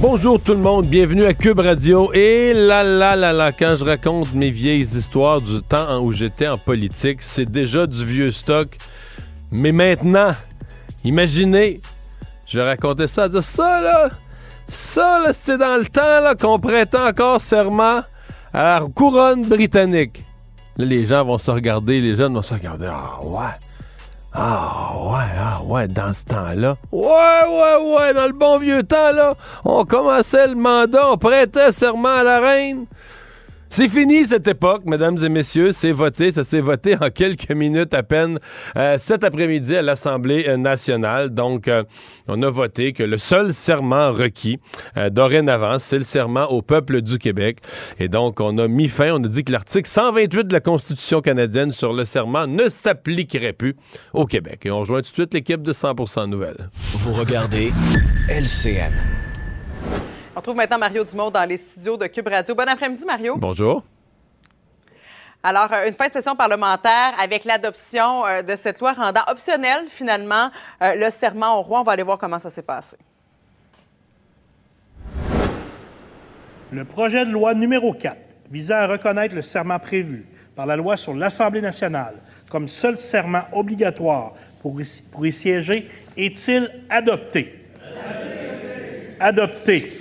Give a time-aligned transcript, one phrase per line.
[0.00, 2.12] Bonjour tout le monde, bienvenue à Cube Radio.
[2.12, 6.46] Et là, là, là, là, quand je raconte mes vieilles histoires du temps où j'étais
[6.46, 8.78] en politique, c'est déjà du vieux stock.
[9.50, 10.30] Mais maintenant,
[11.02, 11.80] imaginez,
[12.46, 14.10] je racontais ça, dire ça là,
[14.68, 18.02] ça là, c'était dans le temps là qu'on prêtait encore serment
[18.52, 20.24] à la couronne britannique.
[20.76, 22.88] Là, les gens vont se regarder, les jeunes vont se regarder.
[22.88, 23.67] Ah ouais.
[24.40, 26.76] Ah ouais, ah ouais, dans ce temps-là.
[26.92, 31.72] Ouais, ouais, ouais, dans le bon vieux temps, là, on commençait le mandat, on prêtait
[31.72, 32.86] serment à la reine.
[33.70, 35.72] C'est fini cette époque, mesdames et messieurs.
[35.72, 36.32] C'est voté.
[36.32, 38.38] Ça s'est voté en quelques minutes à peine
[38.76, 41.30] euh, cet après-midi à l'Assemblée euh, nationale.
[41.30, 41.84] Donc, euh,
[42.28, 44.58] on a voté que le seul serment requis
[45.10, 47.58] dorénavant, c'est le serment au peuple du Québec.
[47.98, 51.20] Et donc, on a mis fin, on a dit que l'article 128 de la Constitution
[51.20, 53.76] canadienne sur le serment ne s'appliquerait plus
[54.12, 54.62] au Québec.
[54.64, 56.70] Et on rejoint tout de suite l'équipe de 100% Nouvelles.
[56.94, 57.72] Vous regardez
[58.28, 59.27] LCN.
[60.38, 62.54] On trouve maintenant Mario Dumont dans les studios de Cube Radio.
[62.54, 63.36] Bon après-midi, Mario.
[63.36, 63.82] Bonjour.
[65.42, 69.86] Alors, euh, une fin de session parlementaire avec l'adoption euh, de cette loi rendant optionnel,
[69.88, 70.48] finalement,
[70.80, 71.80] euh, le serment au roi.
[71.80, 72.96] On va aller voir comment ça s'est passé.
[76.70, 78.16] Le projet de loi numéro 4
[78.48, 82.14] visant à reconnaître le serment prévu par la loi sur l'Assemblée nationale
[82.48, 87.66] comme seul serment obligatoire pour y, pour y siéger est-il adopté?
[89.18, 89.88] Adopté?
[89.88, 89.98] adopté.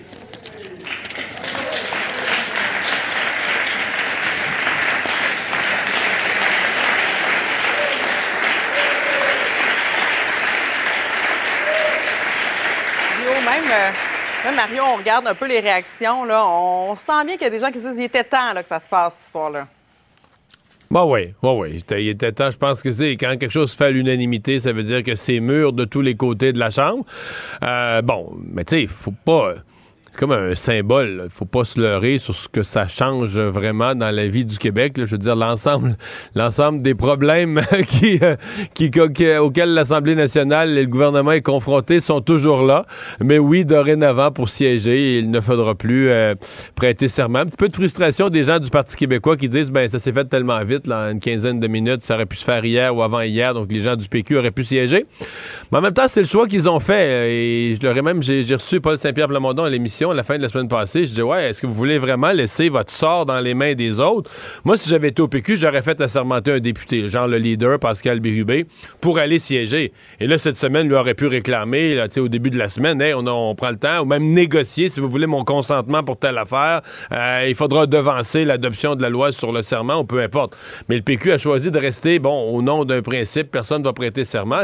[14.55, 16.25] Mario, on regarde un peu les réactions.
[16.25, 16.45] Là.
[16.45, 18.61] On sent bien qu'il y a des gens qui se disent qu'il était temps là,
[18.61, 19.67] que ça se passe ce soir-là.
[20.89, 21.83] Bah oui, oui, oui.
[21.91, 24.83] Il était temps, je pense que c'est quand quelque chose fait à l'unanimité, ça veut
[24.83, 27.03] dire que c'est mûr de tous les côtés de la Chambre.
[27.61, 29.55] Euh, bon, mais tu sais, il faut pas
[30.17, 31.27] comme un symbole.
[31.29, 34.93] Faut pas se leurrer sur ce que ça change vraiment dans la vie du Québec.
[34.97, 35.95] Je veux dire, l'ensemble,
[36.35, 37.61] l'ensemble des problèmes
[38.21, 42.85] euh, auxquels l'Assemblée nationale et le gouvernement est confronté sont toujours là.
[43.21, 46.33] Mais oui, dorénavant, pour siéger, il ne faudra plus euh,
[46.75, 47.39] prêter serment.
[47.39, 50.13] Un petit peu de frustration des gens du Parti québécois qui disent, ben ça s'est
[50.13, 53.03] fait tellement vite, là, une quinzaine de minutes, ça aurait pu se faire hier ou
[53.03, 55.05] avant hier, donc les gens du PQ auraient pu siéger.
[55.71, 57.29] Mais en même temps, c'est le choix qu'ils ont fait.
[57.29, 60.49] Et je même, j'ai reçu Paul Saint-Pierre Plamondon à l'émission à la fin de la
[60.49, 61.07] semaine passée.
[61.07, 63.99] Je dis ouais, est-ce que vous voulez vraiment laisser votre sort dans les mains des
[63.99, 64.29] autres?
[64.63, 68.19] Moi, si j'avais été au PQ, j'aurais fait assermenter un député, genre le leader, Pascal
[68.19, 68.65] Bérubé,
[69.01, 69.91] pour aller siéger.
[70.19, 73.55] Et là, cette semaine, lui aurait pu réclamer, là, au début de la semaine, on,
[73.55, 76.81] prend le temps, ou même négocier, si vous voulez, mon consentement pour telle affaire.
[77.11, 80.57] Euh, il faudra devancer l'adoption de la loi sur le serment, ou peu importe.
[80.89, 83.93] Mais le PQ a choisi de rester, bon, au nom d'un principe, personne ne va
[83.93, 84.61] prêter serment,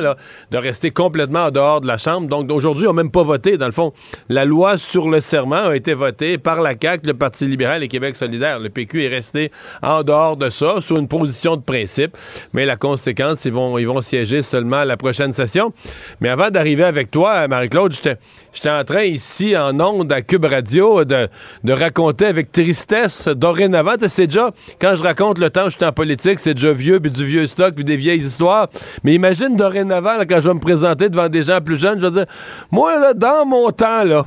[0.52, 2.28] de rester complètement en dehors de la Chambre.
[2.28, 3.94] Donc, aujourd'hui, on n'a même pas voté, dans le fond,
[4.30, 7.88] la loi sur le serment a été voté par la CAQ, le Parti libéral et
[7.88, 8.60] Québec solidaire.
[8.60, 9.52] Le PQ est resté
[9.82, 12.16] en dehors de ça, sous une position de principe.
[12.54, 15.74] Mais la conséquence, ils vont, ils vont siéger seulement à la prochaine session.
[16.22, 21.04] Mais avant d'arriver avec toi, Marie-Claude, j'étais en train ici, en ondes à Cube Radio,
[21.04, 21.28] de,
[21.64, 25.92] de raconter avec tristesse, dorénavant, c'est déjà, quand je raconte le temps où j'étais en
[25.92, 28.68] politique, c'est déjà vieux, puis du vieux stock, puis des vieilles histoires.
[29.04, 32.12] Mais imagine dorénavant, quand je vais me présenter devant des gens plus jeunes, je vais
[32.12, 32.26] dire,
[32.72, 34.26] moi, là, dans mon temps, là,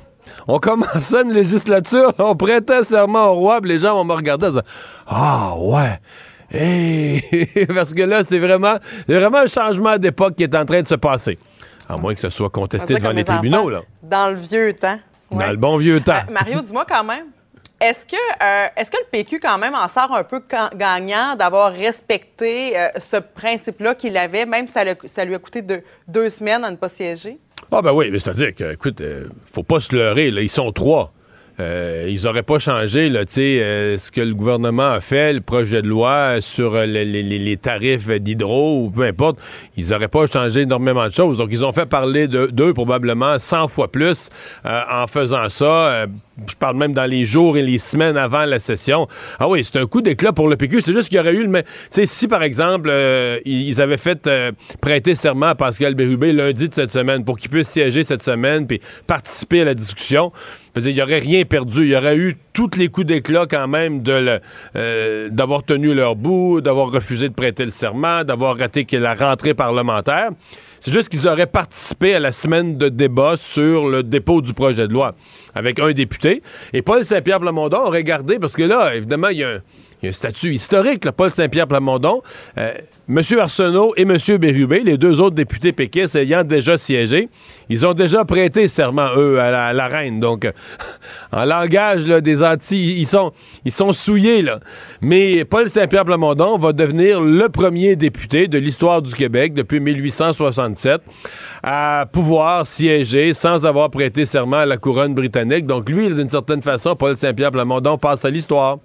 [0.49, 4.47] on commençait une législature, on prêtait serment au roi, puis les gens vont me regarder
[4.47, 4.63] et dire
[5.07, 6.01] Ah ouais!
[7.75, 8.77] Parce que là, c'est vraiment,
[9.09, 11.39] vraiment un changement d'époque qui est en train de se passer.
[11.89, 13.69] À moins que ce soit contesté devant les tribunaux.
[13.69, 13.83] Là.
[14.03, 14.99] Dans le vieux temps.
[15.31, 16.13] Dans le bon vieux temps.
[16.29, 17.27] Euh, Mario, dis-moi quand même,
[17.81, 20.41] est-ce que, euh, est que le PQ, quand même, en sort un peu
[20.75, 25.63] gagnant d'avoir respecté euh, ce principe-là qu'il avait, même si ça, ça, lui a coûté
[26.07, 27.39] deux semaines à ne pas siéger?
[27.73, 31.13] Ah ben oui, c'est-à-dire que, écoute, euh, faut pas se leurrer, ils sont trois.
[31.59, 35.89] Euh, ils n'auraient pas changé euh, ce que le gouvernement a fait, le projet de
[35.89, 39.39] loi sur les, tarifs d'hydro ou peu importe.
[39.77, 41.39] Ils n'auraient pas changé énormément de choses.
[41.39, 44.29] Donc, ils ont fait parler d'eux probablement 100 fois plus
[44.65, 46.07] en faisant ça
[46.49, 49.09] je parle même dans les jours et les semaines avant la session.
[49.39, 50.83] Ah oui, c'est un coup d'éclat pour le PQ.
[50.83, 51.63] C'est juste qu'il y aurait eu le même.
[51.65, 56.33] Tu sais, si par exemple, euh, ils avaient fait euh, prêter serment à Pascal Bérubé
[56.33, 60.33] lundi de cette semaine pour qu'il puisse siéger cette semaine puis participer à la discussion,
[60.77, 61.85] il n'y aurait rien perdu.
[61.85, 64.41] Il y aurait eu tous les coups d'éclat quand même de
[64.77, 69.55] euh, d'avoir tenu leur bout, d'avoir refusé de prêter le serment, d'avoir raté la rentrée
[69.55, 70.31] parlementaire.
[70.87, 74.87] C'est juste qu'ils auraient participé à la semaine de débat sur le dépôt du projet
[74.87, 75.17] de loi
[75.53, 76.45] avec un député.
[76.73, 79.61] Et Paul Saint-Pierre Plamondon aurait gardé, parce que là, évidemment, il y a un,
[80.13, 82.23] statut historique, Paul Saint-Pierre Plamondon.
[82.59, 82.73] Euh,
[83.09, 83.23] M.
[83.39, 84.17] Arsenault et M.
[84.37, 87.29] Bérubé, les deux autres députés péquistes ayant déjà siégé,
[87.69, 90.19] ils ont déjà prêté serment, eux, à la, reine.
[90.19, 90.51] Donc,
[91.33, 93.31] en langage des Antilles, ils sont,
[93.65, 94.45] ils sont souillés.
[95.01, 101.01] Mais Paul Saint-Pierre Plamondon va devenir le premier député de l'histoire du Québec depuis 1867
[101.63, 105.67] à pouvoir siéger sans avoir prêté serment à la couronne britannique.
[105.67, 108.79] Donc, lui, d'une certaine façon, Paul Saint-Pierre Plamondon passe à l'histoire.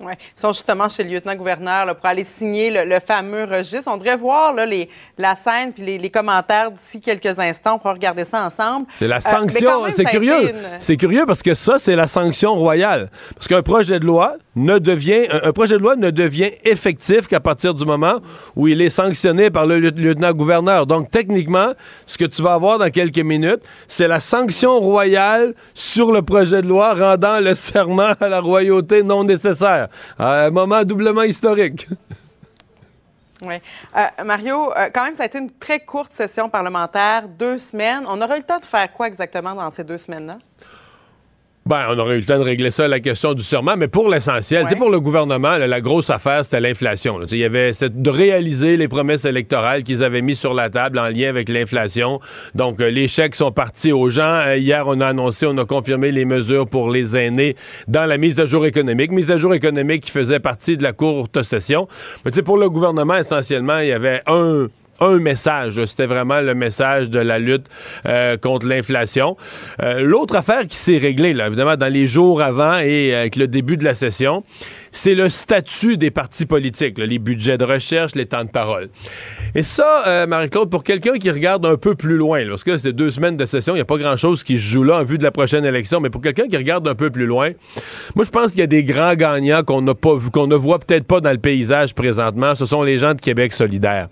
[0.00, 3.90] Oui, ils sont justement chez le lieutenant-gouverneur pour aller signer le, fameux registre.
[3.90, 7.78] On devrait voir là, les, la scène puis les, commentaires d'ici quelques instants.
[7.78, 8.86] pour regarder ça ensemble.
[8.96, 9.84] C'est la euh, sanction.
[9.90, 10.54] c'est curieux.
[10.78, 13.10] C'est curieux parce que ça, c'est la sanction royale.
[13.34, 17.40] Parce qu'un projet de loi ne devient un, projet de loi ne devient effectif qu'à
[17.40, 18.20] partir du moment
[18.56, 20.86] où il est sanctionné par le lieutenant-gouverneur.
[20.86, 21.74] Donc techniquement,
[22.06, 26.62] ce que tu vas avoir dans quelques minutes, c'est la sanction royale sur le projet
[26.62, 29.88] de loi rendant le serment à la royauté non nécessaire
[30.18, 31.86] un moment doublement historique.
[33.42, 33.56] Oui.
[33.96, 38.04] Euh, Mario, euh, quand même, ça a été une très courte session parlementaire, deux semaines.
[38.08, 40.38] On aurait eu le temps de faire quoi exactement dans ces deux semaines-là?
[41.66, 44.08] Ben, on aurait eu le temps de régler ça, la question du serment, mais pour
[44.08, 47.18] l'essentiel, pour le gouvernement, la grosse affaire, c'était l'inflation.
[47.28, 51.08] Il y avait de réaliser les promesses électorales qu'ils avaient mises sur la table en
[51.08, 52.20] lien avec l'inflation.
[52.54, 54.44] Donc, euh, les chèques sont partis aux gens.
[54.46, 57.56] Euh, hier, on a annoncé, on a confirmé les mesures pour les aînés
[57.88, 59.10] dans la mise à jour économique.
[59.10, 61.88] Mise à jour économique qui faisait partie de la courte session.
[62.24, 64.68] Mais pour le gouvernement, essentiellement, il y avait un
[65.00, 65.84] un message.
[65.84, 67.66] C'était vraiment le message de la lutte
[68.06, 69.36] euh, contre l'inflation.
[69.82, 73.48] Euh, l'autre affaire qui s'est réglée, là, évidemment, dans les jours avant et avec le
[73.48, 74.44] début de la session,
[74.96, 78.88] c'est le statut des partis politiques, les budgets de recherche, les temps de parole.
[79.54, 82.92] Et ça, euh, Marie-Claude, pour quelqu'un qui regarde un peu plus loin, parce que c'est
[82.92, 85.18] deux semaines de session, il n'y a pas grand-chose qui se joue là en vue
[85.18, 87.50] de la prochaine élection, mais pour quelqu'un qui regarde un peu plus loin,
[88.14, 90.78] moi, je pense qu'il y a des grands gagnants qu'on n'a pas qu'on ne voit
[90.78, 92.54] peut-être pas dans le paysage présentement.
[92.54, 94.08] Ce sont les gens de Québec solidaire.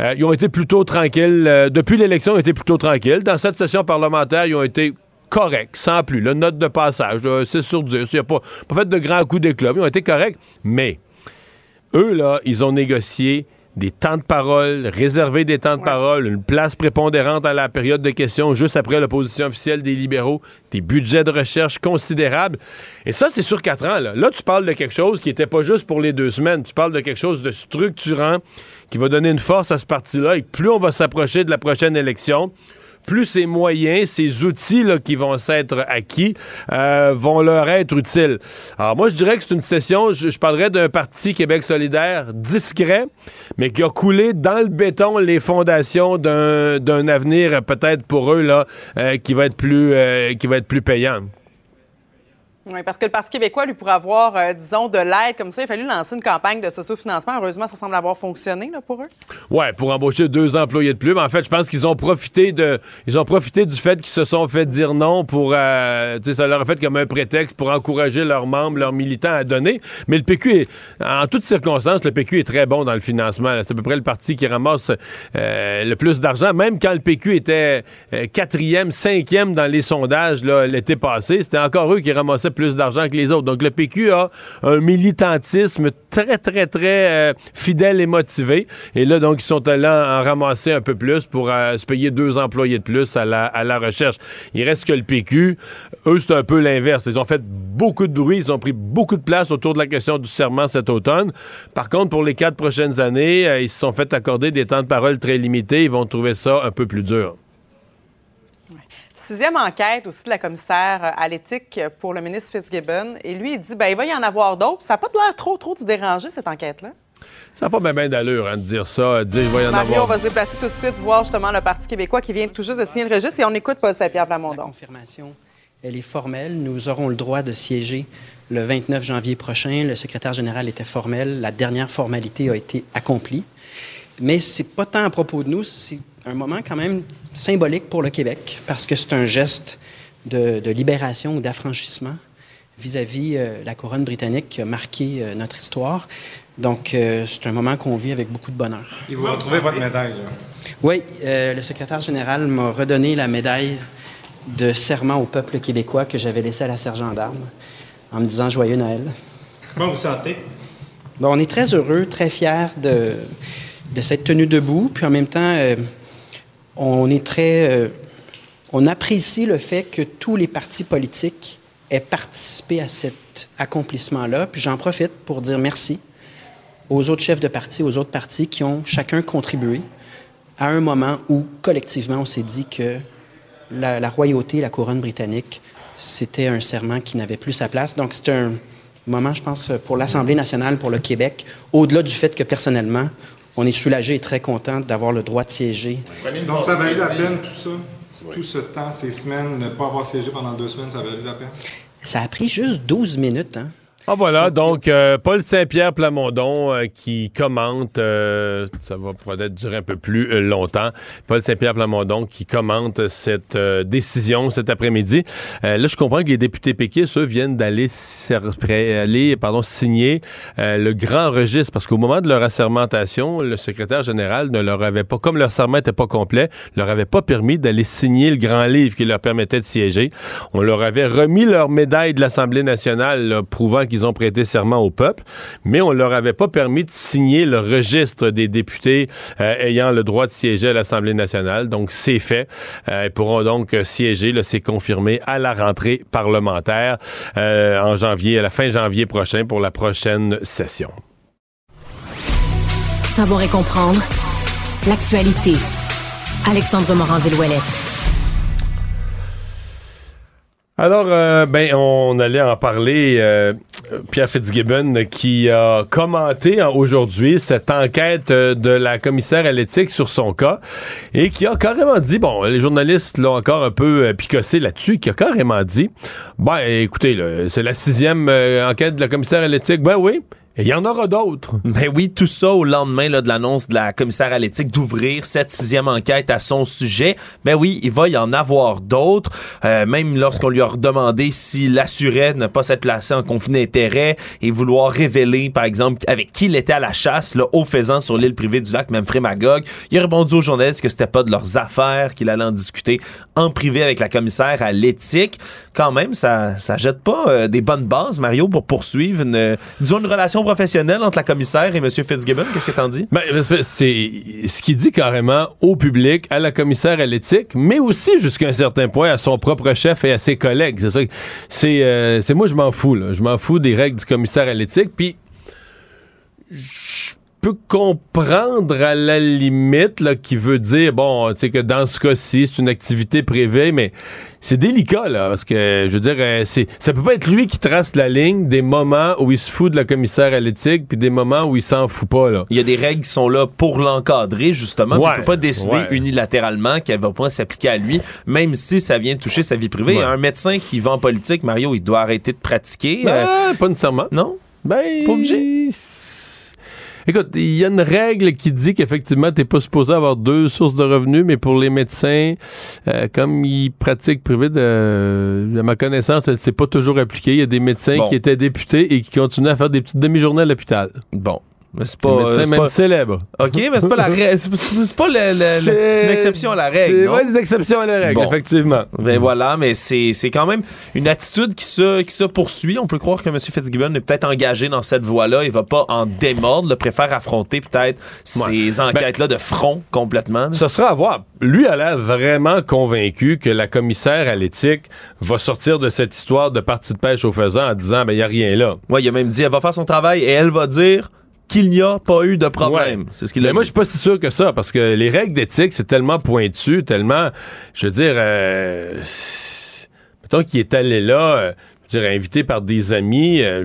[0.00, 1.44] Euh, ils ont été plutôt tranquilles.
[1.46, 3.22] Euh, depuis l'élection, ils ont été plutôt tranquilles.
[3.22, 4.94] Dans cette session parlementaire, ils ont été
[5.28, 6.20] corrects, sans plus.
[6.20, 8.08] La note de passage, c'est sur 10.
[8.12, 9.72] Ils n'ont pas, pas fait de grands coups d'éclat.
[9.74, 10.36] Ils ont été corrects.
[10.64, 11.00] Mais
[11.94, 13.46] eux, là, ils ont négocié
[13.78, 18.02] des temps de parole, réserver des temps de parole, une place prépondérante à la période
[18.02, 20.42] de questions juste après l'opposition officielle des libéraux,
[20.72, 22.58] des budgets de recherche considérables.
[23.06, 24.00] Et ça, c'est sur quatre ans.
[24.00, 24.14] Là.
[24.16, 26.64] là, tu parles de quelque chose qui n'était pas juste pour les deux semaines.
[26.64, 28.38] Tu parles de quelque chose de structurant
[28.90, 30.36] qui va donner une force à ce parti-là.
[30.36, 32.52] Et plus on va s'approcher de la prochaine élection,
[33.06, 36.34] plus ces moyens, ces outils là, qui vont s'être acquis
[36.72, 38.38] euh, vont leur être utiles.
[38.78, 43.06] Alors moi, je dirais que c'est une session, je, parlerais d'un parti Québec solidaire discret,
[43.56, 48.66] mais qui a coulé dans le béton les fondations d'un avenir peut-être pour eux là,
[48.98, 51.22] euh, qui va être plus euh, qui va être plus payant.
[52.70, 55.62] Oui, parce que le Parti québécois, lui, pour avoir, euh, disons, de l'aide comme ça,
[55.62, 57.34] il a fallu lancer une campagne de socio-financement.
[57.36, 59.08] Heureusement, ça semble avoir fonctionné là, pour eux.
[59.50, 61.14] Oui, pour embaucher deux employés de plus.
[61.14, 64.12] Mais en fait, je pense qu'ils ont profité de, ils ont profité du fait qu'ils
[64.12, 67.70] se sont fait dire non pour, euh, ça leur a fait comme un prétexte pour
[67.70, 69.80] encourager leurs membres, leurs militants à donner.
[70.06, 70.68] Mais le PQ est,
[71.02, 73.60] en toutes circonstances, le PQ est très bon dans le financement.
[73.62, 74.92] C'est à peu près le parti qui ramasse
[75.36, 76.52] euh, le plus d'argent.
[76.52, 77.84] Même quand le PQ était
[78.32, 83.16] quatrième, cinquième dans les sondages l'été passé, c'était encore eux qui ramassaient plus d'argent que
[83.16, 83.44] les autres.
[83.44, 84.30] Donc le PQ a
[84.64, 88.66] un militantisme très, très, très euh, fidèle et motivé.
[88.96, 92.10] Et là, donc, ils sont allés en ramasser un peu plus pour euh, se payer
[92.10, 94.16] deux employés de plus à la, recherche.
[94.54, 95.56] Il reste que le PQ,
[96.06, 97.04] eux, c'est un peu l'inverse.
[97.06, 99.86] Ils ont fait beaucoup de bruit, ils ont pris beaucoup de place autour de la
[99.86, 101.32] question du serment cet automne.
[101.74, 104.82] Par contre, pour les quatre prochaines années, euh, ils se sont fait accorder des temps
[104.82, 105.84] de parole très limités.
[105.84, 107.36] Ils vont trouver ça un peu plus dur.
[109.28, 113.16] Sixième enquête aussi de la commissaire euh, à l'éthique pour le ministre Fitzgibbon.
[113.22, 114.86] Et lui, il dit ben, il va y en avoir d'autres.
[114.86, 116.92] Ça n'a pas l'air trop, trop de déranger, cette enquête-là?
[117.54, 119.72] Ça n'a pas bien d'allure hein, de dire ça, de dire il va y en
[119.72, 120.04] Mario, avoir.
[120.04, 122.62] on va se déplacer tout de suite, voir justement le Parti québécois qui vient tout
[122.62, 124.62] juste de signer le registre et on écoute Paul Saint-Pierre Plamondon.
[124.62, 125.34] La confirmation,
[125.82, 126.56] elle est formelle.
[126.62, 128.06] Nous aurons le droit de siéger
[128.50, 129.84] le 29 janvier prochain.
[129.84, 131.42] Le secrétaire général était formel.
[131.42, 133.44] La dernière formalité a été accomplie.
[134.22, 138.02] Mais c'est pas tant à propos de nous, c'est un moment quand même symbolique pour
[138.02, 139.78] le Québec parce que c'est un geste
[140.26, 142.16] de, de libération ou d'affranchissement
[142.78, 146.06] vis-à-vis euh, la couronne britannique qui a marqué euh, notre histoire.
[146.58, 148.84] Donc, euh, c'est un moment qu'on vit avec beaucoup de bonheur.
[149.10, 150.10] Et vous retrouvez votre médaille.
[150.10, 150.28] Là.
[150.82, 153.78] Oui, euh, le secrétaire général m'a redonné la médaille
[154.56, 157.46] de serment au peuple québécois que j'avais laissée à la sergent d'armes
[158.12, 159.02] en me disant Joyeux Noël.
[159.74, 160.36] Comment vous sentez?
[161.20, 163.14] Bon, on est très heureux, très fiers de,
[163.94, 164.90] de cette tenue debout.
[164.92, 165.56] Puis en même temps,
[166.78, 167.68] on est très.
[167.68, 167.88] euh,
[168.86, 171.58] apprécie le fait que tous les partis politiques
[171.90, 174.46] aient participé à cet accomplissement-là.
[174.46, 175.98] Puis j'en profite pour dire merci
[176.88, 179.80] aux autres chefs de parti, aux autres partis qui ont chacun contribué
[180.58, 182.98] à un moment où, collectivement, on s'est dit que
[183.70, 185.60] la, la royauté, la couronne britannique,
[185.94, 187.94] c'était un serment qui n'avait plus sa place.
[187.94, 188.52] Donc, c'est un
[189.06, 193.08] moment, je pense, pour l'Assemblée nationale, pour le Québec, au-delà du fait que, personnellement,
[193.58, 195.98] on est soulagé et très content d'avoir le droit de siéger.
[196.46, 197.70] Donc, ça a valu la peine, tout ça?
[198.32, 201.22] Tout ce temps, ces semaines, ne pas avoir siégé pendant deux semaines, ça a valu
[201.24, 201.48] la peine?
[202.04, 203.72] Ça a pris juste 12 minutes, hein?
[204.10, 209.76] Ah voilà, donc euh, Paul Saint-Pierre Plamondon euh, qui commente, euh, ça va peut-être durer
[209.76, 210.92] un peu plus longtemps,
[211.26, 215.24] Paul Saint-Pierre Plamondon qui commente cette décision cet après-midi.
[215.62, 217.88] Là, je comprends que les députés péquistes, eux, viennent d'aller
[218.70, 220.22] aller, pardon, signer
[220.56, 225.04] le grand registre, parce qu'au moment de leur assermentation, le secrétaire général ne leur avait
[225.04, 228.64] pas, comme leur serment n'était pas complet, leur avait pas permis d'aller signer le grand
[228.64, 230.08] livre qui leur permettait de siéger.
[230.54, 234.78] On leur avait remis leur médaille de l'Assemblée nationale, là, prouvant qu'ils ont prêté serment
[234.78, 235.22] au peuple,
[235.64, 239.08] mais on leur avait pas permis de signer le registre des députés
[239.40, 241.68] euh, ayant le droit de siéger à l'Assemblée nationale.
[241.68, 242.48] Donc, c'est fait.
[242.88, 246.98] Euh, ils pourront donc euh, siéger, c'est confirmé, à la rentrée parlementaire
[247.36, 250.90] euh, en janvier, à la fin janvier prochain pour la prochaine session.
[253.04, 254.00] Savoir et comprendre
[254.86, 255.52] l'actualité.
[256.48, 257.84] Alexandre Morand-Villouellette.
[260.80, 263.16] Alors, euh, ben, on allait en parler.
[263.18, 263.52] euh,
[264.10, 269.90] Pierre Fitzgibbon qui a commenté hein, aujourd'hui cette enquête euh, de la commissaire à l'éthique
[269.90, 270.60] sur son cas
[271.14, 274.98] et qui a carrément dit, bon, les journalistes l'ont encore un peu euh, picossé là-dessus,
[274.98, 275.90] qui a carrément dit,
[276.38, 277.18] ben, écoutez,
[277.48, 279.82] c'est la sixième euh, enquête de la commissaire à l'éthique.
[279.82, 280.22] Ben oui,
[280.58, 281.60] il y en aura d'autres.
[281.64, 285.24] Ben oui, tout ça au lendemain là, de l'annonce de la commissaire à l'éthique d'ouvrir
[285.24, 287.16] cette sixième enquête à son sujet.
[287.44, 289.30] Ben oui, il va y en avoir d'autres.
[289.64, 294.16] Euh, même lorsqu'on lui a redemandé s'il assurait ne pas s'être placé en conflit d'intérêt
[294.42, 298.00] et vouloir révéler, par exemple, avec qui il était à la chasse, là, au faisant
[298.00, 301.22] sur l'île privée du lac, même Magog, il a répondu aux journalistes que c'était pas
[301.22, 303.00] de leurs affaires, qu'il allait en discuter
[303.36, 305.38] en privé avec la commissaire à l'éthique.
[305.72, 309.98] Quand même, ça, ça jette pas euh, des bonnes bases, Mario, pour poursuivre une, disons,
[309.98, 311.90] une relation professionnelle entre la commissaire et M.
[311.90, 312.44] Fitzgibbon?
[312.54, 313.06] Qu'est-ce que t'en dis?
[313.12, 313.20] Ben,
[313.62, 314.10] c'est
[314.46, 318.52] ce qu'il dit carrément au public, à la commissaire à l'éthique, mais aussi jusqu'à un
[318.54, 320.78] certain point à son propre chef et à ses collègues.
[320.80, 321.00] C'est ça.
[321.64, 322.96] euh, c'est moi je m'en fous.
[323.12, 324.90] Je m'en fous des règles du commissaire à l'éthique.
[324.96, 325.16] Puis
[327.52, 331.98] peux comprendre à la limite là, qui veut dire bon, tu sais que dans ce
[331.98, 333.92] cas-ci c'est une activité privée, mais
[334.40, 337.46] c'est délicat là parce que je veux dire euh, c'est ça peut pas être lui
[337.46, 340.86] qui trace la ligne des moments où il se fout de la commissaire à l'éthique
[340.88, 342.44] puis des moments où il s'en fout pas là.
[342.50, 344.96] Il y a des règles qui sont là pour l'encadrer, justement.
[344.96, 345.88] puis Ouais, il peut pas décider ouais.
[345.90, 349.96] unilatéralement qu'elle va pas s'appliquer à lui, même si ça vient toucher sa vie privée.
[349.96, 350.02] Ouais.
[350.04, 353.02] Un médecin qui va en politique, Mario, il doit arrêter de pratiquer.
[353.06, 354.06] euh, Ben, pas nécessairement.
[354.12, 354.36] non?
[354.64, 355.68] Ben, Pas obligé?
[357.08, 360.74] Écoute, il y a une règle qui dit qu'effectivement, t'es pas supposé avoir deux sources
[360.74, 362.34] de revenus, mais pour les médecins,
[362.86, 367.32] euh, comme ils pratiquent privé, de, à ma connaissance, elle s'est pas toujours appliquée.
[367.32, 368.08] Il y a des médecins Bon.
[368.10, 370.90] qui étaient députés et qui continuent à faire des petites demi-journées à l'hôpital.
[371.14, 371.40] Bon.
[371.74, 372.34] Mais c'est pas.
[372.36, 373.20] même pas- célèbres.
[373.38, 374.38] OK, mais c'est pas la règle.
[374.38, 377.02] C'est pas le- le- le- c'est une exception à la règle.
[377.04, 378.26] C'est ouais, des exceptions à la règle, Bon.
[378.26, 378.84] effectivement.
[378.98, 380.62] Ben voilà, mais c'est c'est quand même
[380.94, 382.78] une attitude qui se, qui se poursuit.
[382.78, 383.38] On peut croire que M.
[383.38, 385.44] Fitzgibbon est peut-être engagé dans cette voie-là.
[385.44, 386.68] Il va pas en démordre.
[386.70, 390.52] Il préfère affronter peut-être ces enquêtes-là de front complètement.
[390.54, 391.24] Ce sera à voir.
[391.40, 394.84] Lui a l'air vraiment convaincu que la commissaire à l'éthique
[395.20, 398.16] va sortir de cette histoire de partie de pêche au faisant en disant, ben, il
[398.16, 398.74] n'y a rien là.
[398.88, 401.10] Ouais, il a même dit elle va faire son travail et elle va dire
[401.48, 403.00] qu'il n'y a pas eu de problème.
[403.00, 403.06] Ouais.
[403.10, 403.66] C'est ce qu'il Mais a moi, dit.
[403.66, 406.84] je suis pas si sûr que ça, parce que les règles d'éthique, c'est tellement pointu,
[406.84, 407.30] tellement,
[407.74, 409.02] je veux dire, euh,
[410.22, 411.52] mettons qu'il est allé là, euh,
[411.90, 413.40] je dirais, invité par des amis.
[413.42, 413.64] euh,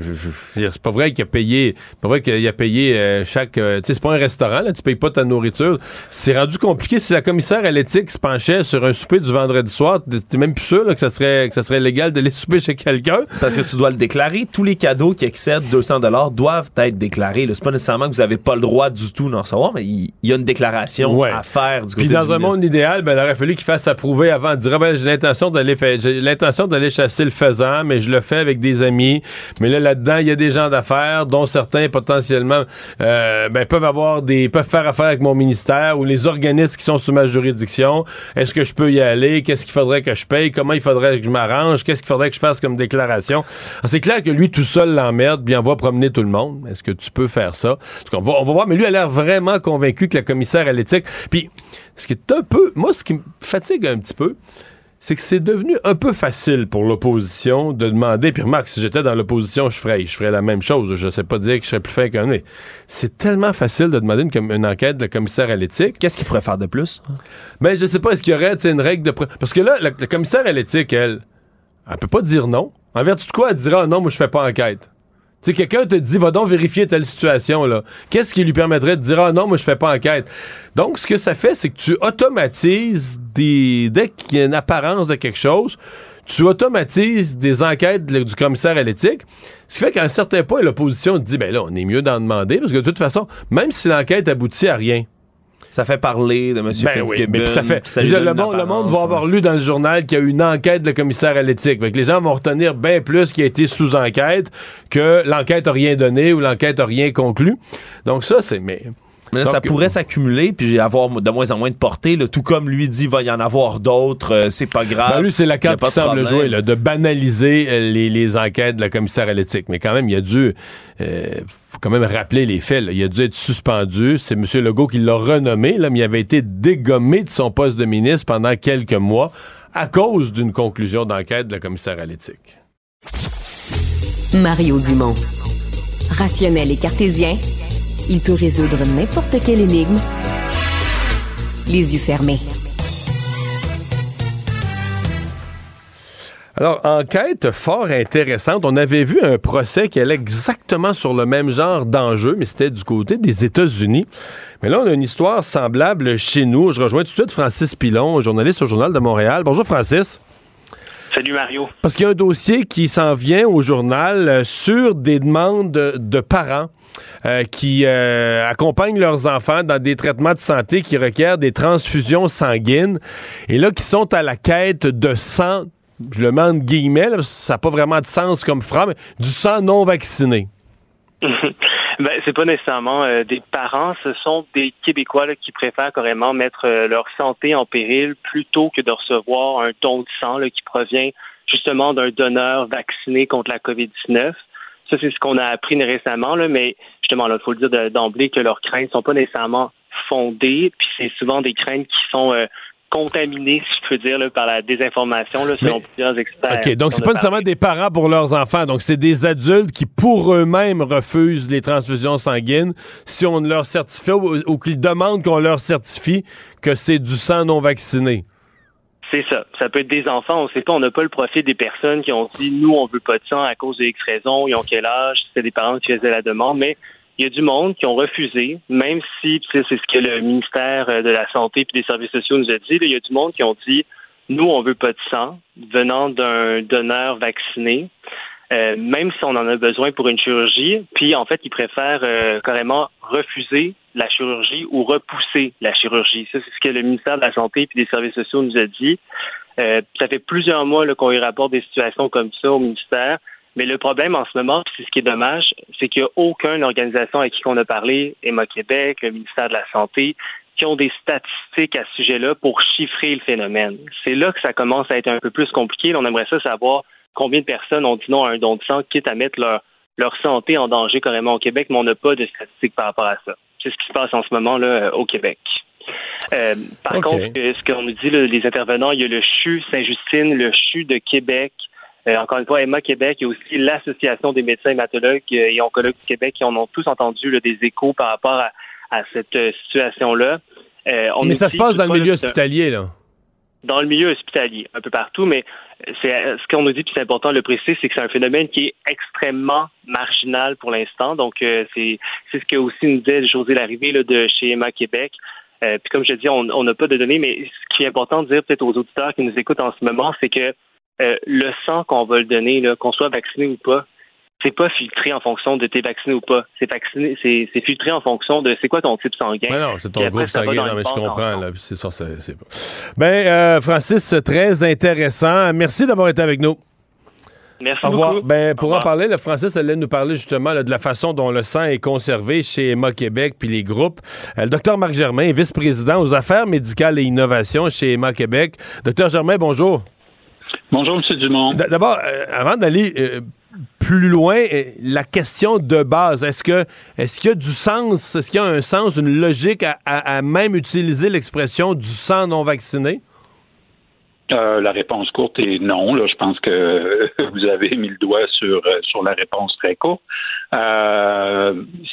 [0.56, 3.82] c'est pas vrai qu'il a payé, c'est pas vrai qu'il a payé euh, chaque, euh,
[3.82, 5.78] tu sais, c'est pas un restaurant, là, tu payes pas ta nourriture.
[6.10, 7.00] C'est rendu compliqué.
[7.00, 10.00] Si la commissaire à l'éthique se penchait sur un souper du vendredi soir,
[10.30, 12.76] t'es même plus sûr là, que ça serait, que ça serait légal d'aller souper chez
[12.76, 13.22] quelqu'un.
[13.42, 14.48] Parce que tu dois le déclarer.
[14.52, 16.00] Tous les cadeaux qui excèdent 200
[16.32, 17.46] doivent être déclarés.
[17.46, 17.54] là.
[17.54, 20.04] C'est pas nécessairement que vous avez pas le droit du tout d'en recevoir, mais il
[20.24, 21.30] il y, a une déclaration Ouais.
[21.32, 23.64] à faire du côté Puis dans du un monde idéal, ben, il aurait fallu qu'il
[23.64, 27.24] fasse approuver avant de dire ah, ben, j'ai l'intention d'aller fa- j'ai l'intention d'aller chasser
[27.26, 29.22] le faisan, mais je le fais avec des amis.
[29.60, 32.64] Mais là là-dedans, il y a des gens d'affaires, dont certains potentiellement
[33.02, 36.84] euh, ben, peuvent avoir des peuvent faire affaire avec mon ministère ou les organismes qui
[36.84, 38.06] sont sous ma juridiction.
[38.36, 39.44] Est-ce que je peux y aller?
[39.44, 40.52] Qu'est-ce qu'il faudrait que je paye?
[40.52, 41.84] Comment il faudrait que je m'arrange?
[41.84, 43.44] Qu'est-ce qu'il faudrait que je fasse comme déclaration?
[43.86, 46.68] C'est clair que lui tout seul l'emmerde, il envoie promener tout le monde.
[46.70, 47.78] Est-ce que tu peux faire ça?
[48.12, 48.68] Qu'on va, on va voir.
[48.68, 51.06] Mais lui a l'air vraiment convaincu que la commissaire à l'éthique.
[51.30, 51.50] Puis
[51.96, 54.36] ce qui est un peu, moi, ce qui me fatigue un petit peu,
[55.06, 58.32] c'est que c'est devenu un peu facile pour l'opposition de demander.
[58.32, 60.96] Puis remarque, si j'étais dans l'opposition, je ferais, je ferais la même chose.
[60.96, 62.46] Je sais pas dire que je serais plus fin qu'un nez.
[62.88, 66.00] C'est tellement facile de demander une, une enquête de la commissaire à l'éthique.
[66.00, 67.02] Qu'est-ce qu'il pourrait faire de plus?
[67.60, 69.12] Mais je sais pas, est-ce qu'il y aurait une règle de.
[69.12, 71.20] Parce que là, la, la commissaire à l'éthique, elle,
[71.92, 72.72] elle peut pas dire non.
[72.94, 74.90] En vertu de quoi elle dira non, moi je fais pas enquête.
[75.42, 77.84] Tu sais, quelqu'un te dit, va donc vérifier telle situation, là.
[78.10, 80.26] Qu'est-ce qui lui permettrait de dire, ah non, moi, je fais pas enquête?
[80.74, 83.90] Donc, ce que ça fait, c'est que tu automatises des.
[83.92, 85.78] Dès qu'il y a une apparence de quelque chose,
[86.26, 89.22] tu automatises des enquêtes du commissaire à l'éthique.
[89.68, 92.02] Ce qui fait qu'à un certain point, l'opposition te dit, ben là, on est mieux
[92.02, 95.04] d'en demander, parce que de toute façon, même si l'enquête aboutit à rien,
[95.68, 96.66] Ça fait parler de M.
[96.66, 97.10] ben Fitzgibbon.
[97.10, 97.86] oui, mais ça fait.
[97.88, 100.24] ça le, monde, le monde apparence, va avoir lu dans le journal qu'il y a
[100.24, 101.82] eu une enquête de le commissaire à l'éthique.
[101.82, 104.52] Les gens vont retenir bien plus qui a été sous enquête
[104.92, 107.56] que l'enquête a rien donné ou l'enquête a rien conclu.
[108.06, 108.60] Donc ça, c'est.
[108.60, 108.84] Mais.
[109.34, 112.16] Mais là, Donc, ça pourrait s'accumuler puis avoir de moins en moins de portée.
[112.16, 112.28] là.
[112.28, 115.14] tout comme lui dit, va y en avoir d'autres, euh, c'est pas grave.
[115.16, 116.28] Ben, lui, c'est la carte qui de semble problème.
[116.28, 119.66] jouer, là, de banaliser euh, les, les enquêtes de la commissaire à l'éthique.
[119.70, 120.54] Mais quand même, il a dû,
[121.02, 121.36] euh,
[121.72, 122.84] faut quand même rappeler les faits.
[122.84, 122.92] là.
[122.92, 124.18] Il a dû être suspendu.
[124.18, 124.46] C'est M.
[124.64, 128.26] Legault qui l'a renommé, là, mais il avait été dégommé de son poste de ministre
[128.26, 129.32] pendant quelques mois
[129.74, 132.58] à cause d'une conclusion d'enquête de la commissaire à l'éthique.
[134.34, 135.16] Mario Dumont.
[136.10, 137.38] Rationnel et cartésien,
[138.10, 140.00] il peut résoudre n'importe quelle énigme
[141.68, 142.40] les yeux fermés.
[146.56, 148.64] Alors, enquête fort intéressante.
[148.64, 152.70] On avait vu un procès qui allait exactement sur le même genre d'enjeu, mais c'était
[152.70, 154.06] du côté des États-Unis.
[154.62, 156.72] Mais là, on a une histoire semblable chez nous.
[156.72, 159.44] Je rejoins tout de suite Francis Pilon, journaliste au Journal de Montréal.
[159.44, 160.20] Bonjour, Francis.
[161.14, 161.70] Salut Mario.
[161.84, 165.72] Parce qu'il y a un dossier qui s'en vient au journal euh, sur des demandes
[165.72, 166.70] de, parents
[167.26, 172.28] euh, qui euh, accompagnent leurs enfants dans des traitements de santé qui requièrent des transfusions
[172.28, 173.00] sanguines
[173.48, 175.66] et là qui sont à la quête de sang,
[176.12, 178.96] je le mets entre guillemets, là, ça n'a pas vraiment de sens comme phrase, mais
[179.20, 180.48] du sang non vacciné.
[182.00, 186.34] ben, c'est pas nécessairement euh, des parents, ce sont des Québécois là, qui préfèrent carrément
[186.34, 190.50] mettre euh, leur santé en péril plutôt que de recevoir un don de sang là,
[190.50, 191.10] qui provient
[191.48, 194.34] justement d'un donneur vacciné contre la COVID-19.
[194.90, 197.90] Ça, c'est ce qu'on a appris récemment, là, mais justement, il faut le dire de-
[197.90, 199.72] d'emblée que leurs craintes sont pas nécessairement
[200.10, 202.48] fondées, puis c'est souvent des craintes qui sont euh,
[202.94, 206.60] contaminées, si je peux dire, là, par la désinformation, là, selon Mais- plusieurs experts.
[206.64, 209.86] OK, donc c'est pas nécessairement des parents pour leurs enfants, donc c'est des adultes qui
[209.88, 212.74] pour eux-mêmes refusent les transfusions sanguines
[213.06, 216.24] si on ne leur certifie ou, ou qu'ils demandent qu'on leur certifie
[216.62, 218.26] que c'est du sang non vacciné.
[219.10, 219.46] C'est ça.
[219.60, 221.54] Ça peut être des enfants, on ne sait pas, on n'a pas le profil des
[221.54, 224.48] personnes qui ont dit nous, on veut pas de sang à cause de X raisons,
[224.48, 226.78] ils ont quel âge, c'est des parents qui faisaient la demande, mais
[227.18, 230.90] il y a du monde qui ont refusé, même si c'est ce que le ministère
[230.90, 233.14] euh, de la Santé et des Services sociaux nous a dit, il y a du
[233.14, 233.86] monde qui ont dit
[234.30, 235.40] nous, on veut pas de sang
[235.72, 237.90] venant d'un donneur vacciné.
[238.52, 242.04] euh, même si on en a besoin pour une chirurgie, puis en fait, ils préfèrent
[242.04, 246.28] euh, carrément refuser la chirurgie ou repousser la chirurgie.
[246.32, 248.68] Ça, c'est ce que le ministère de la Santé et des Services sociaux nous a
[248.68, 249.00] dit.
[249.60, 253.18] Euh, ça fait plusieurs mois qu'on y rapporte des situations comme ça au ministère.
[253.56, 256.08] Mais le problème en ce moment, puis c'est ce qui est dommage, c'est qu'il n'y
[256.08, 260.16] a aucune organisation avec qui on a parlé, Emma Québec, le ministère de la Santé,
[260.58, 263.78] qui ont des statistiques à ce sujet-là pour chiffrer le phénomène.
[264.04, 265.96] C'est là que ça commence à être un peu plus compliqué.
[265.96, 268.82] On aimerait ça savoir combien de personnes ont dit non à un don de sang,
[268.90, 269.62] quitte à mettre leur,
[269.98, 273.06] leur santé en danger carrément au Québec, mais on n'a pas de statistiques par rapport
[273.06, 273.36] à ça.
[273.62, 275.40] C'est ce qui se passe en ce moment là euh, au Québec.
[276.34, 279.62] Euh, par contre, ce qu'on nous dit, là, les intervenants, il y a le CHU
[279.70, 281.54] Saint-Justine, le CHU de Québec,
[282.08, 286.06] encore une fois, Emma Québec, a aussi l'Association des médecins hématologues euh, et oncologues du
[286.06, 288.52] Québec qui en ont tous entendu là, des échos par rapport à,
[288.92, 290.40] à cette euh, situation-là.
[290.88, 292.88] Euh, on Mais ça se passe dans le milieu hospitalier, là.
[293.64, 295.46] dans le milieu hospitalier, un peu partout, mais
[296.02, 298.10] c'est ce qu'on nous dit, puis c'est important de le préciser, c'est que c'est un
[298.10, 301.16] phénomène qui est extrêmement marginal pour l'instant.
[301.16, 302.00] Donc, euh, c'est
[302.32, 305.14] c'est ce que aussi nous disait José Larrivée là, de chez Emma Québec.
[305.64, 308.24] Euh, puis comme je dis, on n'a pas de données, mais ce qui est important
[308.24, 310.54] de dire peut-être aux auditeurs qui nous écoutent en ce moment, c'est que
[311.02, 313.86] euh, le sang qu'on va le donner, qu'on soit vacciné ou pas,
[314.44, 316.44] c'est pas filtré en fonction de t'es vacciné ou pas.
[316.60, 319.48] C'est vacciné, c'est, filtré en fonction de c'est quoi ton type sanguin.
[319.50, 320.68] Ben non, c'est ton groupe sanguin.
[320.68, 321.40] Non, mais je comprends.
[321.40, 322.46] Là, c'est ça, c'est, pas.
[322.98, 325.54] Ben, euh, Francis, très intéressant.
[325.54, 326.58] Merci d'avoir été avec nous.
[327.62, 328.14] Merci Au revoir.
[328.16, 328.28] Beaucoup.
[328.28, 331.44] Ben, pour en parler, le Francis allait nous parler justement de la façon dont le
[331.44, 334.02] sang est conservé chez Emma Québec puis les groupes.
[334.38, 338.56] Euh, le docteur Marc Germain, vice-président aux affaires médicales et innovations chez Emma Québec.
[338.84, 339.84] Docteur Germain, bonjour.
[340.74, 341.18] Bonjour, M.
[341.18, 341.54] Dumont.
[341.54, 343.22] D'abord, euh, avant d'aller
[343.80, 346.66] plus loin, euh, la question de base, est-ce que
[346.98, 350.22] est-ce qu'il y a du sens, est-ce qu'il y a un sens, une logique à,
[350.22, 353.02] même utiliser l'expression du sang non vacciné?
[354.32, 355.94] Euh, la réponse courte est non.
[355.94, 359.76] Là, je pense que vous avez mis le doigt sur, euh, sur la réponse très
[359.76, 360.02] courte.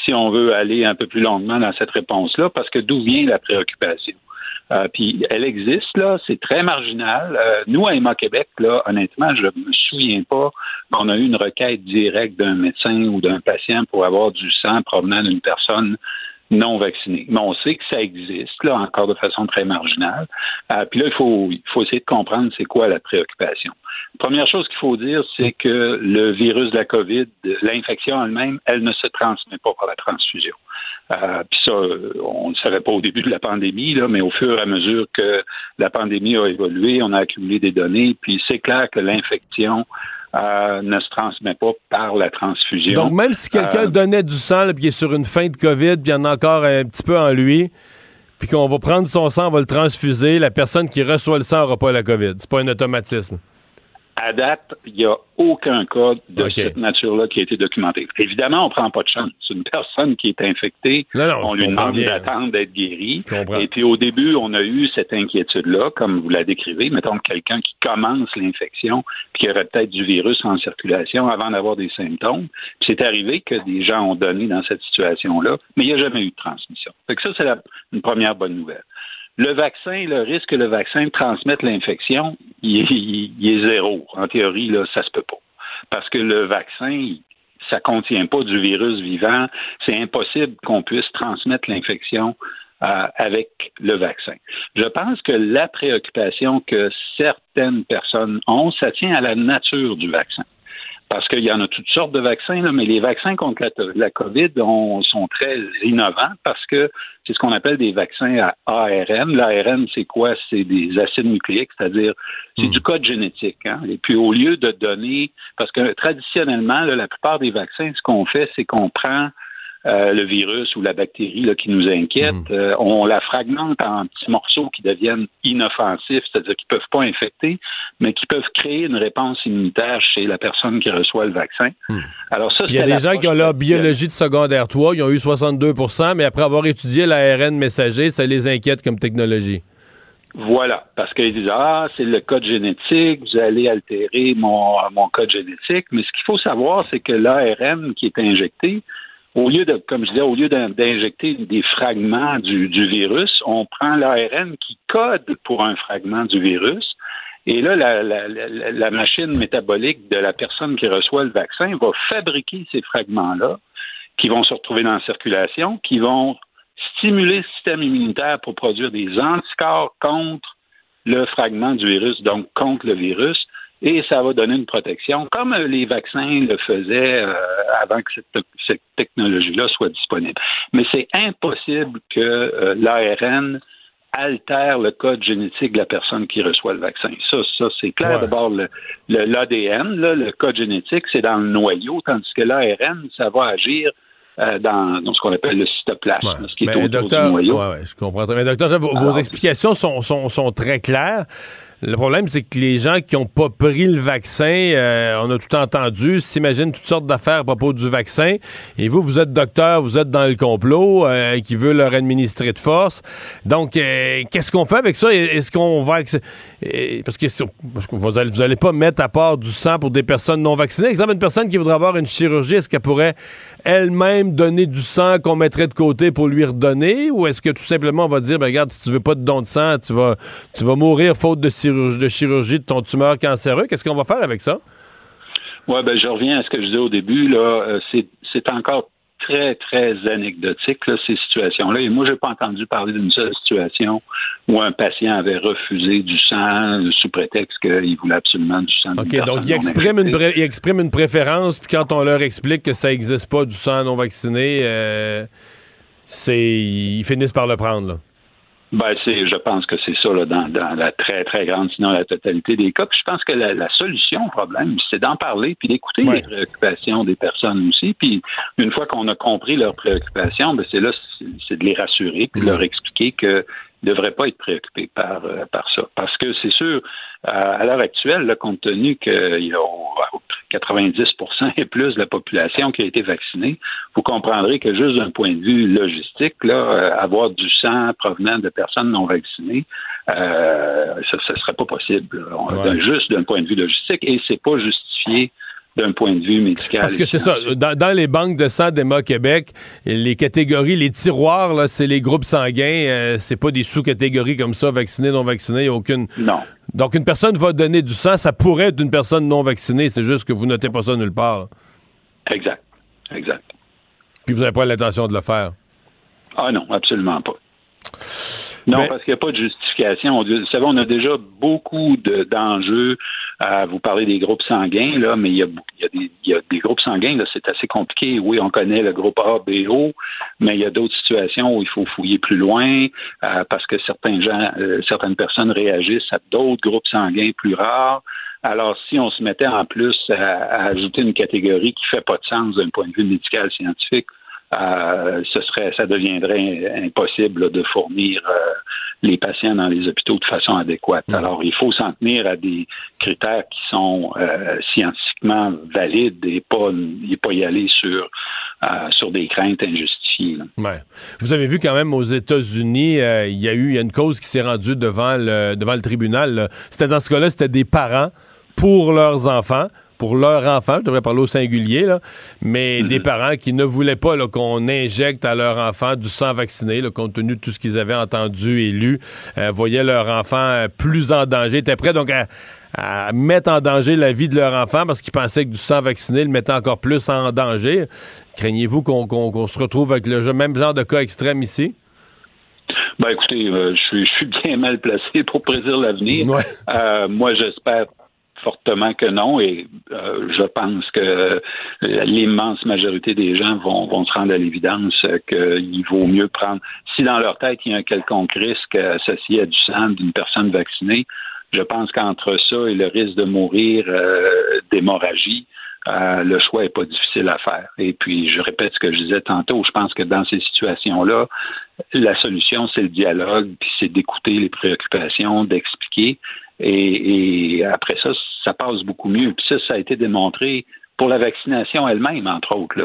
[0.04, 3.26] si on veut aller un peu plus longuement dans cette réponse-là, parce que d'où vient
[3.26, 4.14] la préoccupation?
[4.72, 7.36] Euh, puis elle existe, là, c'est très marginal.
[7.36, 10.50] Euh, nous, à Emma Québec, là, honnêtement, je me souviens pas
[10.92, 14.82] qu'on a eu une requête directe d'un médecin ou d'un patient pour avoir du sang
[14.82, 15.96] provenant d'une personne
[16.50, 17.26] non vaccinée.
[17.28, 20.26] Mais on sait que ça existe, là, encore de façon très marginale.
[20.72, 23.72] Euh, puis là, il faut, il faut essayer de comprendre c'est quoi la préoccupation.
[24.18, 27.26] Première chose qu'il faut dire, c'est que le virus de la COVID,
[27.62, 30.54] l'infection elle-même, elle ne se transmet pas par la transfusion.
[31.12, 34.20] Euh, puis ça, on ne le savait pas au début de la pandémie, là, mais
[34.20, 35.42] au fur et à mesure que
[35.78, 39.86] la pandémie a évolué, on a accumulé des données, puis c'est clair que l'infection
[40.34, 42.94] euh, ne se transmet pas par la transfusion.
[42.94, 45.56] Donc, même si quelqu'un euh, donnait du sang, puis il est sur une fin de
[45.56, 47.70] COVID, puis il y en a encore un petit peu en lui,
[48.38, 51.44] puis qu'on va prendre son sang, on va le transfuser, la personne qui reçoit le
[51.44, 52.34] sang n'aura pas la COVID.
[52.38, 53.38] C'est pas un automatisme
[54.22, 58.06] à date, il n'y a aucun cas de cette nature-là qui a été documenté.
[58.18, 59.30] Évidemment, on ne prend pas de chance.
[59.48, 63.24] Une personne qui est infectée, on lui demande d'attendre d'être guérie.
[63.58, 67.60] Et puis au début, on a eu cette inquiétude-là, comme vous la décrivez, mettons quelqu'un
[67.60, 69.02] qui commence l'infection,
[69.32, 72.48] puis qui aurait peut-être du virus en circulation avant d'avoir des symptômes.
[72.80, 75.98] Puis c'est arrivé que des gens ont donné dans cette situation-là, mais il n'y a
[75.98, 76.92] jamais eu de transmission.
[77.06, 77.48] Fait que ça, c'est
[77.92, 78.84] une première bonne nouvelle.
[79.36, 84.06] Le vaccin, le risque que le vaccin transmette l'infection, il, est zéro.
[84.12, 85.38] En théorie, là, ça se peut pas.
[85.90, 87.14] Parce que le vaccin,
[87.70, 89.46] ça contient pas du virus vivant.
[89.86, 92.36] C'est impossible qu'on puisse transmettre l'infection
[92.82, 93.48] euh, avec
[93.80, 94.34] le vaccin.
[94.74, 100.08] Je pense que la préoccupation que certaines personnes ont, ça tient à la nature du
[100.08, 100.44] vaccin
[101.10, 103.64] parce qu'il y en a toutes sortes de vaccins, mais les vaccins contre
[103.96, 106.88] la, COVID sont très innovants parce que
[107.26, 109.34] c'est ce qu'on appelle des vaccins à ARN.
[109.34, 110.36] L'ARN, c'est quoi?
[110.48, 112.14] C'est des acides nucléiques, c'est-à-dire
[112.56, 112.70] c'est hmm.
[112.70, 113.58] du code génétique.
[113.64, 113.80] Hein?
[113.88, 118.24] Et puis au lieu de donner, parce que traditionnellement, la plupart des vaccins, ce qu'on
[118.24, 119.30] fait, c'est qu'on prend
[119.86, 122.52] euh, le virus ou la bactérie là, qui nous inquiète, hmm.
[122.52, 127.00] euh, on la fragmente en petits morceaux qui deviennent inoffensifs, c'est-à-dire qui ne peuvent pas
[127.00, 127.58] infecter,
[127.98, 131.70] mais qui peuvent créer une réponse immunitaire chez la personne qui reçoit le vaccin.
[131.88, 132.00] Hmm.
[132.30, 135.02] Alors ça, Il y a des gens qui ont la biologie de secondaire 3, ils
[135.02, 139.62] ont eu 62% mais après avoir étudié l'ARN messager, ça les inquiète comme technologie.
[140.34, 145.30] Voilà, parce qu'ils disent ah c'est le code génétique, vous allez altérer mon, mon code
[145.30, 148.82] génétique, mais ce qu'il faut savoir c'est que l'ARN qui est injecté,
[149.34, 153.96] au lieu de, comme je disais, au lieu d'injecter des fragments du, virus, on prend
[153.96, 156.96] l'ARN qui code pour un fragment du virus.
[157.46, 162.66] Et là, la, la, machine métabolique de la personne qui reçoit le vaccin va fabriquer
[162.70, 163.58] ces fragments-là
[164.18, 166.36] qui vont se retrouver dans la circulation, qui vont
[166.96, 170.56] stimuler le système immunitaire pour produire des anticorps contre
[171.06, 173.46] le fragment du virus, donc contre le virus
[173.82, 177.32] et ça va donner une protection, comme euh, les vaccins le faisaient euh,
[177.82, 178.12] avant que
[178.66, 180.34] cette, technologie-là soit disponible.
[180.74, 183.60] Mais c'est impossible que euh, l'ARN
[184.12, 187.10] altère le code génétique de la personne qui reçoit le vaccin.
[187.30, 188.20] Ça, ça c'est clair.
[188.20, 188.50] D'abord,
[189.08, 193.90] l'ADN, le, le, code génétique, c'est dans le noyau, tandis que l'ARN, ça va agir
[194.36, 197.84] dans, ce qu'on appelle le cytoplasme, ce qui est autour docteur, du noyau.
[197.84, 198.26] je comprends.
[198.28, 201.26] Mais docteur, vos, explications sont, sont, sont, très claires.
[201.82, 205.38] Le problème, c'est que les gens qui n'ont pas pris le vaccin, euh, on a
[205.38, 208.36] tout entendu, s'imaginent toutes sortes d'affaires à propos du vaccin.
[208.76, 212.52] Et vous, vous êtes docteur, vous êtes dans le complot euh, qui veut leur administrer
[212.52, 213.00] de force.
[213.46, 215.14] Donc, euh, qu'est-ce qu'on fait avec ça?
[215.14, 216.00] Est-ce qu'on va...
[216.02, 220.42] Parce que, vous, allez, vous allez pas mettre à part du sang pour des personnes
[220.42, 220.88] non vaccinées.
[220.88, 223.14] Exemple, une personne qui voudrait avoir une chirurgie, est-ce qu'elle pourrait
[223.64, 227.10] elle-même donner du sang qu'on mettrait de côté pour lui redonner?
[227.10, 229.24] Ou est-ce que tout simplement on va dire, ben, regarde, si tu veux pas de
[229.24, 230.16] don de sang, tu vas,
[230.52, 233.66] tu vas mourir faute de chirurgie de chirurgie de ton tumeur cancéreux.
[233.68, 234.58] Qu'est-ce qu'on va faire avec ça?
[235.68, 237.28] Oui, ben, je reviens à ce que je disais au début.
[237.28, 237.80] Là, euh,
[238.32, 241.80] c'est encore très, très anecdotique, ces situations-là.
[241.80, 244.02] Et moi, je n'ai pas entendu parler d'une seule situation
[244.48, 248.92] où un patient avait refusé du sang sous prétexte qu'il voulait absolument du sang.
[248.96, 252.72] OK, donc il exprime, une il exprime une préférence, puis quand on leur explique que
[252.72, 255.26] ça n'existe pas du sang non vacciné, euh,
[256.06, 257.88] c'est ils finissent par le prendre.
[257.88, 257.94] Là.
[258.72, 261.90] Ben, c'est, je pense que c'est ça là, dans, dans, la très, très grande, sinon
[261.90, 262.86] la totalité des cas.
[262.86, 267.02] Puis je pense que la, solution au problème, c'est d'en parler, puis d'écouter les préoccupations
[267.02, 267.94] des personnes aussi.
[267.94, 268.22] Puis
[268.58, 270.92] une fois qu'on a compris leurs préoccupations, ben c'est là,
[271.48, 273.44] c'est de les rassurer, puis de leur expliquer que
[273.82, 275.88] ne devraient pas être préoccupés par, euh, par ça.
[275.94, 276.82] Parce que c'est sûr,
[277.24, 279.58] à l'heure actuelle, compte tenu qu'il y a
[280.50, 283.58] 90% et plus de la population qui a été vaccinée,
[283.94, 288.38] vous comprendrez que juste d'un point de vue logistique, là, euh, avoir du sang provenant
[288.38, 289.64] de personnes non vaccinées,
[290.08, 292.24] euh, ça ne serait pas possible.
[292.80, 295.30] Juste d'un point de vue logistique, et c'est pas justifié
[295.80, 296.80] d'un point de vue médical.
[296.80, 299.52] Parce que c'est ça, dans, les banques de sang d'EMA Québec,
[299.84, 304.54] les catégories, les tiroirs, là, c'est les groupes sanguins, euh, c'est pas des sous-catégories comme
[304.54, 306.06] ça, vaccinés, non vaccinés, aucune.
[306.18, 306.40] Non.
[306.74, 310.04] Donc une personne va donner du sang, ça pourrait être une personne non vaccinée, c'est
[310.04, 311.48] juste que vous notez pas ça nulle part.
[312.30, 312.62] Exact,
[313.14, 313.44] exact.
[314.26, 315.52] Puis vous n'avez pas l'intention de le faire.
[316.36, 317.34] Ah non, absolument pas.
[318.66, 320.22] Non, parce qu'il n'y a pas de justification.
[320.22, 321.96] Vous savez, on a déjà beaucoup
[322.30, 322.96] d'enjeux.
[323.38, 327.24] à vous parler des groupes sanguins, là, mais il y a, des, groupes sanguins, là,
[327.32, 328.18] c'est assez compliqué.
[328.18, 329.92] Oui, on connaît le groupe A, B, O,
[330.40, 332.86] mais il y a d'autres situations où il faut fouiller plus loin
[333.24, 338.02] euh, parce que certains gens, euh, certaines personnes réagissent à d'autres groupes sanguins plus rares.
[338.42, 342.24] Alors, si on se mettait en plus à, ajouter une catégorie qui fait pas de
[342.24, 344.06] sens d'un point de vue médical scientifique,
[344.52, 348.34] euh, ce serait, ça deviendrait impossible de fournir euh,
[349.02, 351.06] les patients dans les hôpitaux de façon adéquate.
[351.06, 351.14] Mm.
[351.14, 352.66] Alors, il faut s'en tenir à des
[352.98, 356.70] critères qui sont euh, scientifiquement valides et pas,
[357.10, 358.08] et pas y aller sur,
[358.90, 360.38] sur des craintes injustifiées.
[360.58, 360.80] Ouais.
[361.20, 364.18] Vous avez vu quand même aux États-Unis, il y a eu y a une cause
[364.18, 366.48] qui s'est rendue devant le, devant le tribunal.
[366.70, 368.10] C'était dans ce cas-là, c'était des parents
[368.56, 369.68] pour leurs enfants
[370.00, 372.00] pour leur enfant, je devrais parler au singulier, là,
[372.40, 372.88] mais mhm.
[372.88, 376.90] des parents qui ne voulaient pas qu'on injecte à leur enfant du sang vacciné, là,
[376.90, 378.98] compte tenu de tout ce qu'ils avaient entendu et lu,
[379.36, 383.94] euh, voyaient leur enfant euh, plus en danger, étaient prêts donc à, mettre en danger
[383.94, 386.78] la vie de leur enfant parce qu'ils pensaient que du sang vacciné le mettait encore
[386.78, 387.84] plus en danger.
[388.38, 391.74] Craignez-vous qu'on se retrouve avec le même genre de cas extrême ici?
[393.00, 396.26] Ben écoutez, euh, je, suis, bien mal placé pour prédire l'avenir.
[396.26, 397.86] moi, j'espère
[398.42, 401.42] fortement que non et euh, je pense que
[401.82, 404.94] l'immense majorité des gens vont, vont se rendre à l'évidence
[405.28, 406.60] qu'il vaut mieux prendre,
[406.94, 410.12] si dans leur tête il y a un quelconque risque associé à du sang d'une
[410.12, 411.06] personne vaccinée,
[411.52, 415.46] je pense qu'entre ça et le risque de mourir euh, d'hémorragie,
[415.88, 417.68] euh, le choix n'est pas difficile à faire.
[417.78, 421.26] Et puis, je répète ce que je disais tantôt, je pense que dans ces situations-là,
[421.94, 426.18] la solution, c'est le dialogue, puis c'est d'écouter les préoccupations, d'expliquer.
[426.60, 428.10] Et, après ça,
[428.44, 429.32] ça passe beaucoup mieux.
[429.32, 430.64] Puis ça, ça a été démontré
[430.96, 432.76] pour la vaccination elle-même, entre autres.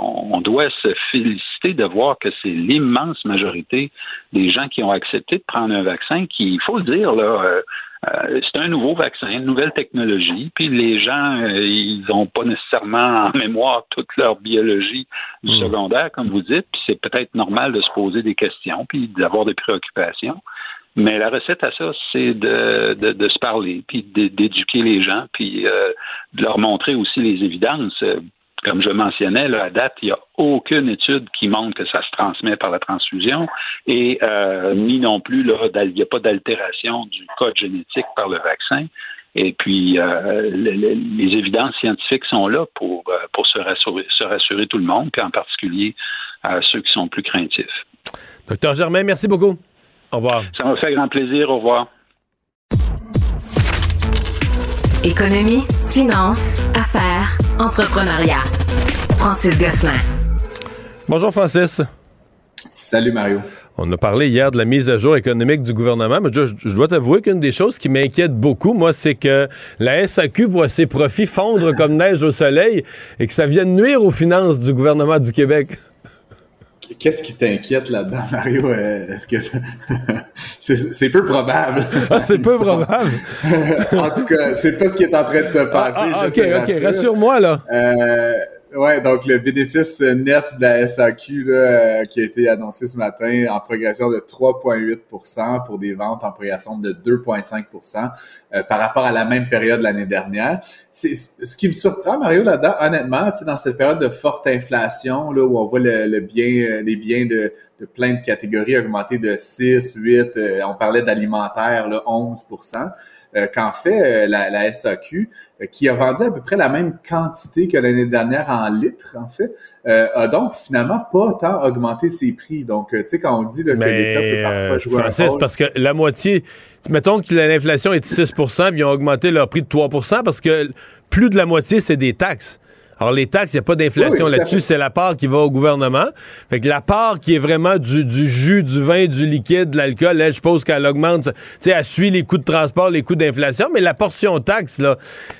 [0.00, 3.90] On, doit se féliciter de voir que c'est l'immense majorité
[4.32, 7.42] des gens qui ont accepté de prendre un vaccin qui, il faut le dire, là,
[7.44, 7.62] euh,
[8.06, 12.44] euh, c'est un nouveau vaccin, une nouvelle technologie, puis les gens, euh, ils n'ont pas
[12.44, 15.06] nécessairement en mémoire toute leur biologie
[15.42, 15.56] du mmh.
[15.56, 19.44] secondaire, comme vous dites, puis c'est peut-être normal de se poser des questions, puis d'avoir
[19.44, 20.40] des préoccupations.
[20.96, 25.66] Mais la recette à ça, c'est de, de, se parler, puis d'éduquer les gens, puis
[25.66, 25.92] euh,
[26.34, 28.02] de leur montrer aussi les évidences.
[28.64, 32.02] Comme je mentionnais, là, à date, il n'y a aucune étude qui montre que ça
[32.02, 33.46] se transmet par la transfusion
[33.86, 38.38] et euh, ni non plus, il n'y a pas d'altération du code génétique par le
[38.38, 38.86] vaccin.
[39.36, 44.78] Et puis, euh, les, évidences scientifiques sont là pour, pour se, rassurer, se rassurer tout
[44.78, 45.94] le monde, puis en particulier
[46.62, 47.86] ceux qui sont plus craintifs.
[48.48, 49.56] Docteur Germain, merci beaucoup.
[50.12, 50.44] Au revoir.
[50.56, 51.50] Ça m'a fait grand plaisir.
[51.50, 51.88] Au revoir.
[55.04, 58.42] Économie, finance, affaires, entrepreneuriat.
[59.18, 59.98] Francis Gosselin.
[61.08, 61.82] Bonjour Francis.
[62.68, 63.40] Salut Mario.
[63.76, 66.88] On a parlé hier de la mise à jour économique du gouvernement, mais je, dois
[66.88, 69.46] t'avouer qu'une des choses qui m'inquiète beaucoup, moi, c'est que
[69.78, 72.82] la SAQ voit ses profits fondre comme neige au soleil
[73.20, 75.78] et que ça vienne nuire aux finances du gouvernement du Québec.
[76.98, 78.68] Qu'est-ce qui t'inquiète là-dedans, Mario?
[78.68, 79.36] Euh, est-ce que
[80.92, 81.86] c'est peu probable?
[82.10, 83.10] Ah, c'est peu probable.
[83.92, 86.12] en tout cas, c'est pas ce qui est en train de se passer.
[86.14, 87.60] Ah, ok, ok, rassure-moi là.
[87.72, 88.34] Euh,
[88.74, 93.46] oui, donc le bénéfice net de la SAQ euh, qui a été annoncé ce matin
[93.50, 98.10] en progression de 3,8% pour des ventes en progression de 2,5%
[98.54, 100.60] euh, par rapport à la même période l'année dernière.
[100.92, 105.44] C'est ce qui me surprend, Mario, là-dedans, honnêtement, dans cette période de forte inflation, là,
[105.44, 109.36] où on voit le, bien, euh, les biens de, de, plein de catégories augmenter de
[109.38, 112.86] 6, 8, on parlait d'alimentaire, 11 euh,
[113.54, 117.68] qu'en fait euh, la, SAQ, euh, qui a vendu à peu près la même quantité
[117.68, 119.52] que l'année dernière en litres, en fait,
[119.84, 122.64] a donc finalement pas tant augmenté ses prix.
[122.64, 125.38] Donc, tu sais, quand on dit que l'État peut parfois jouer un rôle...
[125.38, 126.44] parce que la moitié...
[126.88, 130.40] Mettons que l'inflation est de 6% puis ils ont augmenté leur prix de 3% parce
[130.40, 130.70] que
[131.10, 132.60] plus de la moitié, c'est des taxes.
[133.00, 135.50] Alors, les taxes, il n'y a pas d'inflation là-dessus, c'est la part qui va au
[135.50, 136.06] gouvernement.
[136.50, 140.20] Fait que la part qui est vraiment du, jus, du vin, du liquide, de l'alcool,
[140.20, 143.14] elle, je suppose qu'elle augmente, tu sais, elle suit les coûts de transport, les coûts
[143.14, 144.96] d'inflation, mais la portion taxe, là,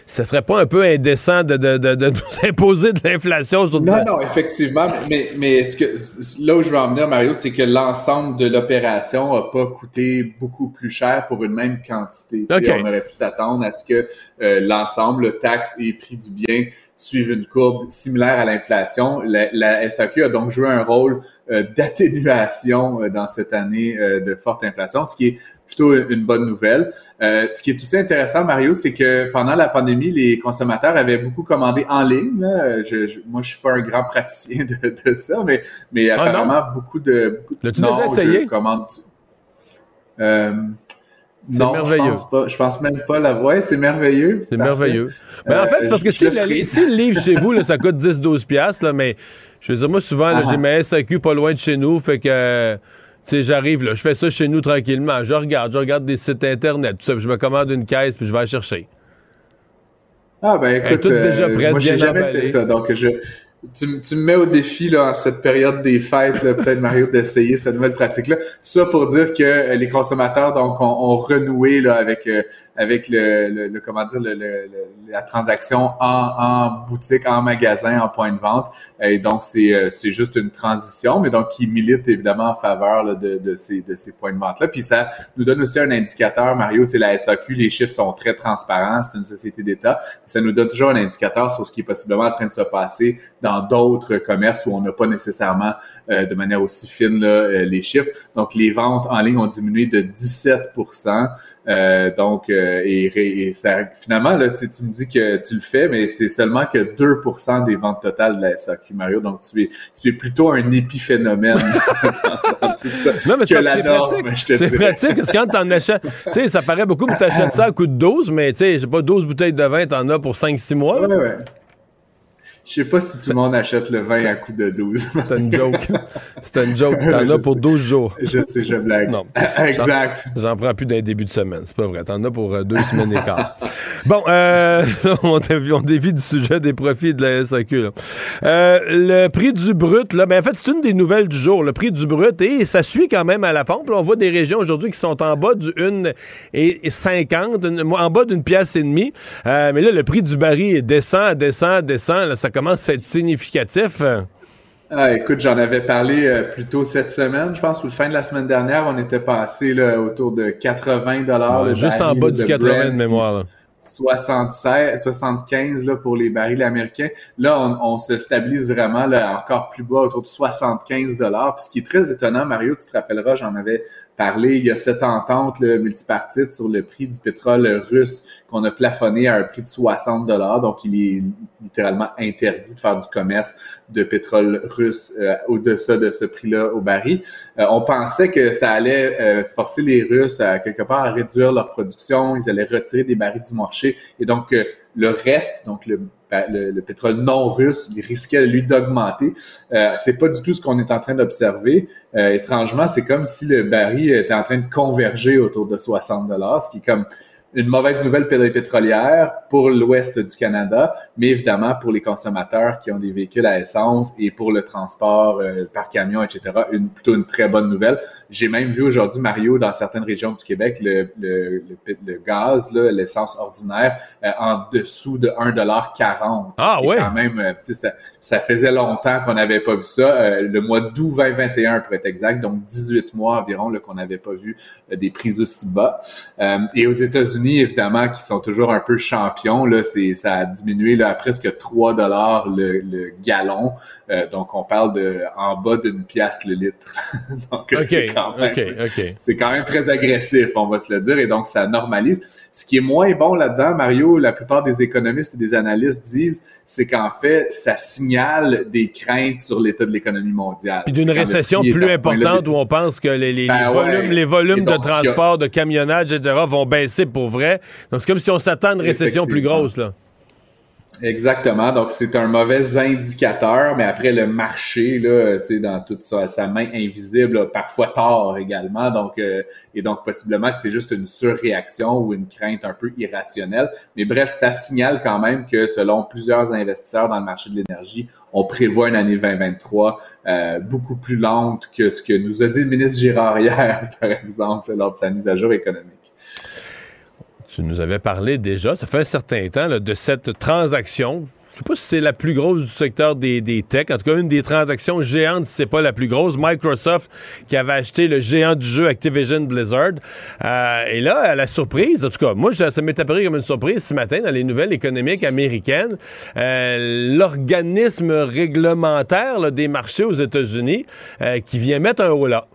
[0.06, 1.56] ce serait pas un peu indécent de,
[2.10, 6.70] nous imposer de l'inflation sur Non, non, effectivement, mais, mais ce que, là où je
[6.70, 11.26] veux en venir, Mario, c'est que l'ensemble de l'opération n'a pas coûté beaucoup plus cher
[11.26, 12.46] pour une même quantité.
[12.50, 14.08] On aurait pu s'attendre à ce que
[14.42, 16.66] euh, l'ensemble, le taxe et prix du bien
[16.98, 19.22] suivent une courbe similaire à l'inflation.
[19.22, 24.34] La, SAQ a donc joué un rôle euh, d'atténuation euh, dans cette année euh, de
[24.34, 26.92] forte inflation, ce qui est plutôt une bonne nouvelle.
[27.20, 31.42] ce qui est aussi intéressant, Mario, c'est que pendant la pandémie, les consommateurs avaient beaucoup
[31.44, 32.40] commandé en ligne.
[32.40, 32.82] Là.
[32.82, 36.22] Je, je, moi, je suis pas un grand praticien de, de ça, mais, mais ah,
[36.22, 37.40] apparemment, beaucoup de...
[37.62, 38.42] L'as-tu déjà essayé?
[38.42, 38.86] Je commande...
[41.48, 42.04] Non, merveilleux.
[42.04, 42.48] je pense pas.
[42.48, 43.60] Je pense même pas la voix.
[43.60, 44.46] C'est merveilleux.
[44.48, 45.10] C'est merveilleux.
[45.46, 47.96] Mais ben, en fait, c'est parce que si, le, livre chez vous, là, ça coûte
[47.96, 49.16] 10-12 piastres, là, mais
[49.60, 50.58] je veux dire, moi, souvent, j'ai ah.
[50.58, 52.78] ma SAQ pas loin de chez nous, fait que,
[53.32, 55.24] j'arrive, là, je fais ça chez nous tranquillement.
[55.24, 58.26] Je regarde, je regarde des sites Internet, tout ça, je me commande une caisse, puis
[58.26, 58.88] je vais la chercher.
[60.40, 63.08] Ah, ben écoute, déjà euh, moi, j'ai jamais fait ça, donc je,
[63.74, 67.74] tu, me mets au défi là, en cette période des fêtes, peut-être Mario, d'essayer cette
[67.74, 68.36] nouvelle pratique-là.
[68.62, 72.42] Ça pour dire que euh, les consommateurs donc ont, renoué là, avec euh,
[72.76, 74.68] avec le, le, comment dire le,
[75.08, 78.70] la transaction en, en, boutique, en magasin, en point de vente.
[79.00, 83.02] Et donc c'est euh, c'est juste une transition, mais donc qui milite évidemment en faveur
[83.02, 84.68] là, de, de ces de ces points de vente-là.
[84.68, 86.84] Puis ça nous donne aussi un indicateur, Mario.
[86.84, 89.02] Tu sais, la SAQ, les chiffres sont très transparents.
[89.02, 89.98] C'est une société d'État.
[90.26, 92.62] Ça nous donne toujours un indicateur sur ce qui est possiblement en train de se
[92.62, 95.74] passer dans d'autres commerces où on n'a pas nécessairement
[96.10, 98.10] euh, de manière aussi fine là, euh, les chiffres.
[98.36, 100.70] Donc, les ventes en ligne ont diminué de 17
[101.68, 106.28] euh, donc, et, ça, finalement, là, tu, me dis que tu le fais, mais c'est
[106.28, 109.20] seulement que 2% des ventes totales de la SAQ, Mario.
[109.20, 111.58] Donc, tu es, tu es plutôt un épiphénomène
[112.62, 113.10] dans, tout ça.
[113.28, 114.56] Non, mais c'est pratique.
[114.56, 117.64] C'est pratique, parce que quand t'en achètes, tu sais, ça paraît beaucoup, mais t'achètes ça
[117.64, 120.08] à coût de 12, mais tu sais, je sais pas, 12 bouteilles de vin, t'en
[120.08, 121.06] as pour 5-6 mois.
[121.06, 121.36] Ouais, ouais.
[122.68, 125.00] Je sais pas si tout le monde achète le vin à coup de 12.
[125.28, 125.88] C'est une joke.
[126.42, 126.98] C'est une joke.
[126.98, 128.14] T'en as pour 12 jours.
[128.20, 129.08] Je sais, je blague.
[129.08, 129.24] Non.
[129.58, 130.26] exact.
[130.36, 131.62] J'en prends plus d'un début de semaine.
[131.64, 132.04] C'est pas vrai.
[132.04, 133.56] T'en as pour euh, deux semaines et quart.
[134.06, 134.84] Bon, euh,
[135.22, 135.40] on,
[135.72, 137.88] on dévie du sujet des profits de la SAQ.
[138.44, 141.62] Euh, le prix du brut, là, ben, en fait, c'est une des nouvelles du jour.
[141.62, 143.90] Le prix du brut, et ça suit quand même à la pompe.
[143.92, 148.76] on voit des régions aujourd'hui qui sont en bas du 1,50, en bas d'une pièce
[148.76, 149.12] et demie.
[149.46, 152.28] Euh, mais là, le prix du baril descend, descend, descend.
[152.28, 154.02] Là, ça commence à être significatif.
[154.90, 158.08] Ah, écoute, j'en avais parlé euh, plus tôt cette semaine, je pense, ou le fin
[158.08, 161.72] de la semaine dernière, on était passé là, autour de 80 dollars.
[161.76, 163.44] juste en bas du 80 de mémoire.
[163.80, 167.10] 76, 75 là, pour les barils américains.
[167.38, 171.60] Là, on, se stabilise vraiment là, encore plus bas, autour de 75 dollars.
[171.60, 173.84] ce qui est très étonnant, Mario, tu te rappelleras, j'en avais
[174.18, 178.72] parlé, il y a cette entente multipartite sur le prix du pétrole russe qu'on a
[178.72, 180.60] plafonné à un prix de 60 dollars.
[180.60, 181.22] Donc, il est
[181.62, 183.54] littéralement interdit de faire du commerce
[183.88, 187.22] de pétrole russe euh, au-dessus de ce prix-là au baril.
[187.58, 191.52] Euh, on pensait que ça allait euh, forcer les Russes à quelque part à réduire
[191.52, 194.54] leur production, ils allaient retirer des barils du marché et donc
[194.96, 199.32] le reste, donc le, le, pétrole non russe, risquait lui d'augmenter.
[199.72, 201.88] Euh, c'est pas du tout ce qu'on est en train d'observer.
[202.14, 206.62] étrangement, c'est comme si le baril était en train de converger autour de 60 dollars,
[206.62, 207.04] ce qui est comme
[207.54, 212.98] une mauvaise nouvelle pétrolière pour l'ouest du Canada, mais évidemment pour les consommateurs qui ont
[212.98, 217.24] des véhicules à essence et pour le transport euh, par camion, etc., une, plutôt une
[217.24, 217.98] très bonne nouvelle.
[218.28, 223.38] J'ai même vu aujourd'hui, Mario, dans certaines régions du Québec, le, le, le, gaz, l'essence
[223.38, 226.98] ordinaire, euh, en dessous de 1,40 Ah ouais?
[226.98, 230.40] Quand même, euh, ça, ça faisait longtemps qu'on n'avait pas vu ça.
[230.40, 234.56] le mois d'août 2021, pour être exact, donc 18 mois environ qu'on n'avait pas vu
[234.94, 236.00] des prix aussi bas.
[236.74, 240.96] et aux États-Unis, évidemment, qui sont toujours un peu champions, là, c'est, ça a diminué
[240.96, 243.72] là, à presque 3 dollars le, le, gallon.
[244.10, 246.94] Euh, donc, on parle de en bas d'une pièce le litre.
[247.50, 248.84] donc, c'est, quand même,
[249.18, 251.18] c'est quand même très agressif, on va se le dire.
[251.18, 252.48] Et donc, ça normalise.
[252.52, 256.42] Ce qui est moins bon là-dedans, Mario, la plupart des économistes et des analystes disent,
[256.70, 260.82] c'est qu'en fait, ça signale des craintes sur l'état de l'économie mondiale.
[260.84, 264.64] Puis d'une récession plus importante où on pense que les, les, ben volumes, les volumes
[264.66, 267.62] de transport, de camionnage, etc., vont baisser pour vrai.
[267.90, 269.94] Donc, c'est comme si on s'attend à une récession plus grosse, là.
[271.02, 271.72] Exactement.
[271.72, 276.28] Donc, c'est un mauvais indicateur, mais après, le marché, là, tu sais, dans toute sa,
[276.28, 278.90] sa main invisible, parfois tard également.
[278.90, 279.42] Donc, euh,
[279.74, 283.70] et donc, possiblement que c'est juste une surréaction ou une crainte un peu irrationnelle.
[283.96, 288.08] Mais bref, ça signale quand même que selon plusieurs investisseurs dans le marché de l'énergie,
[288.32, 292.60] on prévoit une année 2023 euh, beaucoup plus lente que ce que nous a dit
[292.60, 295.97] le ministre Girard hier, par exemple, lors de sa mise à jour économique
[297.58, 301.26] tu nous avais parlé déjà, ça fait un certain temps, de cette transaction.
[301.50, 303.90] Je sais pas si c'est la plus grosse du secteur des, des techs.
[303.90, 306.36] En tout cas, une des transactions géantes, si c'est pas la plus grosse.
[306.38, 307.10] Microsoft
[307.48, 309.94] qui avait acheté le géant du jeu Activision Blizzard.
[310.44, 313.42] Euh, et là, à la surprise, en tout cas, moi, ça m'est apparu comme une
[313.42, 315.98] surprise ce matin dans les nouvelles économiques américaines.
[316.36, 320.86] Euh, l'organisme réglementaire des marchés aux États-Unis
[321.22, 322.46] euh, qui vient mettre un haut là.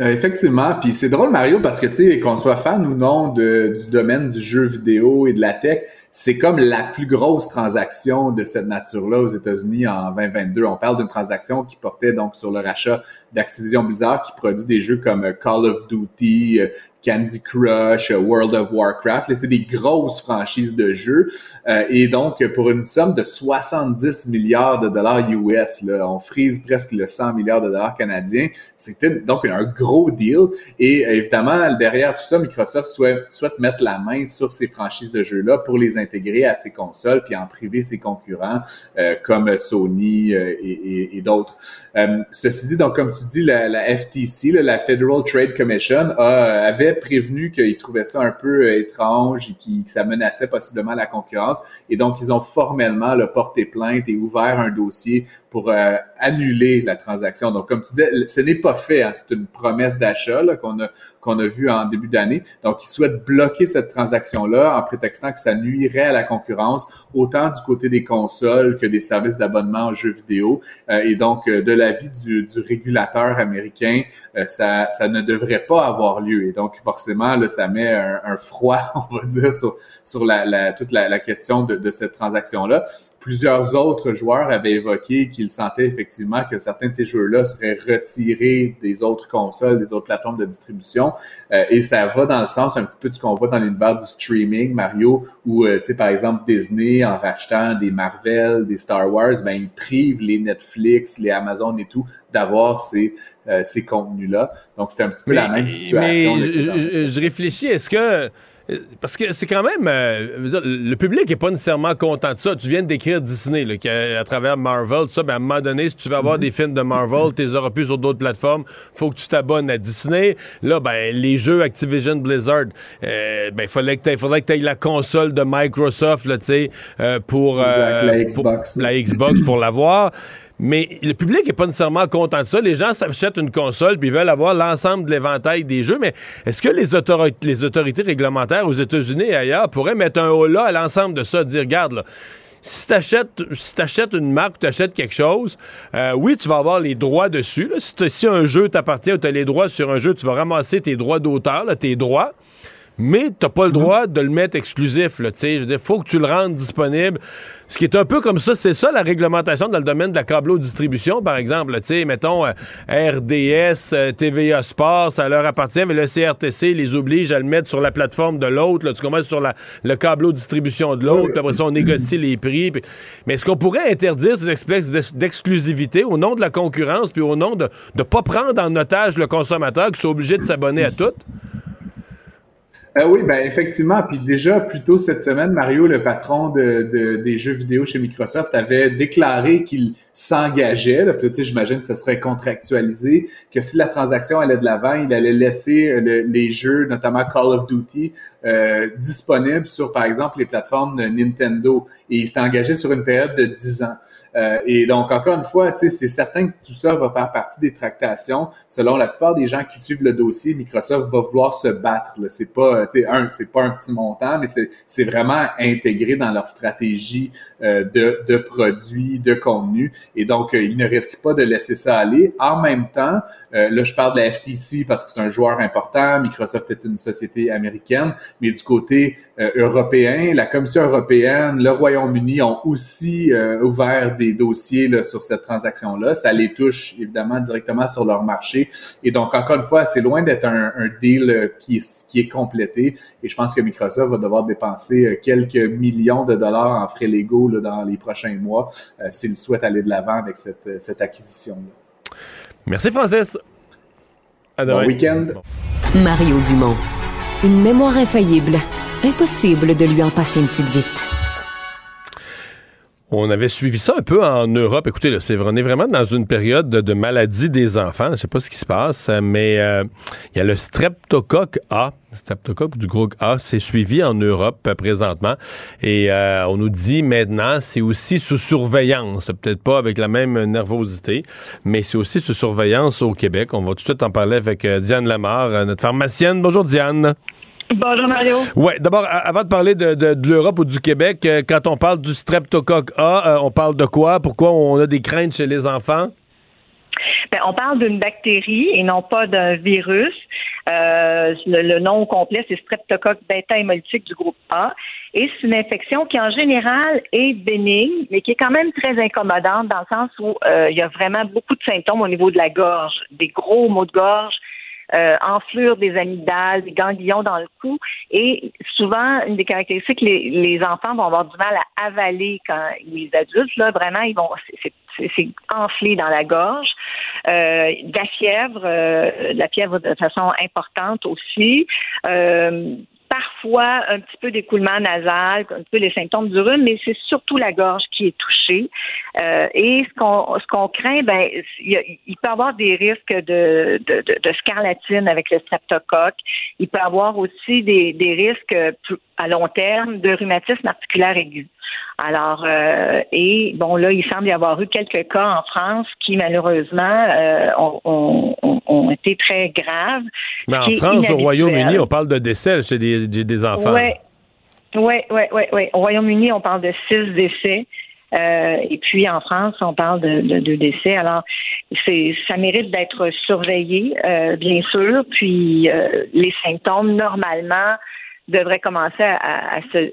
[0.00, 3.28] Euh, effectivement, puis c'est drôle Mario parce que tu sais qu'on soit fan ou non
[3.28, 8.30] du domaine du jeu vidéo et de la tech, c'est comme la plus grosse transaction
[8.30, 10.64] de cette nature-là aux États-Unis en 2022.
[10.64, 13.02] On parle d'une transaction qui portait donc sur le rachat
[13.32, 16.68] d'Activision Blizzard qui produit des jeux comme Call of Duty, euh,
[17.04, 19.34] Candy Crush, euh, World of Warcraft.
[19.34, 21.30] C'est des grosses franchises de jeux.
[21.68, 26.60] Euh, et donc, pour une somme de 70 milliards de dollars US, là, on frise
[26.60, 28.48] presque le 100 milliards de dollars canadiens.
[28.76, 30.48] C'était donc un gros deal.
[30.78, 35.12] Et euh, évidemment, derrière tout ça, Microsoft souhaite, souhaite mettre la main sur ces franchises
[35.12, 38.60] de jeux-là pour les intégrer à ses consoles, puis en priver ses concurrents
[39.22, 41.56] comme Sony et, et, et d'autres.
[42.30, 46.93] ceci dit, donc comme tu dis, la, la FTC, la Federal Trade Commission, a, avait
[46.94, 51.60] prévenu qu'ils trouvaient ça un peu euh, étrange et que ça menaçait possiblement la concurrence.
[51.88, 56.82] Et donc, ils ont formellement le porté plainte et ouvert un dossier pour euh, annuler
[56.82, 57.52] la transaction.
[57.52, 59.04] Donc, comme tu disais, ce n'est pas fait.
[59.04, 59.12] Hein.
[59.12, 60.88] c'est une promesse d'achat qu'on a
[61.20, 62.42] qu'on a vu en début d'année.
[62.64, 67.50] Donc, ils souhaitent bloquer cette transaction-là en prétextant que ça nuirait à la concurrence, autant
[67.50, 70.60] du côté des consoles que des services d'abonnement aux jeux vidéo.
[70.90, 74.02] Euh, et donc, de l'avis du, du régulateur américain,
[74.46, 76.48] ça, ça ne devrait pas avoir lieu.
[76.48, 78.80] Et donc, forcément, là, ça met un, froid,
[79.10, 82.84] on va dire, sur, sur la, la toute la, la, question de, de cette transaction-là.
[83.24, 88.76] Plusieurs autres joueurs avaient évoqué qu'ils sentaient effectivement que certains de ces jeux-là seraient retirés
[88.82, 91.14] des autres consoles, des autres plateformes de distribution.
[91.50, 93.58] Euh, et ça va dans le sens un petit peu de ce qu'on voit dans
[93.58, 98.66] l'univers du streaming, Mario, où, euh, tu sais, par exemple, Disney, en rachetant des Marvel,
[98.66, 103.14] des Star Wars, ben, ils privent les Netflix, les Amazon et tout d'avoir ces,
[103.48, 104.52] euh, ces contenus-là.
[104.76, 106.36] Donc, c'est un petit peu la même situation.
[106.36, 108.30] Mais je, je réfléchis, est-ce que
[109.00, 109.86] parce que c'est quand même.
[109.86, 112.56] Euh, le public est pas nécessairement content de ça.
[112.56, 113.74] Tu viens de décrire Disney, là,
[114.18, 115.22] à, travers Marvel, tout ça.
[115.22, 117.54] Ben, à un moment donné, si tu veux avoir des films de Marvel, tu les
[117.54, 118.64] auras plus sur d'autres plateformes.
[118.94, 120.36] faut que tu t'abonnes à Disney.
[120.62, 122.66] Là, ben, les jeux Activision Blizzard,
[123.02, 126.70] euh, ben, fallait que faudrait que tu aies la console de Microsoft, là, tu sais,
[127.00, 128.76] euh, pour, la Xbox.
[128.76, 130.12] la Xbox pour l'avoir.
[130.66, 132.58] Mais le public n'est pas nécessairement content de ça.
[132.58, 135.98] Les gens s'achètent une console puis veulent avoir l'ensemble de l'éventail des jeux.
[136.00, 136.14] Mais
[136.46, 140.72] est-ce que les, autorités, réglementaires aux États-Unis et ailleurs pourraient mettre un haut là à
[140.72, 142.04] l'ensemble de ça, dire regarde là,
[142.62, 145.58] si t'achètes si achètes une marque ou t'achètes quelque chose,
[145.94, 147.70] euh, oui, tu vas avoir les droits dessus.
[148.08, 150.80] Si, un jeu t'appartient ou tu as les droits sur un jeu, tu vas ramasser
[150.80, 152.32] tes droits d'auteur, tes droits
[152.98, 155.20] mais t'as pas le droit de le mettre exclusif.
[155.42, 157.18] Il faut que tu le rendes disponible.
[157.66, 160.16] Ce qui est un peu comme ça, c'est ça la réglementation dans le domaine de
[160.16, 161.76] la câblo-distribution, par exemple.
[161.82, 162.52] sais, mettons, euh,
[162.88, 167.68] RDS, euh, TVA Sport, ça leur appartient, mais le CRTC les oblige à le mettre
[167.68, 168.92] sur la plateforme de l'autre.
[168.92, 172.70] Tu commences sur la, le câblo-distribution de l'autre, puis après ça, on négocie les prix.
[173.26, 177.34] Mais est-ce qu'on pourrait interdire ces espèces d'exclusivité au nom de la concurrence, puis au
[177.34, 180.90] nom de ne pas prendre en otage le consommateur qui soit obligé de s'abonner à
[180.90, 181.12] tout?
[182.96, 184.02] Euh, oui, ben effectivement.
[184.04, 188.54] Puis déjà, plus tôt cette semaine, Mario, le patron de, des jeux vidéo chez Microsoft,
[188.54, 191.04] avait déclaré qu'il s'engageait.
[191.14, 195.32] Peut-être, j'imagine que ce serait contractualisé, que si la transaction allait de l'avant, il allait
[195.32, 198.12] laisser euh, les jeux, notamment Call of Duty,
[198.44, 201.88] euh, disponibles sur, par exemple, les plateformes Nintendo.
[202.10, 203.96] Et il s'est engagé sur une période de 10 ans.
[204.36, 207.72] Euh, et donc, encore une fois, c'est certain que tout ça va faire partie des
[207.72, 208.48] tractations.
[208.68, 212.16] Selon la plupart des gens qui suivent le dossier, Microsoft va vouloir se battre.
[212.28, 214.48] C'est pas, un, c'est pas un petit montant, mais
[214.86, 217.30] c'est vraiment intégré dans leur stratégie
[217.62, 219.92] euh, de, de produits, de contenu.
[220.16, 222.34] Et donc, euh, ils ne risquent pas de laisser ça aller.
[222.38, 223.20] En même temps,
[223.52, 226.20] là, je parle de la FTC parce que c'est un joueur important.
[226.20, 232.66] Microsoft est une société américaine, mais du côté européen, la Commission européenne, le Royaume-Uni ont
[232.66, 233.32] aussi
[233.62, 236.14] ouvert des dossiers là, sur cette transaction-là.
[236.14, 238.68] Ça les touche évidemment directement sur leur marché.
[239.02, 242.96] Et donc, encore une fois, c'est loin d'être un, deal euh, qui, qui est complété.
[243.22, 247.06] Et je pense que Microsoft va devoir dépenser euh, quelques millions de dollars en frais
[247.06, 248.70] légaux là, dans les prochains mois
[249.00, 252.16] euh, s'ils souhaitent aller de l'avant avec cette, cette acquisition-là.
[252.66, 253.36] Merci, Francis.
[254.56, 255.26] À Bon week-end.
[255.96, 256.76] Mario Dumont.
[257.42, 258.56] Une mémoire infaillible.
[259.04, 261.13] Impossible de lui en passer une petite vite.
[263.16, 264.88] On avait suivi ça un peu en Europe.
[264.88, 268.10] Écoutez, là, on est vraiment dans une période de, maladie des enfants.
[268.10, 269.84] Je sais pas ce qui se passe, mais euh,
[270.34, 271.92] il y a le streptocoque A.
[272.12, 275.36] Streptocoque du groupe A, c'est suivi en Europe euh, présentement.
[275.80, 279.30] Et euh, on nous dit maintenant, c'est aussi sous surveillance.
[279.40, 281.22] Peut-être pas avec la même nervosité,
[281.64, 283.54] mais c'est aussi sous surveillance au Québec.
[283.54, 286.42] On va tout de suite en parler avec Diane Lamar, notre pharmacienne.
[286.42, 287.14] Bonjour Diane.
[287.70, 288.36] Bonjour Mario.
[288.56, 292.14] Ouais, d'abord, avant de parler de, l'Europe ou du Québec, euh, quand on parle du
[292.14, 294.20] streptocoque A, euh, on parle de quoi?
[294.20, 296.08] Pourquoi on a des craintes chez les enfants?
[297.32, 300.14] Ben, on parle d'une bactérie et non pas d'un virus.
[300.68, 304.74] Euh, le, nom complet, c'est streptocoque bêta-hémolytique du groupe A.
[305.14, 308.98] Et c'est une infection qui, en général, est bénigne, mais qui est quand même très
[309.02, 310.34] incommodante dans le sens où
[310.70, 313.86] il y a vraiment beaucoup de symptômes au niveau de la gorge, des gros maux
[313.86, 314.34] de gorge,
[314.92, 317.78] euh, enflure des amygdales, des ganglions dans le cou.
[318.10, 322.68] Et souvent, une des caractéristiques, les, les enfants vont avoir du mal à avaler quand
[322.86, 324.28] les adultes, là, vraiment, ils vont,
[325.16, 326.68] c'est enflé dans la gorge.
[327.26, 331.66] Euh, la fièvre, euh, la fièvre de façon importante aussi.
[333.08, 337.36] Parfois un petit peu d'écoulement nasal, un peu les symptômes du rhume, mais c'est surtout
[337.36, 338.70] la gorge qui est touchée.
[339.20, 341.28] Euh, et ce qu'on ce qu'on craint, ben
[341.60, 346.18] il, peut y avoir des risques de, de, de, scarlatine avec le streptocoque.
[346.58, 348.56] Il peut avoir aussi des, des risques
[349.16, 351.48] à long terme de rhumatisme articulaire aigu.
[351.98, 356.16] Alors, euh, et bon, là, il semble y avoir eu quelques cas en France qui,
[356.16, 358.36] malheureusement, euh, ont,
[358.66, 360.02] ont, été très graves.
[360.48, 363.74] Mais en France, au Royaume-Uni, on parle de décès chez des, des enfants.
[363.74, 363.92] Oui,
[364.74, 365.42] oui, oui, oui.
[365.52, 365.70] Ouais.
[365.72, 367.66] Au Royaume-Uni, on parle de six décès.
[368.14, 370.96] Euh, et puis en France, on parle de, de, décès.
[370.96, 371.22] Alors,
[371.84, 375.04] c'est, ça mérite d'être surveillé, euh, bien sûr.
[375.10, 377.74] Puis euh, les symptômes, normalement,
[378.28, 379.92] devrait commencer à, se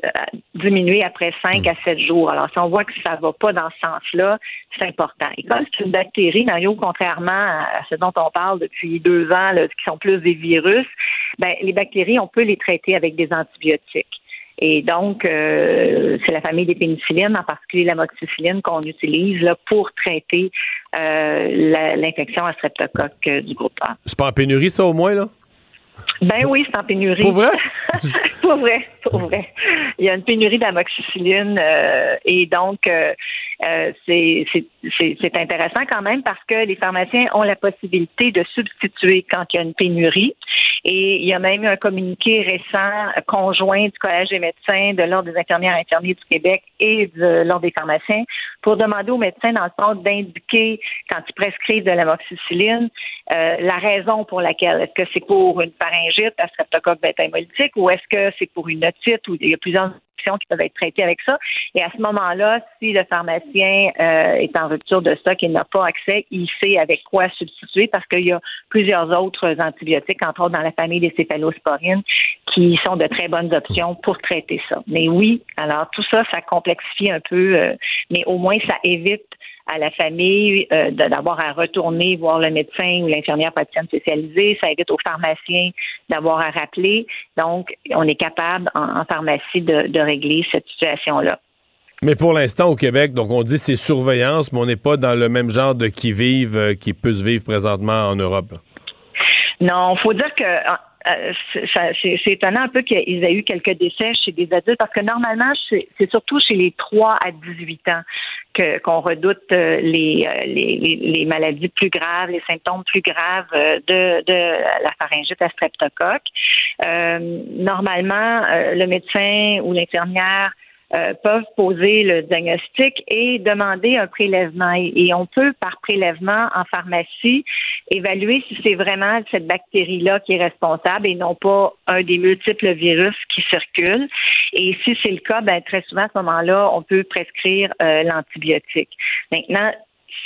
[0.55, 2.29] diminuer après 5 à 7 jours.
[2.29, 4.37] Alors, si on voit que ça ne va pas dans ce sens-là,
[4.77, 5.27] c'est important.
[5.37, 6.45] Et comme c'est une bactérie,
[6.79, 10.87] contrairement à ce dont on parle depuis deux ans, qui sont plus des virus,
[11.39, 14.21] ben, les bactéries, on peut les traiter avec des antibiotiques.
[14.63, 19.91] Et donc, euh, c'est la famille des pénicillines, en particulier la moxicilline, qu'on utilise pour
[19.93, 20.51] traiter
[20.95, 23.95] euh, l'infection à streptocoque euh, du groupe A.
[24.05, 25.25] C'est pas en pénurie, ça, au moins, là?
[26.21, 27.21] Ben oui, c'est en pénurie.
[27.21, 27.49] Pour vrai?
[28.41, 29.49] pour vrai, pour vrai.
[29.97, 33.13] Il y a une pénurie d'amoxicilline euh, et donc euh,
[33.63, 39.45] euh, c'est intéressant quand même parce que les pharmaciens ont la possibilité de substituer quand
[39.53, 40.35] il y a une pénurie.
[40.83, 45.03] Et il y a même eu un communiqué récent conjoint du Collège des médecins, de
[45.03, 48.23] l'Ordre des infirmières et infirmiers du Québec et de l'Ordre des pharmaciens
[48.63, 52.89] pour demander aux médecins, dans le fond, d'indiquer, quand ils prescrivent de l'amoxicilline,
[53.31, 54.81] euh, la raison pour laquelle.
[54.81, 58.83] Est-ce que c'est pour une pharyngite à streptocoque bêta-hémolytique ou est-ce que c'est pour une
[58.83, 59.91] otite ou il y a plusieurs
[60.39, 61.37] qui peuvent être traitées avec ça.
[61.75, 65.65] Et à ce moment-là, si le pharmacien euh, est en rupture de stock et n'a
[65.65, 70.41] pas accès, il sait avec quoi substituer parce qu'il y a plusieurs autres antibiotiques, entre
[70.41, 72.03] autres dans la famille des céphalosporines,
[72.53, 74.81] qui sont de très bonnes options pour traiter ça.
[74.87, 77.75] Mais oui, alors tout ça, ça complexifie un peu, euh,
[78.09, 79.25] mais au moins ça évite
[79.67, 84.57] à la famille euh, d'avoir à retourner voir le médecin ou l'infirmière praticienne spécialisée.
[84.59, 85.71] Ça évite aux pharmaciens
[86.09, 87.05] d'avoir à rappeler.
[87.37, 91.39] Donc, on est capable en, pharmacie de, régler cette situation-là.
[92.01, 95.17] Mais pour l'instant, au Québec, donc on dit c'est surveillance, mais on n'est pas dans
[95.17, 98.53] le même genre de qui vive euh, qui peut se vivre présentement en Europe.
[99.59, 100.43] Non, il faut dire que
[101.07, 101.33] euh,
[102.01, 105.51] c'est étonnant un peu qu'ils aient eu quelques décès chez des adultes parce que normalement,
[105.69, 108.01] c'est surtout chez les 3 à 18 ans
[108.83, 114.83] qu'on redoute euh, les, les, les, maladies plus graves, les symptômes plus graves de, de
[114.83, 116.27] la pharyngite à streptocoque.
[116.79, 118.41] normalement,
[118.73, 120.53] le médecin ou l'infirmière
[120.93, 124.73] euh, peuvent poser le diagnostic et demander un prélèvement.
[124.73, 127.45] Et, on peut, par prélèvement en pharmacie,
[127.89, 132.73] évaluer si c'est vraiment cette bactérie-là qui est responsable et non pas un des multiples
[132.73, 134.07] virus qui circulent.
[134.53, 138.03] Et si c'est le cas, ben, très souvent, à ce moment-là, on peut prescrire euh,
[138.03, 138.89] l'antibiotique.
[139.31, 139.71] Maintenant,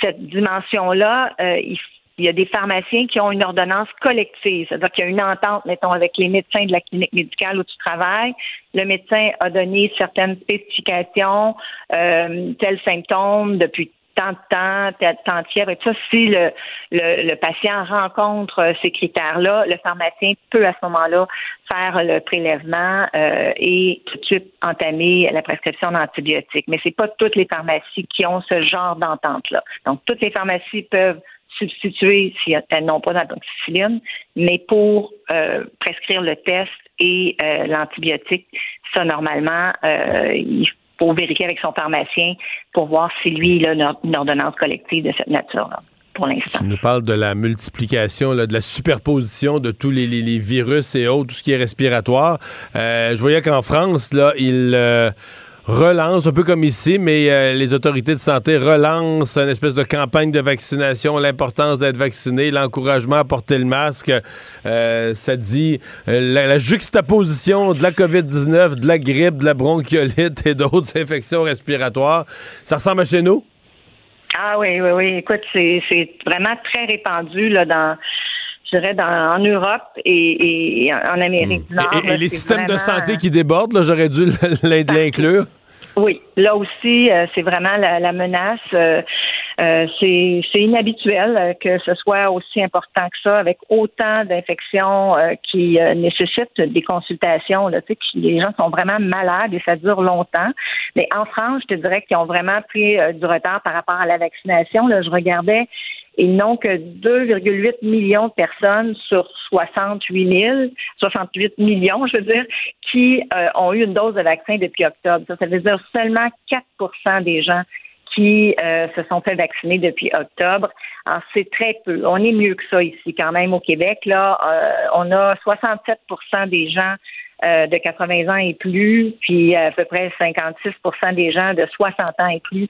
[0.01, 1.78] cette dimension-là, euh, il
[2.18, 5.22] il y a des pharmaciens qui ont une ordonnance collective, c'est-à-dire qu'il y a une
[5.22, 8.34] entente, mettons, avec les médecins de la clinique médicale où tu travailles.
[8.74, 11.55] Le médecin a donné certaines spécifications,
[11.93, 15.99] euh, tels symptômes depuis tant de temps, tant de fièvre et tout ça.
[16.09, 16.51] Si le,
[16.91, 21.28] le, patient rencontre euh, ces critères-là, le pharmacien peut à ce moment-là
[21.68, 26.68] faire le prélèvement euh, et tout de suite entamer la prescription d'antibiotiques.
[26.68, 29.63] Mais c'est pas toutes les pharmacies qui ont ce genre d'entente-là.
[29.86, 31.20] Donc, toutes les pharmacies peuvent
[31.58, 34.01] substituer si elles n'ont pas d'amoxicilline,
[34.36, 38.47] mais pour euh, prescrire le test et euh, l'antibiotique,
[38.93, 40.68] ça, normalement, euh, il
[40.99, 42.34] faut vérifier avec son pharmacien
[42.74, 45.78] pour voir si lui, il a une ordonnance collective de cette nature-là.
[46.14, 46.60] Pour l'instant.
[46.60, 50.08] Tu nous parles de la multiplication, de la superposition de tous les,
[50.39, 52.39] virus et autres, tout ce qui est respiratoire.
[52.74, 54.74] je voyais qu'en France, là, il
[55.68, 59.84] relance, un peu comme ici, mais euh, les autorités de santé relancent une espèce de
[59.84, 64.11] campagne de vaccination, l'importance d'être vacciné, l'encouragement à porter le masque.
[64.66, 70.45] Euh, ça dit euh, la, juxtaposition de la COVID-19, de la grippe, de la bronchiolite
[70.45, 72.26] et d'autres infections respiratoires.
[72.63, 73.43] Ça ressemble à chez nous?
[74.38, 75.18] Ah oui, oui, oui.
[75.18, 77.97] Écoute, c'est vraiment très répandu là, dans
[78.72, 81.91] je dirais, en Europe et, en Amérique du Nord.
[82.03, 84.26] Et, les systèmes de santé qui débordent, j'aurais dû
[84.63, 85.45] l'inclure.
[85.97, 88.59] Oui, là aussi, euh, c'est vraiment la, menace.
[88.74, 89.01] Euh,
[89.61, 95.16] euh, c'est inhabituel que ce soit aussi important que ça, avec autant d'infections
[95.49, 97.70] qui nécessitent des consultations.
[97.70, 100.51] Là, tu sais, les gens sont vraiment malades et ça dure longtemps.
[100.97, 104.05] Mais en France, je te dirais qu'ils ont vraiment pris du retard par rapport à
[104.05, 104.88] la vaccination.
[104.88, 105.68] Là, je regardais
[106.18, 110.59] ils n'ont que 2,8 millions de personnes sur 68 000,
[110.99, 112.45] 68 millions, je veux dire,
[112.91, 115.26] qui euh, ont eu une dose de vaccin depuis octobre.
[115.28, 116.30] Ça, veut dire seulement
[116.80, 117.63] 4% des gens
[118.13, 120.70] qui euh, se sont fait vacciner depuis octobre.
[121.05, 122.05] Alors, c'est très peu.
[122.05, 123.99] On est mieux que ça ici, quand même, au Québec.
[124.05, 126.95] Là, euh, on a 67% des gens
[127.43, 132.28] de 80 ans et plus, puis à peu près 56% des gens de 60 ans
[132.30, 132.70] et plus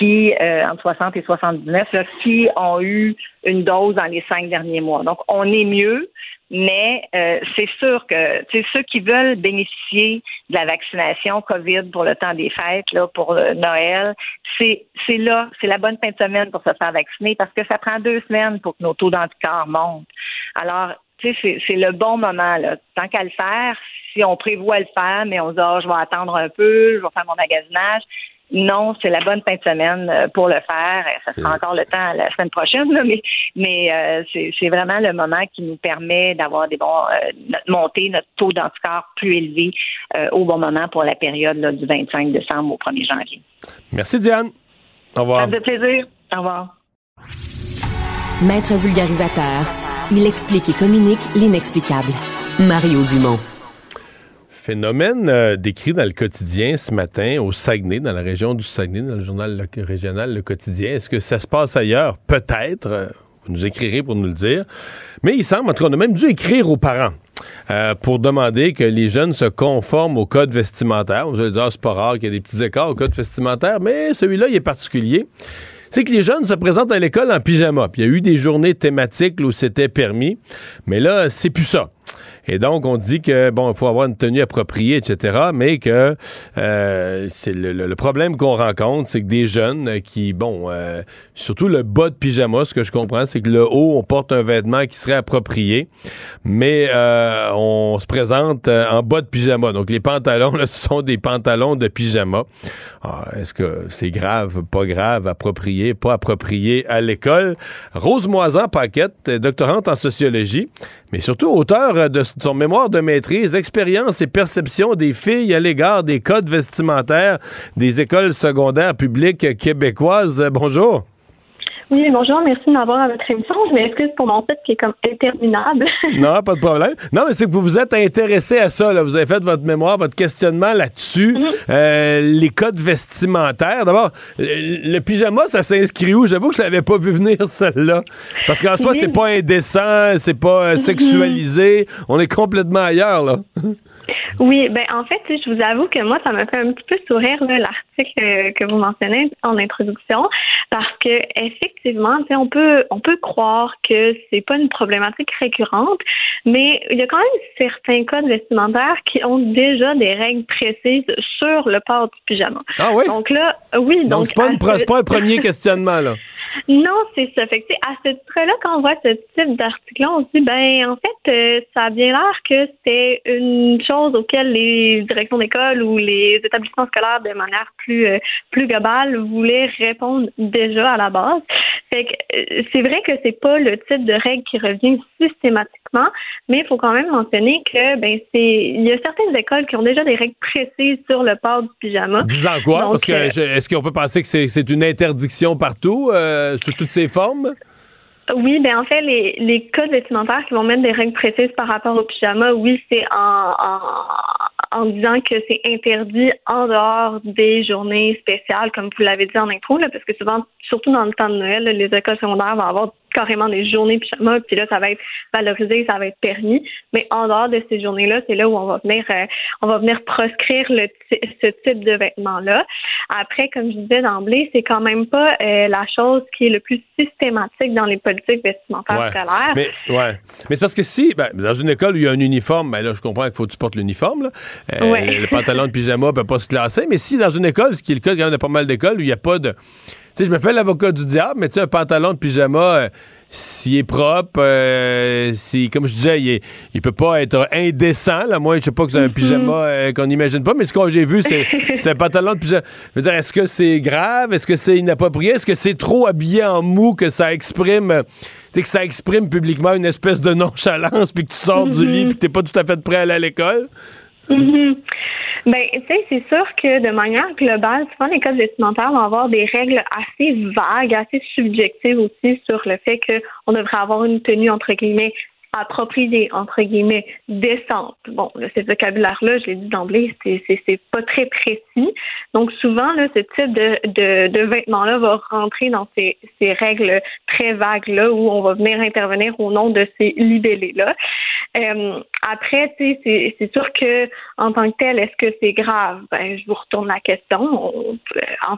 [0.00, 1.88] qui, euh, entre 60 et 79,
[2.22, 5.02] qui ont eu une dose dans les cinq derniers mois.
[5.02, 6.10] Donc, on est mieux,
[6.50, 12.16] mais euh, c'est sûr que ceux qui veulent bénéficier de la vaccination COVID pour le
[12.16, 14.14] temps des fêtes, là, pour Noël,
[14.58, 17.76] c'est là, c'est la bonne fin de semaine pour se faire vacciner parce que ça
[17.76, 20.08] prend deux semaines pour que nos taux d'anticorps montent.
[20.54, 21.32] Alors, c'est
[21.68, 22.56] le bon moment.
[22.56, 22.76] Là.
[22.94, 23.76] Tant qu'à le faire,
[24.12, 26.96] si on prévoit le faire, mais on se dit, oh, je vais attendre un peu,
[26.96, 28.02] je vais faire mon magasinage,
[28.52, 31.04] non, c'est la bonne fin de semaine euh, pour le faire.
[31.24, 33.22] Ça sera encore le temps la semaine prochaine, mais,
[33.54, 34.22] mais euh,
[34.58, 38.50] c'est vraiment le moment qui nous permet d'avoir des bons euh, notre montée, notre taux
[38.50, 39.70] d'anticorps plus élevé
[40.32, 43.40] au bon moment pour la période du 25 décembre au 1er janvier.
[43.92, 44.48] Merci Diane.
[45.16, 45.44] Au revoir.
[45.44, 46.06] Ça fait plaisir.
[46.32, 46.76] Au revoir.
[48.42, 49.66] Maître vulgarisateur,
[50.10, 52.12] il explique et communique l'inexplicable.
[52.58, 53.38] Mario Dumont.
[54.70, 59.02] Phénomène euh, décrit dans le quotidien ce matin au Saguenay, dans la région du Saguenay,
[59.02, 60.92] dans le journal régional Le Quotidien.
[60.92, 62.18] Est-ce que ça se passe ailleurs?
[62.18, 62.86] Peut-être.
[62.86, 63.06] Euh,
[63.44, 64.64] vous nous écrirez pour nous le dire.
[65.24, 67.10] Mais il semble, en tout cas, on a même dû écrire aux parents.
[67.68, 71.28] Euh, pour demander que les jeunes se conforment au code vestimentaire.
[71.28, 73.12] Vous allez dire, ah, c'est pas rare qu'il y ait des petits écarts au code
[73.12, 75.26] vestimentaire, mais celui-là, il est particulier
[75.90, 77.88] c'est que les jeunes se présentent à l'école en pyjama.
[77.88, 80.38] Puis il y a eu des journées thématiques où c'était permis,
[80.86, 81.90] mais là, c'est plus ça.
[82.46, 86.16] Et donc, on dit que, bon, il faut avoir une tenue appropriée, etc., mais que
[86.58, 91.02] euh, c'est le, problème qu'on rencontre, c'est que des jeunes qui, bon, euh,
[91.34, 94.32] surtout le bas de pyjama, ce que je comprends, c'est que le haut, on porte
[94.32, 95.88] un vêtement qui serait approprié,
[96.44, 99.72] mais euh, on se présente en bas de pyjama.
[99.72, 102.44] Donc, les pantalons, là, ce sont des pantalons de pyjama.
[103.02, 107.56] Ah, est-ce que c'est grave, pas grave, approprié, pas approprié à l'école?
[107.94, 110.68] Rose Moisan-Paquette, doctorante en sociologie,
[111.12, 116.04] mais surtout auteur de son mémoire de maîtrise, expérience et perception des filles à l'égard
[116.04, 117.38] des codes vestimentaires
[117.76, 120.48] des écoles secondaires publiques québécoises.
[120.52, 121.09] Bonjour.
[121.92, 123.54] Oui, bonjour, merci de m'avoir à votre émission.
[123.68, 125.86] Je m'excuse pour mon titre qui est comme interminable.
[126.18, 126.94] non, pas de problème.
[127.12, 128.92] Non, mais c'est que vous vous êtes intéressé à ça.
[128.92, 129.02] Là.
[129.02, 131.34] Vous avez fait votre mémoire, votre questionnement là-dessus.
[131.34, 131.44] Mhm.
[131.68, 133.84] Euh, les codes vestimentaires.
[133.84, 136.26] D'abord, le, pyjama, ça s'inscrit où?
[136.26, 138.02] J'avoue que je l'avais pas vu venir, celle-là.
[138.46, 141.86] Parce qu'en soi, c'est pas indécent, c'est pas euh, sexualisé.
[142.08, 143.38] On est complètement ailleurs, là.
[144.38, 146.98] Oui, ben en fait, je vous avoue que moi, ça m'a fait un petit peu
[147.06, 150.28] sourire l'article euh, que vous mentionnez en introduction,
[150.70, 156.00] parce que effectivement, on peut on peut croire que c'est pas une problématique récurrente,
[156.44, 157.26] mais il y a quand même
[157.58, 161.04] certains codes vestimentaires qui ont déjà des règles précises
[161.38, 162.58] sur le port du pyjama.
[162.78, 163.04] Ah oui?
[163.06, 164.06] Donc là, oui.
[164.06, 164.50] Donc, c'est pas,
[164.86, 166.14] pas un premier questionnement là.
[166.68, 167.46] Non, c'est ça.
[167.46, 170.90] Fait que, à ce titre-là, quand on voit ce type darticle on se dit, ben,
[170.90, 175.82] en fait, euh, ça a bien l'air que c'était une chose auquel les directions d'école
[175.82, 178.18] ou les établissements scolaires, de manière plus, euh,
[178.50, 181.42] plus globale, voulaient répondre déjà à la base.
[181.90, 186.08] Fait que, euh, c'est vrai que c'est pas le type de règle qui revient systématiquement,
[186.48, 189.76] mais il faut quand même mentionner que, ben, c'est, il y a certaines écoles qui
[189.76, 192.22] ont déjà des règles précises sur le port du pyjama.
[192.24, 192.90] Disant quoi?
[192.92, 196.10] Parce que, est-ce qu'on peut penser que c'est, une interdiction partout?
[196.12, 197.54] Euh, sous toutes ses formes?
[198.36, 201.66] Oui, ben en fait, les, les codes vestimentaires qui vont mettre des règles précises par
[201.66, 203.80] rapport au pyjama, oui, c'est en, en,
[204.70, 209.48] en, disant que c'est interdit en dehors des journées spéciales, comme vous l'avez dit en
[209.48, 212.62] intro, là, parce que souvent, surtout dans le temps de Noël, les écoles secondaires vont
[212.62, 215.00] avoir carrément des journées pyjama, puis là, ça va être
[215.32, 216.64] valorisé, ça va être permis.
[216.92, 219.26] Mais en dehors de ces journées-là, c'est là où on va venir, euh,
[219.62, 222.64] on va venir proscrire le ce type de vêtements-là.
[223.08, 226.60] Après, comme je disais d'emblée, c'est quand même pas euh, la chose qui est le
[226.60, 229.52] plus systématique dans les politiques vestimentaires scolaires.
[229.56, 230.12] Mais, ouais.
[230.48, 232.70] mais c'est parce que si, ben, dans une école où il y a un uniforme,
[232.70, 234.30] ben là, je comprends qu'il faut que tu portes l'uniforme.
[234.72, 236.86] Euh, Le pantalon de pyjama peut pas se classer.
[236.88, 238.66] Mais si dans une école, ce qui est le cas quand même de pas mal
[238.66, 239.54] d'écoles, où il n'y a pas de
[240.16, 242.58] tu sais, je me fais l'avocat du diable, mais tu sais, un pantalon de pyjama,
[242.58, 242.88] euh,
[243.28, 246.40] s'il est propre, euh, si, comme je disais, il,
[246.74, 248.26] il peut pas être indécent.
[248.26, 248.40] Là.
[248.40, 249.12] Moi, je sais pas que c'est un mm-hmm.
[249.12, 251.22] pyjama euh, qu'on n'imagine pas, mais ce que j'ai vu,
[251.76, 252.62] c'est, un pantalon de pyjama.
[252.94, 254.32] Je veux dire, est-ce que c'est grave?
[254.32, 255.30] Est-ce que c'est inapproprié?
[255.34, 258.02] Est-ce que c'est trop habillé en mou que ça exprime,
[258.52, 262.06] que ça exprime publiquement une espèce de nonchalance, puis que tu sors du lit, mm-hmm.
[262.08, 263.68] puis que t'es pas tout à fait prêt à aller à l'école?
[264.30, 264.76] Mm-hmm.
[265.46, 269.28] Ben, tu sais, c'est sûr que de manière globale, souvent les codes vestimentaires vont avoir
[269.28, 274.50] des règles assez vagues, assez subjectives aussi sur le fait qu'on devrait avoir une tenue
[274.50, 275.12] entre guillemets
[275.52, 277.96] appropriée, entre guillemets, décente.
[278.08, 281.94] Bon, là, ce vocabulaire-là, je l'ai dit d'emblée, c'est pas très précis.
[282.34, 287.00] Donc, souvent, là, ce type de, de, de vêtements-là va rentrer dans ces, ces règles
[287.26, 290.94] très vagues-là où on va venir intervenir au nom de ces libellés-là.
[291.56, 296.02] Euh, après, tu sais, c'est sûr que en tant que tel, est-ce que c'est grave?
[296.10, 297.98] Ben, je vous retourne la question.
[298.46, 298.56] en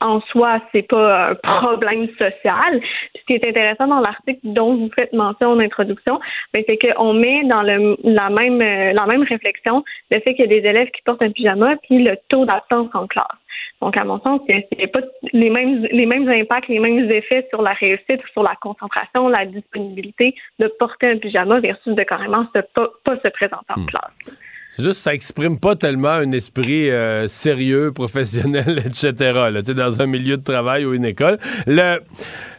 [0.00, 2.80] en soi, c'est pas un problème social.
[3.14, 6.20] ce qui est intéressant dans l'article dont vous faites mention en introduction,
[6.52, 10.56] ben, c'est qu'on met dans le, la même la même réflexion le fait qu'il y
[10.56, 13.26] a des élèves qui portent un pyjama puis le taux d'absence en classe.
[13.82, 15.00] Donc, à mon sens, il n'y a pas
[15.32, 19.44] les mêmes, les mêmes impacts, les mêmes effets sur la réussite, sur la concentration, la
[19.44, 23.86] disponibilité de porter un pyjama versus de carrément pas, pas se présenter en hmm.
[23.86, 24.38] classe.
[24.76, 29.14] C'est juste ça exprime pas tellement un esprit euh, sérieux, professionnel, etc.
[29.50, 31.38] Là, dans un milieu de travail ou une école.
[31.66, 31.98] Le,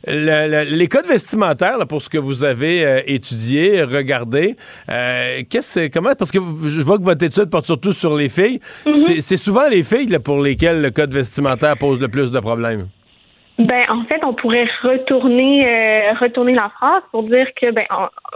[0.07, 4.55] les codes vestimentaires, pour ce que vous avez euh, étudié, regardé,
[4.89, 8.61] euh, qu'est-ce, comment, parce que je vois que votre étude porte surtout sur les filles.
[8.87, 9.21] Mm-hmm.
[9.21, 12.87] C'est souvent les filles pour lesquelles le code vestimentaire pose le plus de problèmes.
[13.57, 17.85] Ben, en fait, on pourrait retourner euh, retourner la phrase pour dire que, ben,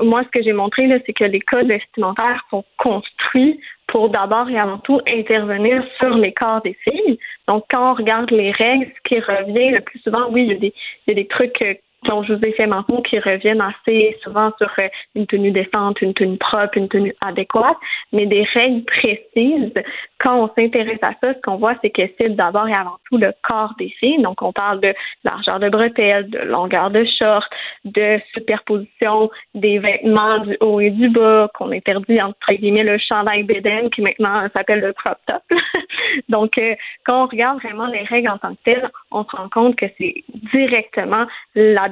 [0.01, 4.49] moi, ce que j'ai montré là, c'est que les codes vestimentaires sont construits pour d'abord
[4.49, 7.19] et avant tout intervenir sur les corps des filles.
[7.47, 10.55] Donc, quand on regarde les règles, ce qui revient le plus souvent, oui, il y
[10.55, 10.73] a des,
[11.05, 11.61] il y a des trucs
[12.03, 16.01] dont je vous ai fait mention qui reviennent assez souvent sur euh, une tenue décente,
[16.01, 17.77] une tenue propre, une tenue adéquate,
[18.11, 19.73] mais des règles précises.
[20.19, 23.17] Quand on s'intéresse à ça, ce qu'on voit, c'est que c'est d'abord et avant tout
[23.17, 24.21] le corps des filles.
[24.21, 24.93] Donc, on parle de
[25.23, 27.47] largeur de bretelles, de longueur de short,
[27.85, 33.43] de superposition des vêtements du haut et du bas, qu'on interdit entre guillemets le chandail
[33.43, 35.43] bédaine qui maintenant s'appelle le crop top.
[36.29, 36.75] Donc, euh,
[37.05, 39.85] quand on regarde vraiment les règles en tant que telles, on se rend compte que
[39.97, 40.23] c'est
[40.53, 41.25] directement
[41.55, 41.89] la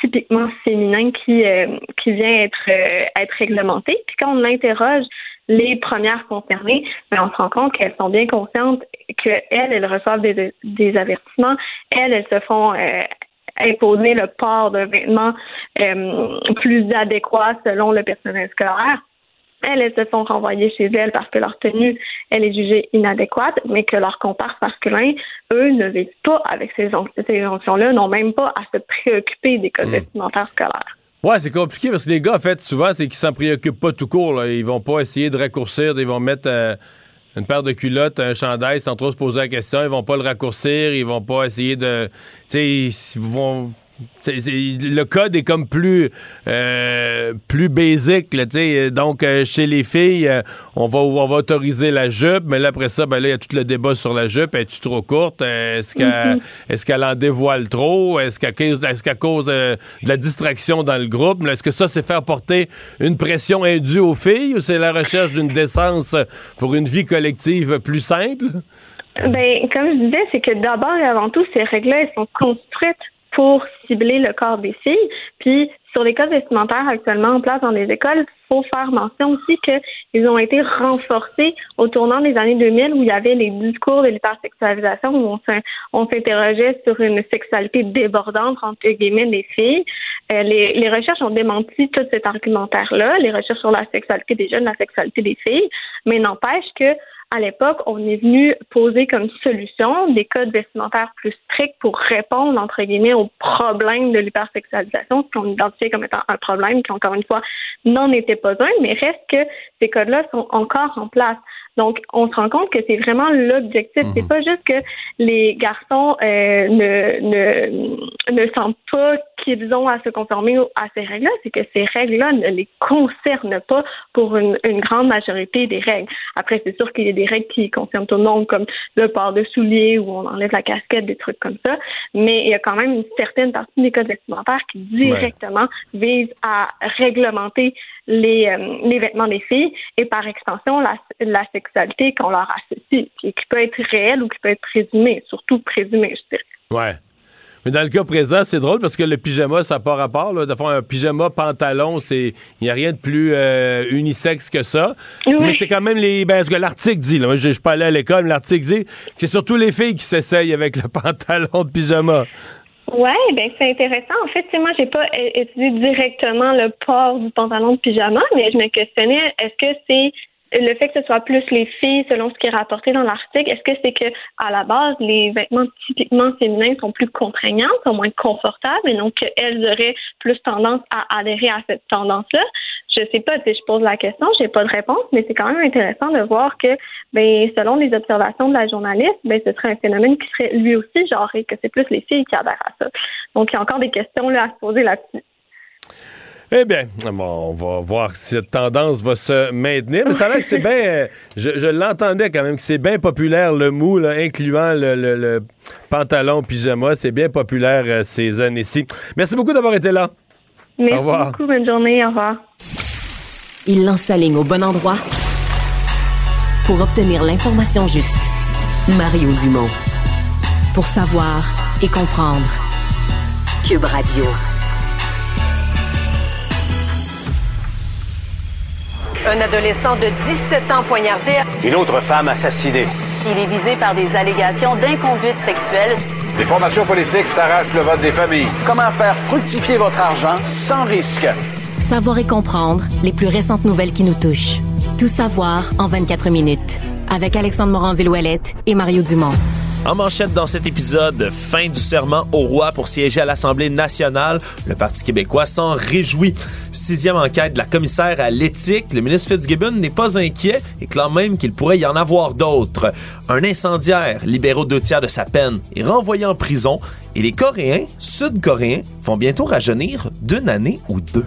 [0.00, 3.96] typiquement féminin qui, euh, qui vient être, euh, être réglementé.
[4.06, 5.04] Puis quand on interroge
[5.48, 8.82] les premières concernées, ben, on se rend compte qu'elles sont bien conscientes
[9.22, 11.56] qu'elles, elles reçoivent des, des avertissements,
[11.90, 13.02] elles, elles se font euh,
[13.58, 15.32] imposer le port de vêtements
[16.56, 19.00] plus adéquat selon le personnel scolaire.
[19.66, 21.98] Elles, elles se font renvoyer chez elles parce que leur tenue,
[22.30, 25.12] elle est jugée inadéquate, mais que leurs comparses masculins,
[25.52, 26.90] eux, ne vivent pas avec ces,
[27.28, 29.92] injonctions-là, n'ont même pas à se préoccuper des codes hmm.
[29.92, 30.96] vestimentaires scolaires.
[31.22, 33.92] Ouais, c'est compliqué parce que les gars, en fait, souvent, c'est qu'ils s'en préoccupent pas
[33.92, 34.34] tout court.
[34.34, 34.46] Là.
[34.46, 36.76] Ils vont pas essayer de raccourcir, ils vont mettre euh,
[37.36, 39.82] une paire de culottes, un chandail sans trop se poser la question.
[39.82, 42.06] Ils vont pas le raccourcir, ils vont pas essayer de.
[42.06, 42.12] Tu
[42.48, 43.72] sais, ils vont
[44.26, 46.10] le code est comme plus
[46.46, 50.42] euh, plus là, donc euh, chez les filles euh,
[50.74, 53.34] on va on va autoriser la jupe mais là après ça ben là il y
[53.34, 54.54] a tout le débat sur la jupe.
[54.54, 55.40] Est-tu trop courte?
[55.40, 56.40] Est-ce qu'elle mm-hmm.
[56.68, 58.20] est-ce qu'elle en dévoile trop?
[58.20, 59.76] Est-ce qu'à cause est-ce qu'à cause de
[60.06, 61.46] la distraction dans le groupe?
[61.46, 62.68] Est-ce que ça c'est faire porter
[63.00, 66.14] une pression indue aux filles ou c'est la recherche d'une décence
[66.58, 68.46] pour une vie collective plus simple?
[69.16, 72.96] Ben comme je disais c'est que d'abord et avant tout ces règles-là elles sont construites
[73.36, 75.10] pour cibler le corps des filles.
[75.38, 79.58] Puis sur les codes vestimentaires actuellement en place dans les écoles, faut faire mention aussi
[79.58, 84.02] qu'ils ont été renforcés au tournant des années 2000 où il y avait les discours
[84.02, 85.38] de l'hypersexualisation où
[85.92, 89.84] on s'interrogeait sur une sexualité débordante entre guillemets des filles.
[90.32, 94.48] Euh, les, les, recherches ont démenti tout cet argumentaire-là, les recherches sur la sexualité des
[94.48, 95.68] jeunes, la sexualité des filles,
[96.06, 96.94] mais n'empêche que
[97.32, 102.60] à l'époque, on est venu poser comme solution des codes vestimentaires plus stricts pour répondre,
[102.60, 107.14] entre guillemets, aux problèmes de l'hypersexualisation, ce qu'on identifiait comme étant un problème qui, encore
[107.14, 107.42] une fois,
[107.84, 109.44] n'en était pas un, mais reste que
[109.80, 111.36] ces codes-là sont encore en place.
[111.76, 114.02] Donc, on se rend compte que c'est vraiment l'objectif.
[114.14, 114.28] C'est mhm.
[114.28, 114.82] pas juste que
[115.18, 121.02] les garçons euh, ne, ne, ne sentent pas qu'ils ont à se conformer à ces
[121.02, 125.78] règles-là, c'est que ces règles-là ne les concernent pas pour une, une grande majorité des
[125.78, 126.08] règles.
[126.34, 128.66] Après, c'est sûr qu'il y a des règles qui concernent tout le monde, comme
[128.96, 131.78] le port de souliers où on enlève la casquette, des trucs comme ça.
[132.14, 136.34] Mais il y a quand même une certaine partie des codes vestimentaires qui directement visent
[136.42, 137.74] à réglementer
[138.06, 143.08] les, euh, les vêtements des filles et par extension la, la sexualité qu'on leur associe,
[143.20, 146.44] qui, qui peut être réelle ou qui peut être présumée, surtout présumée, je dirais.
[146.70, 146.96] Ouais.
[147.66, 150.32] Mais dans le cas présent, c'est drôle parce que le pyjama, ça n'a pas rapport.
[150.32, 150.46] Là.
[150.46, 154.94] D'avoir un pyjama pantalon, c'est il n'y a rien de plus euh, unisexe que ça.
[155.26, 156.24] Mais c'est quand même les.
[156.24, 157.34] Ben, ce que l'article dit, là.
[157.34, 160.04] Je suis pas allé à l'école, mais l'article dit que c'est surtout les filles qui
[160.04, 162.26] s'essayent avec le pantalon de pyjama.
[162.92, 164.14] Oui, ben c'est intéressant.
[164.24, 168.58] En fait, moi, j'ai pas étudié directement le port du pantalon de pyjama, mais je
[168.58, 170.12] me questionnais est-ce que c'est
[170.52, 173.50] le fait que ce soit plus les filles, selon ce qui est rapporté dans l'article,
[173.50, 174.04] est-ce que c'est que
[174.38, 179.14] à la base, les vêtements typiquement féminins sont plus contraignants, sont moins confortables, et donc
[179.14, 182.44] qu'elles auraient plus tendance à adhérer à cette tendance-là?
[182.96, 185.48] Je sais pas, si je pose la question, j'ai pas de réponse, mais c'est quand
[185.52, 186.68] même intéressant de voir que,
[187.12, 190.76] ben, selon les observations de la journaliste, ben, ce serait un phénomène qui serait lui
[190.76, 192.90] aussi genré, que c'est plus les filles qui adhèrent à ça.
[193.34, 195.22] Donc, il y a encore des questions là à se poser là-dessus.
[196.52, 200.04] Eh bien, on va voir si cette tendance va se maintenir.
[200.06, 200.70] Mais ça a l'air que c'est bien.
[200.70, 205.40] Euh, je, l'entendais quand même que c'est bien populaire le mou, incluant le,
[205.90, 206.94] pantalon pyjama.
[206.94, 208.86] C'est bien populaire euh, ces années-ci.
[209.16, 210.10] Merci beaucoup d'avoir été là.
[210.78, 211.32] Merci au revoir.
[211.32, 211.46] beaucoup.
[211.46, 212.04] Bonne journée.
[212.04, 212.36] Au revoir.
[213.68, 214.96] Il lance sa ligne au bon endroit
[216.66, 218.16] pour obtenir l'information juste.
[218.96, 219.68] Mario Dumont.
[220.72, 221.44] Pour savoir
[221.82, 222.46] et comprendre.
[223.66, 224.24] Cube Radio.
[229.28, 230.10] Un adolescent de
[230.50, 231.32] 17 ans poignardé.
[231.64, 232.86] Une autre femme assassinée.
[233.28, 235.96] Il est visé par des allégations d'inconduite sexuelle.
[236.38, 238.48] Les formations politiques s'arrachent le vote des familles.
[238.64, 241.26] Comment faire fructifier votre argent sans risque?
[241.88, 244.60] Savoir et comprendre les plus récentes nouvelles qui nous touchent.
[244.98, 246.80] Tout savoir en 24 minutes.
[247.08, 249.30] Avec Alexandre Morin-Villouellette et Mario Dumont.
[249.84, 254.40] En manchette dans cet épisode, fin du serment au roi pour siéger à l'Assemblée nationale.
[254.66, 256.34] Le Parti québécois s'en réjouit.
[256.72, 258.92] Sixième enquête de la commissaire à l'éthique.
[258.92, 262.90] Le ministre Fitzgibbon n'est pas inquiet et clame même qu'il pourrait y en avoir d'autres.
[263.28, 266.80] Un incendiaire, libéré deux tiers de sa peine, est renvoyé en prison.
[267.14, 271.26] Et les Coréens, Sud-Coréens, vont bientôt rajeunir d'une année ou deux.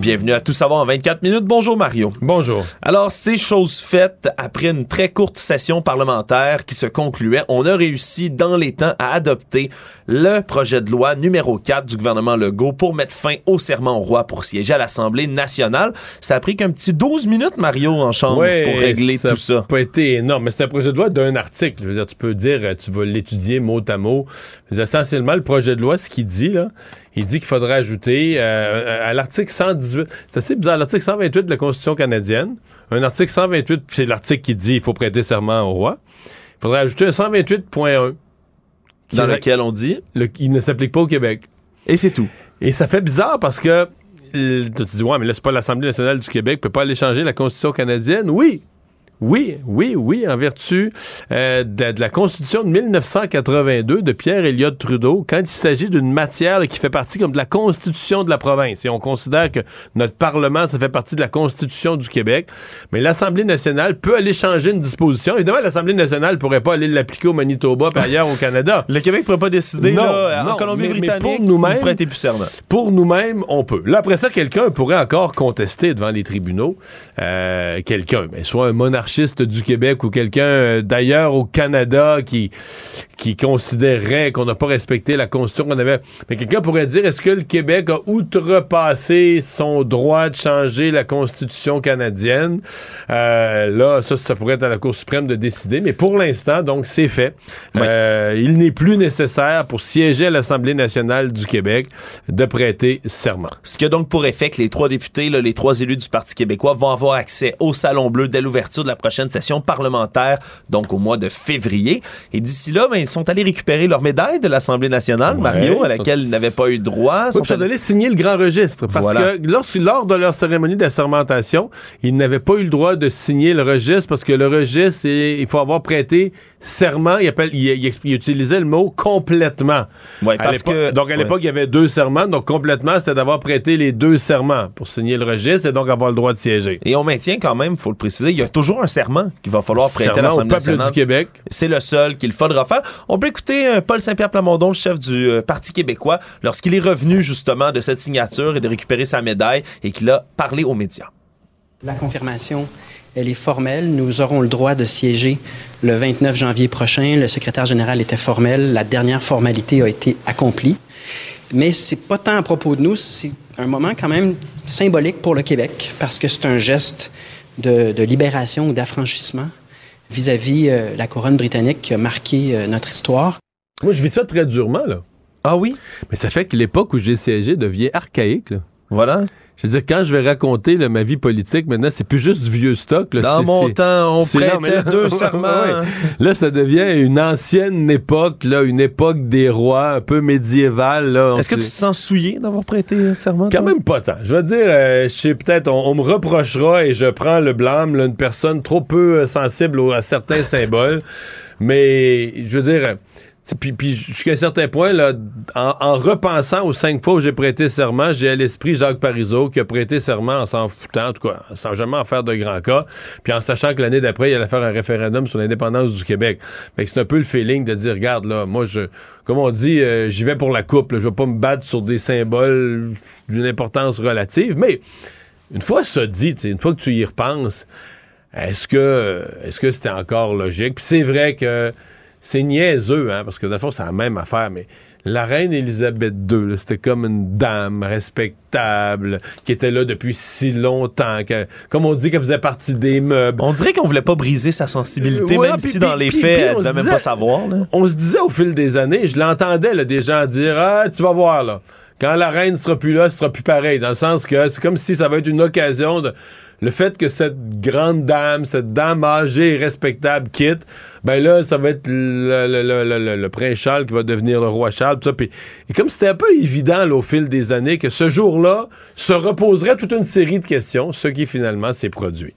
[0.00, 1.44] Bienvenue à Tout savoir en 24 minutes.
[1.44, 2.10] Bonjour Mario.
[2.22, 2.64] Bonjour.
[2.80, 7.76] Alors, ces choses faites, après une très courte session parlementaire qui se concluait, on a
[7.76, 9.68] réussi dans les temps à adopter
[10.06, 14.00] le projet de loi numéro 4 du gouvernement Legault pour mettre fin au serment au
[14.00, 15.92] roi pour siéger à l'Assemblée nationale.
[16.22, 19.56] Ça a pris qu'un petit 12 minutes, Mario, en chambre pour régler tout ça.
[19.58, 21.82] Ça pas été énorme, mais c'est un projet de loi d'un article.
[21.82, 24.24] Je veux dire, tu peux dire, tu vas l'étudier mot à mot.
[24.72, 26.68] essentiellement, le projet de loi, ce qu'il dit, là,
[27.16, 31.50] il dit qu'il faudrait ajouter euh, à l'article 118, c'est assez bizarre, l'article 128 de
[31.50, 32.56] la Constitution canadienne,
[32.90, 35.98] un article 128, c'est l'article qui dit qu'il faut prêter serment au roi.
[36.26, 38.14] Il faudrait ajouter un 128.1.
[39.12, 40.00] Dans lequel on dit?
[40.38, 41.42] Il ne s'applique pas au Québec.
[41.86, 42.28] Et c'est tout.
[42.60, 43.88] Et ça fait bizarre parce que
[44.32, 47.24] tu dis, ouais, mais là, c'est pas l'Assemblée nationale du Québec, peut pas aller changer
[47.24, 48.30] la Constitution canadienne.
[48.30, 48.62] Oui,
[49.20, 50.92] oui, oui, oui, en vertu
[51.30, 56.60] euh, de, la Constitution de 1982 de Pierre Elliott Trudeau, quand il s'agit d'une matière
[56.62, 59.60] qui fait partie comme de la Constitution de la province, et on considère que
[59.94, 62.48] notre Parlement, ça fait partie de la Constitution du Québec,
[62.92, 65.34] mais l'Assemblée nationale peut aller changer une disposition.
[65.34, 68.86] Évidemment, l'Assemblée nationale pourrait pas aller l'appliquer au Manitoba par ailleurs au Canada.
[68.88, 71.78] Le Québec pourrait pas décider, là, en Colombie-Britannique, pour nous-mêmes.
[72.70, 73.82] Pour nous-mêmes, on peut.
[73.84, 76.76] Là, après ça, quelqu'un pourrait encore contester devant les tribunaux,
[77.20, 82.50] euh, quelqu'un, mais soit un monarchiste du Québec ou quelqu'un euh, d'ailleurs au Canada qui,
[83.16, 86.00] qui considérerait qu'on n'a pas respecté la Constitution qu'on avait.
[86.28, 91.04] Mais quelqu'un pourrait dire est-ce que le Québec a outrepassé son droit de changer la
[91.04, 92.60] Constitution canadienne?
[93.10, 95.80] Euh, Là, ça, ça pourrait être à la Cour suprême de décider.
[95.80, 97.34] Mais pour l'instant, donc, c'est fait.
[97.76, 101.86] Euh, il n'est plus nécessaire pour siéger à l'Assemblée nationale du Québec
[102.28, 103.48] de prêter serment.
[103.62, 106.08] Ce qui a donc pour effet que les trois députés, là, les trois élus du
[106.08, 110.38] Parti québécois vont avoir accès au Salon Bleu dès l'ouverture de la prochaine session parlementaire,
[110.68, 112.00] donc au mois de février.
[112.32, 115.88] Et d'ici là, ben, ils sont allés récupérer leur médaille de l'Assemblée nationale, Mario, à
[115.88, 117.28] laquelle ils n'avaient pas eu droit.
[117.34, 118.86] Ils sont allés signer le grand registre.
[118.86, 121.70] Parce que lors, lors de leur cérémonie d'assermentation,
[122.02, 125.46] ils n'avaient pas eu le droit de signer le registre parce que le registre, il
[125.46, 127.18] faut avoir prêté serment.
[127.18, 129.86] Il, appelle, il, utilisait le mot complètement.
[130.22, 132.26] Ouais, parce que, donc à l'époque, il y avait deux serments.
[132.26, 136.10] Donc complètement, c'était d'avoir prêté les deux serments pour signer le registre et donc avoir
[136.10, 136.78] le droit de siéger.
[136.84, 139.30] Et on maintient quand même, il faut le préciser, il y a toujours un serment
[139.42, 140.86] qu'il va falloir prêter à l'Assemblée nationale.
[140.86, 141.28] du Québec.
[141.50, 142.82] C'est le seul qu'il faudra faire.
[143.08, 146.80] On peut écouter euh, Paul Saint-Pierre Plamondon, le chef du euh, Parti québécois, lorsqu'il est
[146.80, 150.74] revenu justement de cette signature et de récupérer sa médaille et qu'il a parlé aux
[150.74, 151.08] médias.
[151.82, 152.68] La confirmation,
[153.14, 153.94] elle est formelle.
[153.94, 155.38] Nous aurons le droit de siéger
[155.82, 157.16] le 29 janvier prochain.
[157.16, 158.72] Le secrétaire général était formel.
[158.72, 160.76] La dernière formalité a été accomplie.
[161.52, 165.34] Mais c'est pas tant à propos de nous, c'est un moment quand même symbolique pour
[165.34, 167.10] le Québec parce que c'est un geste
[167.58, 169.48] de, libération ou d'affranchissement
[170.10, 173.38] vis-à-vis euh, la couronne britannique qui a marqué euh, notre histoire.
[173.82, 175.02] Moi, je vis ça très durement, là.
[175.44, 175.76] Ah oui?
[176.10, 178.58] Mais ça fait que l'époque où j'ai siégé devient archaïque, là.
[178.90, 179.24] Voilà.
[179.56, 182.50] Je veux dire, quand je vais raconter ma vie politique, maintenant, c'est plus juste du
[182.50, 183.12] vieux stock.
[183.12, 185.84] Là, Dans mon temps, on prêtait deux serments.
[186.18, 191.14] Là, ça devient une ancienne époque, là, une époque des rois, un peu médiévale.
[191.38, 193.50] Est-ce que tu te sens souillé d'avoir prêté un serment?
[193.52, 194.16] Quand même pas tant.
[194.22, 197.96] Je veux dire, euh, je sais peut-être, on, me reprochera et je prends le blâme,
[197.96, 201.02] là, une personne trop peu sensible à certains symboles.
[201.60, 202.96] Mais, je veux dire
[203.58, 205.12] puis, puis jusqu'à un certain point, là,
[205.54, 209.60] en, repensant aux cinq fois où j'ai prêté serment, j'ai à l'esprit Jacques Parizeau qui
[209.60, 212.60] a prêté serment en s'en foutant, en tout cas, sans jamais en faire de grands
[212.60, 212.84] cas,
[213.24, 216.38] puis en sachant que l'année d'après, il allait faire un référendum sur l'indépendance du Québec.
[216.76, 218.88] Fait que c'est un peu le feeling de dire, regarde, là, moi, je,
[219.24, 221.82] comme on dit, euh, j'y vais pour la coupe, je vais pas me battre sur
[221.82, 222.92] des symboles
[223.28, 224.80] d'une importance relative, mais
[225.52, 227.66] une fois ça dit, une fois que tu y repenses,
[228.34, 230.76] est-ce que, est-ce que c'était encore logique?
[230.76, 231.72] Puis c'est vrai que
[232.20, 234.66] c'est niaiseux, hein, parce que dans le fond, c'est la même affaire, mais
[235.04, 241.24] la reine Élisabeth II, c'était comme une dame respectable qui était là depuis si longtemps,
[241.26, 243.40] que, comme on dit qu'elle faisait partie des meubles.
[243.42, 246.82] On dirait qu'on voulait pas briser sa sensibilité, même si dans les faits, elle devait
[246.82, 247.40] même pas savoir.
[247.72, 251.12] On se disait au fil des années, je l'entendais des gens dire Ah, tu vas
[251.12, 251.62] voir là.
[252.00, 253.78] Quand la reine sera plus là, ce sera plus pareil.
[253.78, 256.14] Dans le sens que c'est comme si ça va être une occasion de
[256.60, 260.66] le fait que cette grande dame, cette dame âgée et respectable quitte,
[261.04, 265.00] ben là, ça va être le, prince Charles qui va devenir le roi Charles.
[265.68, 269.76] Et comme c'était un peu évident au fil des années que ce jour-là se reposerait
[269.76, 272.34] toute une série de questions, ce qui finalement s'est produit.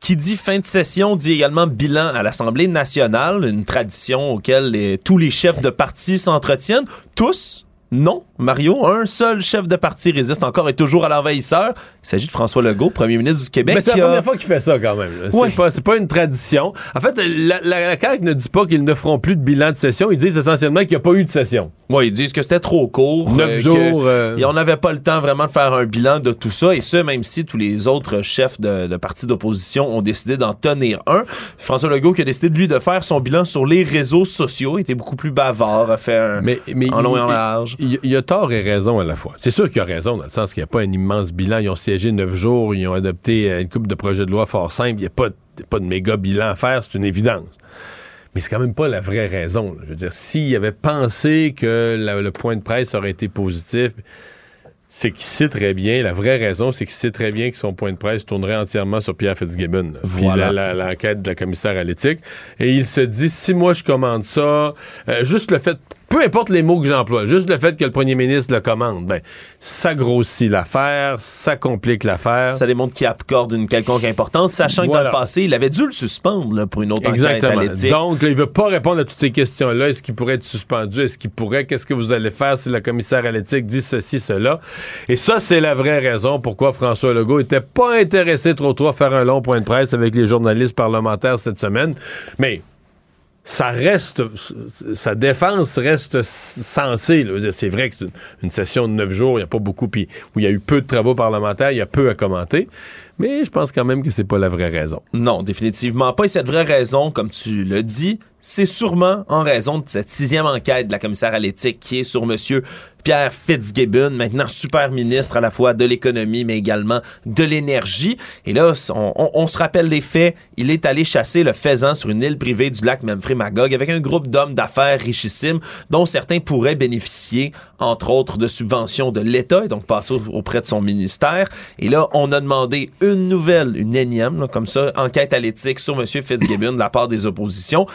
[0.00, 5.18] Qui dit fin de session dit également bilan à l'Assemblée nationale, une tradition auquel tous
[5.18, 10.68] les chefs de parti s'entretiennent, tous non, Mario, un seul chef de parti résiste encore
[10.68, 11.74] et toujours à l'envahisseur.
[12.04, 13.78] Il s'agit de François Legault, premier ministre du Québec.
[13.80, 15.10] c'est la première fois qu'il fait ça quand même.
[15.28, 16.72] C'est pas, pas, une tradition.
[16.94, 19.76] En fait, la, la, CAQ ne dit pas qu'ils ne feront plus de bilan de
[19.76, 20.12] session.
[20.12, 21.72] Ils disent essentiellement qu'il n'y a pas eu de session.
[21.88, 23.32] Oui, ils disent que c'était trop court.
[23.32, 24.02] Neuf euh, jours.
[24.06, 24.36] Euh.
[24.36, 26.72] Et on n'avait pas le temps vraiment de faire un bilan de tout ça.
[26.76, 30.54] Et ce, même si tous les autres chefs de, de partis d'opposition ont décidé d'en
[30.54, 31.24] tenir un.
[31.58, 34.78] François Legault qui a décidé de lui de faire son bilan sur les réseaux sociaux.
[34.78, 37.76] Il était beaucoup plus bavard, a fait un mais, mais en long et en large
[37.80, 39.34] il y, a tort et raison à la fois.
[39.38, 41.58] C'est sûr qu'il a raison, dans le sens qu'il n'y a pas un immense bilan.
[41.58, 44.46] Ils ont siégé neuf jours, ils ont adopté euh, une coupe de projets de loi
[44.46, 44.98] fort simple.
[44.98, 45.30] Il n'y a pas,
[45.68, 47.48] pas de méga bilan à faire, c'est une évidence.
[48.34, 49.76] Mais c'est quand même pas la vraie raison.
[49.82, 53.92] Je veux dire, s'il avait pensé que le point de presse aurait été positif,
[54.92, 57.72] c'est qu'il sait très bien, la vraie raison, c'est qu'il sait très bien que son
[57.72, 59.92] point de presse tournerait entièrement sur Pierre Fitzgibbon.
[60.02, 60.74] Voilà.
[60.74, 62.18] l'enquête de la commissaire à l'éthique.
[62.58, 64.74] Et il se dit, si moi je commande ça,
[65.08, 65.78] euh, juste le fait
[66.10, 69.06] peu importe les mots que j'emploie, juste le fait que le premier ministre le commande,
[69.06, 69.20] ben,
[69.60, 72.52] ça grossit l'affaire, ça complique l'affaire.
[72.52, 75.86] Ça démontre qu'il accorde une quelconque importance, sachant que dans le passé, il avait dû
[75.86, 77.62] le suspendre pour une autre Exactement.
[77.62, 79.90] enquête à Donc, là, il veut pas répondre à toutes ces questions-là.
[79.90, 81.02] Est-ce qu'il pourrait être suspendu?
[81.02, 81.64] Est-ce qu'il pourrait?
[81.64, 84.60] Qu'est-ce que vous allez faire si le commissaire à l'éthique dit ceci, cela?
[85.08, 88.92] Et ça, c'est la vraie raison pourquoi François Legault était pas intéressé trop trop à
[88.94, 91.94] faire un long point de presse avec les journalistes parlementaires cette semaine.
[92.40, 92.62] Mais
[93.50, 94.22] ça reste,
[94.94, 97.26] sa défense reste sensée.
[97.50, 98.06] C'est vrai que c'est
[98.44, 100.50] une, session de neuf jours, il n'y a pas beaucoup, puis où il y a
[100.50, 102.68] eu peu de travaux parlementaires, il y a peu à commenter.
[103.18, 105.02] Mais je pense quand même que c'est pas la vraie raison.
[105.12, 106.24] Non, définitivement pas.
[106.24, 110.46] Et cette vraie raison, comme tu le dis, c'est sûrement en raison de cette sixième
[110.46, 112.62] enquête de la commissaire à l'éthique qui est sur Monsieur
[113.02, 118.16] Pierre Fitzgibbon, maintenant super ministre à la fois de l'économie, mais également de l'énergie.
[118.46, 120.36] Et là, on, se rappelle les faits.
[120.56, 124.00] Il est allé chasser le faisan sur une île privée du lac Memphremagog avec un
[124.00, 129.68] groupe d'hommes d'affaires richissimes dont certains pourraient bénéficier, entre autres, de subventions de l'État et
[129.68, 131.48] donc passer auprès de son ministère.
[131.78, 135.98] Et là, on a demandé une nouvelle, une énième, comme ça, enquête à l'éthique sur
[135.98, 136.06] M.
[136.06, 137.86] Fitzgibbon de la part des oppositions.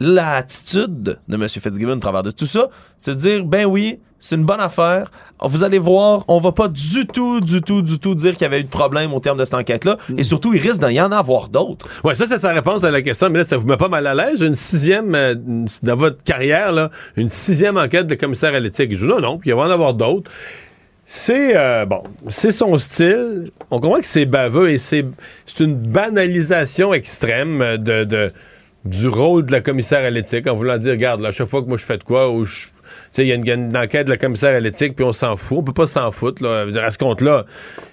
[0.00, 1.48] L'attitude de M.
[1.48, 2.68] Fitzgibbon au travers de tout ça,
[2.98, 5.10] c'est de dire, ben oui, c'est une bonne affaire.
[5.42, 8.44] Vous allez voir, on va pas du tout, du tout, du tout dire qu'il y
[8.44, 9.96] avait eu de problème au terme de cette enquête-là.
[10.16, 11.88] Et surtout, il risque d'y en avoir d'autres.
[12.04, 13.30] Ouais, ça, c'est sa réponse à la question.
[13.30, 14.42] Mais là, ça vous met pas mal à l'aise.
[14.42, 15.34] Une sixième, euh,
[15.82, 18.96] dans votre carrière, là, une sixième enquête de commissaire à l'éthique.
[18.96, 20.30] Je non, non, puis il va en avoir d'autres.
[21.12, 23.50] C'est euh, bon, c'est son style.
[23.72, 25.04] On comprend que c'est baveux et c'est
[25.58, 28.32] une banalisation extrême de, de,
[28.84, 31.68] du rôle de la commissaire à l'éthique en voulant dire, regarde, à chaque fois que
[31.68, 32.68] moi je fais de quoi, ou je
[33.18, 35.58] il y, a une enquête de la commissaire à l'éthique, puis on s'en fout.
[35.58, 36.42] On peut pas s'en foutre.
[36.42, 36.66] Là.
[36.82, 37.44] à ce compte-là,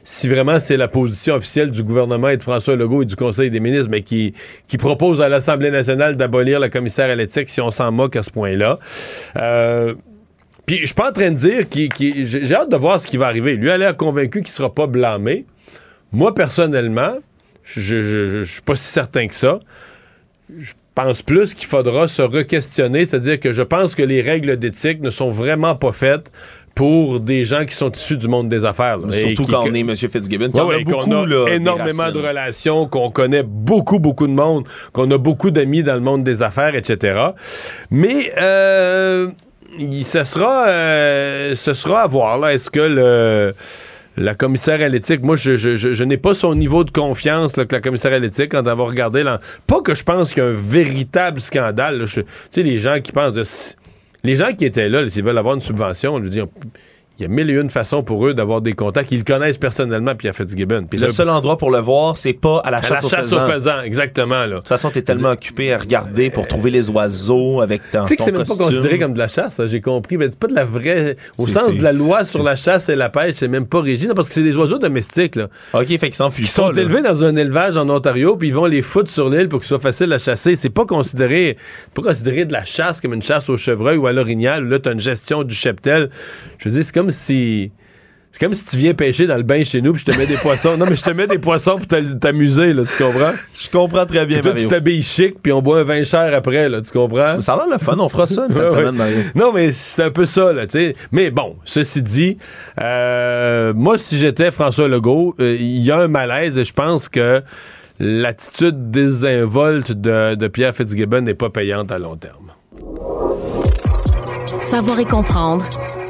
[0.03, 3.49] si vraiment c'est la position officielle du gouvernement et de François Legault et du Conseil
[3.49, 4.33] des ministres, mais qui,
[4.67, 8.23] qui propose à l'Assemblée nationale d'abolir la commissaire à l'éthique, si on s'en moque à
[8.23, 8.79] ce point-là.
[9.37, 9.95] Euh,
[10.65, 13.17] puis je suis pas en train de dire qu'il, j'ai hâte de voir ce qui
[13.17, 13.55] va arriver.
[13.55, 15.45] Lui a l'air convaincu qu'il sera pas blâmé.
[16.11, 17.17] Moi, personnellement,
[17.63, 19.59] je, je suis pas si certain que ça.
[20.57, 25.01] Je pense plus qu'il faudra se re-questionner, c'est-à-dire que je pense que les règles d'éthique
[25.01, 26.31] ne sont vraiment pas faites
[26.73, 28.99] pour des gens qui sont issus du monde des affaires.
[29.11, 29.95] Surtout quand on est M.
[29.95, 35.09] Fitzgibbon, qu'on a, beaucoup, a énormément de relations, qu'on connaît beaucoup, beaucoup de monde, qu'on
[35.11, 37.31] a beaucoup d'amis dans le monde des affaires, etc.
[37.89, 39.29] Mais euh,
[40.03, 42.47] ce, sera, euh, ce sera à voir.
[42.47, 43.55] Est-ce que le
[44.17, 48.13] la commissaire à l'éthique, moi, je, n'ai pas son niveau de confiance que la commissaire
[48.13, 49.23] à l'éthique quand elle va regarder.
[49.67, 52.05] Pas que je pense qu'il y a un véritable scandale.
[52.11, 53.43] Tu sais, les gens qui pensent de.
[54.23, 56.47] Les gens qui étaient là, s'ils veulent avoir une subvention, je veux dire,
[57.19, 59.11] il y a mille et une façons pour eux d'avoir des contacts.
[59.11, 60.85] Ils connaissent personnellement, Pierre Fitzgibbon.
[60.87, 63.33] Puis le seul endroit pour le voir, c'est pas à la chasse, à la chasse
[63.33, 63.81] aux faisans.
[63.81, 64.41] exactement.
[64.41, 64.47] Là.
[64.47, 68.09] De toute façon, t'es tellement occupé à regarder pour trouver les oiseaux avec ton Tu
[68.09, 70.17] sais que c'est même pas considéré comme de la chasse, j'ai compris.
[70.17, 71.17] Mais c'est pas de la vraie...
[71.39, 74.07] Au sens de la loi sur la chasse et la pêche, c'est même pas régi,
[74.15, 75.35] parce que c'est des oiseaux domestiques.
[75.35, 75.47] Là.
[75.73, 78.65] OK, fait qu'ils s'enfuient Ils sont élevés dans un élevage en Ontario, puis ils vont
[78.65, 80.55] les foutre sur l'île pour que ce soit facile à chasser.
[80.55, 81.57] C'est pas considéré,
[81.95, 84.77] pas considéré de la chasse comme une chasse au chevreuil ou à l'orignal, où là,
[84.77, 86.09] t'as une gestion du cheptel.
[86.59, 87.71] Je veux dire, c'est comme si...
[88.31, 90.27] C'est comme si tu viens pêcher dans le bain chez nous puis je te mets
[90.27, 90.77] des poissons.
[90.77, 93.31] Non, mais je te mets des poissons pour t'amuser, là, tu comprends?
[93.55, 96.69] Je comprends très bien, toi, tu t'habilles chic puis on boit un vin cher après,
[96.69, 97.41] là, tu comprends?
[97.41, 99.17] Ça a l'air le fun, on fera ça une fin de semaine, Mario.
[99.33, 100.95] Non, mais c'est un peu ça, là, tu sais.
[101.11, 102.37] Mais bon, ceci dit,
[102.79, 107.09] euh, moi, si j'étais François Legault, euh, il y a un malaise et je pense
[107.09, 107.41] que
[107.99, 112.51] l'attitude désinvolte de, de Pierre Fitzgibbon n'est pas payante à long terme.
[114.59, 115.65] Savoir et comprendre.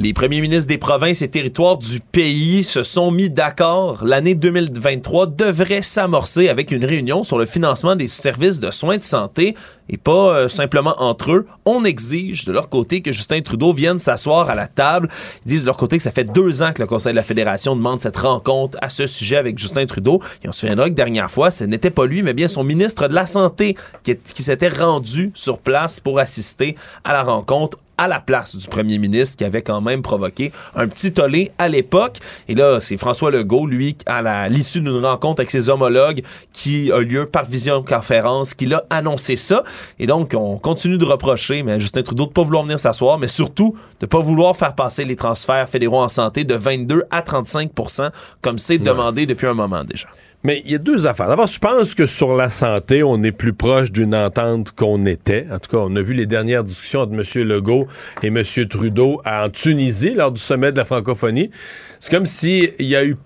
[0.00, 4.04] Les premiers ministres des provinces et territoires du pays se sont mis d'accord.
[4.04, 9.02] L'année 2023 devrait s'amorcer avec une réunion sur le financement des services de soins de
[9.02, 9.56] santé
[9.88, 11.46] et pas euh, simplement entre eux.
[11.64, 15.08] On exige de leur côté que Justin Trudeau vienne s'asseoir à la table.
[15.44, 17.24] Ils disent de leur côté que ça fait deux ans que le Conseil de la
[17.24, 20.22] Fédération demande cette rencontre à ce sujet avec Justin Trudeau.
[20.44, 23.08] Et on se souviendra que dernière fois, ce n'était pas lui, mais bien son ministre
[23.08, 23.74] de la Santé
[24.04, 28.66] qui, qui s'était rendu sur place pour assister à la rencontre à la place du
[28.66, 32.18] premier ministre qui avait quand même provoqué un petit tollé à l'époque.
[32.48, 36.22] Et là, c'est François Legault, lui, à l'issue d'une rencontre avec ses homologues
[36.52, 39.64] qui a lieu par visioconférence, qui l'a annoncé ça.
[39.98, 43.28] Et donc, on continue de reprocher mais Justin Trudeau de pas vouloir venir s'asseoir, mais
[43.28, 48.10] surtout de pas vouloir faire passer les transferts fédéraux en santé de 22 à 35%
[48.42, 50.08] comme c'est demandé depuis un moment déjà.
[50.44, 51.28] Mais il y a deux affaires.
[51.28, 55.46] D'abord, je pense que sur la santé, on est plus proche d'une entente qu'on était.
[55.50, 57.44] En tout cas, on a vu les dernières discussions entre M.
[57.44, 57.88] Legault
[58.22, 58.42] et M.
[58.70, 61.50] Trudeau en Tunisie lors du sommet de la francophonie.
[61.98, 63.16] C'est comme s'il y a eu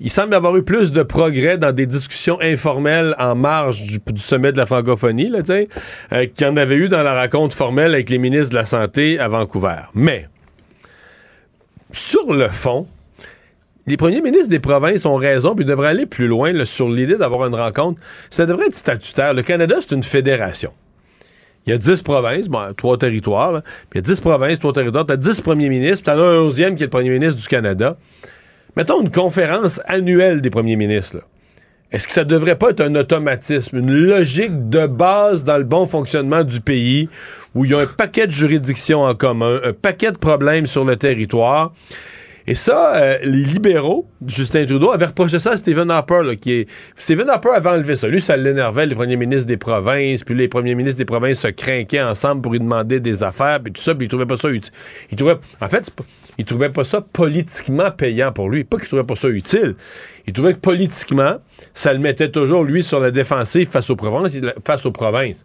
[0.00, 4.52] il semble avoir eu plus de progrès dans des discussions informelles en marge du, sommet
[4.52, 8.18] de la francophonie, euh, qu'il y en avait eu dans la rencontre formelle avec les
[8.18, 9.82] ministres de la Santé à Vancouver.
[9.94, 10.28] Mais,
[11.92, 12.86] sur le fond,
[13.86, 17.46] les premiers ministres des provinces ont raison, puis devraient aller plus loin sur l'idée d'avoir
[17.46, 18.00] une rencontre.
[18.30, 19.32] Ça devrait être statutaire.
[19.32, 20.72] Le Canada, c'est une fédération.
[21.66, 24.72] Il y a 10 provinces, bon, trois territoires, puis il y a 10 provinces, trois
[24.72, 27.40] territoires, tu as 10 premiers ministres, tu as un onzième qui est le premier ministre
[27.40, 27.96] du Canada.
[28.76, 31.22] Mettons une conférence annuelle des premiers ministres.
[31.90, 35.86] Est-ce que ça devrait pas être un automatisme, une logique de base dans le bon
[35.86, 37.08] fonctionnement du pays
[37.54, 40.84] où il y a un paquet de juridictions en commun, un paquet de problèmes sur
[40.84, 41.72] le territoire?
[42.46, 46.68] Et ça, euh, les libéraux, Justin Trudeau, avaient reproché ça à Stephen Harper, qui est...
[46.96, 48.06] Stephen Harper avait enlevé ça.
[48.08, 51.48] Lui, ça l'énervait, les premiers ministres des provinces, puis les premiers ministres des provinces se
[51.48, 54.48] craquaient ensemble pour lui demander des affaires, puis tout ça, puis il trouvait pas ça
[54.48, 54.72] utile.
[55.10, 55.36] Il trouvait...
[55.60, 55.92] En fait,
[56.38, 58.64] il trouvait pas ça politiquement payant pour lui.
[58.64, 59.74] Pas qu'il trouvait pas ça utile.
[60.26, 61.38] Il trouvait que politiquement,
[61.74, 64.38] ça le mettait toujours, lui, sur la défensive face aux provinces.
[64.64, 65.44] Face aux provinces.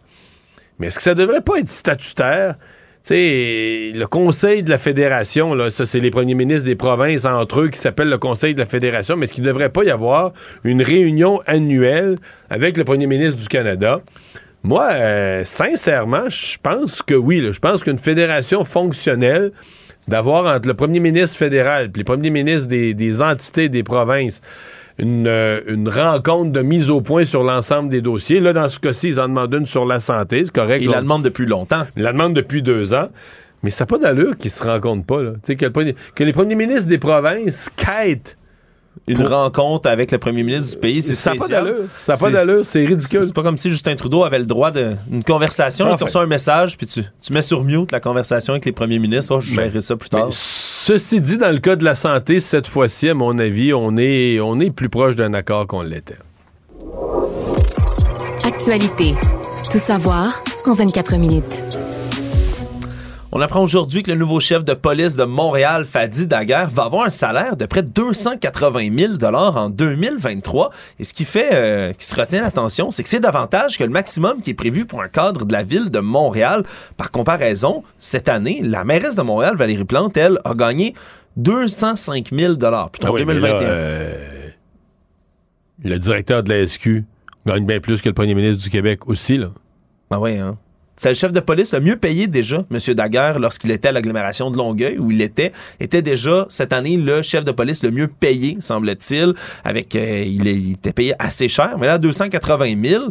[0.78, 2.56] Mais est-ce que ça devrait pas être statutaire?
[3.02, 7.60] Sais, le Conseil de la Fédération, là, ça, c'est les premiers ministres des provinces entre
[7.60, 9.90] eux qui s'appellent le Conseil de la Fédération, mais est-ce qu'il ne devrait pas y
[9.90, 10.32] avoir
[10.64, 12.16] une réunion annuelle
[12.50, 14.00] avec le premier ministre du Canada?
[14.62, 17.42] Moi, euh, sincèrement, je pense que oui.
[17.52, 19.50] Je pense qu'une fédération fonctionnelle,
[20.08, 24.40] d'avoir entre le premier ministre fédéral et les premiers ministres des, des entités des provinces,
[25.00, 28.40] euh, une, rencontre de mise au point sur l'ensemble des dossiers.
[28.40, 30.82] Là, dans ce cas-ci, ils en demandent une sur la santé, c'est correct.
[30.82, 31.84] Ils la demandent depuis longtemps.
[31.96, 33.08] Ils la demandent depuis deux ans.
[33.62, 35.22] Mais ça n'a pas d'allure qu'ils se rencontrent pas.
[35.22, 35.32] Là.
[35.46, 38.36] Que, que les premiers ministres des provinces quittent
[39.06, 41.02] une rencontre avec le premier ministre du pays.
[41.02, 41.84] C'est ça n'a pas d'allure.
[41.96, 42.64] Ça n'a pas d'allure.
[42.64, 43.22] C'est ridicule.
[43.22, 45.96] C'est pas comme si Justin Trudeau avait le droit d'une conversation.
[45.96, 48.98] Tu reçois un message, puis tu, tu, mets sur mute la conversation avec les premiers
[48.98, 49.36] ministres.
[49.36, 50.28] Oh, je gérerai ça plus tard.
[50.30, 54.40] ceci dit, dans le cas de la santé, cette fois-ci, à mon avis, on est,
[54.40, 56.18] on est plus proche d'un accord qu'on l'était.
[58.44, 59.14] Actualité.
[59.70, 61.62] Tout savoir en 24 minutes.
[63.34, 67.06] On apprend aujourd'hui que le nouveau chef de police de Montréal, Fadi Daguerre, va avoir
[67.06, 70.68] un salaire de près de 280 000 en 2023.
[70.98, 73.90] Et ce qui fait, euh, qui se retient l'attention, c'est que c'est davantage que le
[73.90, 76.62] maximum qui est prévu pour un cadre de la ville de Montréal.
[76.98, 80.92] Par comparaison, cette année, la mairesse de Montréal, Valérie Plante, elle, a gagné
[81.38, 83.62] 205 000 plutôt en 2021.
[83.62, 84.48] Euh,
[85.82, 87.04] le directeur de la SQ
[87.46, 89.48] gagne bien plus que le premier ministre du Québec aussi, là.
[90.10, 90.58] Ben oui, hein.
[90.96, 92.94] C'est le chef de police le mieux payé déjà, M.
[92.94, 97.22] Daguerre, lorsqu'il était à l'agglomération de Longueuil, où il était, était déjà cette année le
[97.22, 101.86] chef de police le mieux payé, semble-t-il, avec, euh, il, était payé assez cher, mais
[101.86, 103.04] là, 280 000,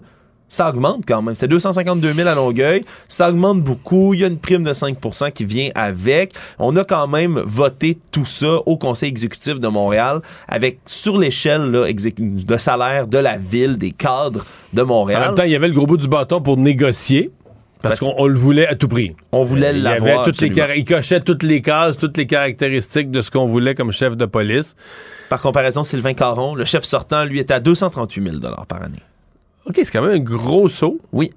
[0.47, 1.33] ça augmente quand même.
[1.33, 2.83] C'est 252 000 à Longueuil.
[3.07, 4.13] Ça augmente beaucoup.
[4.13, 6.33] Il y a une prime de 5% qui vient avec.
[6.59, 11.71] On a quand même voté tout ça au Conseil exécutif de Montréal avec sur l'échelle
[11.71, 15.23] de salaire de la ville, des cadres de Montréal.
[15.23, 17.31] En même temps, il y avait le gros bout du bâton pour négocier.
[17.81, 19.15] Parce, qu'on le voulait à tout prix.
[19.31, 20.27] On voulait l'avoir.
[20.75, 24.25] Il cochait toutes les cases, toutes les caractéristiques de ce qu'on voulait comme chef de
[24.25, 24.75] police.
[25.29, 28.99] Par comparaison, Sylvain Caron, le chef sortant, lui, est à 238 000 par année.
[29.65, 30.99] OK, c'est quand même un gros saut.
[31.11, 31.31] Oui.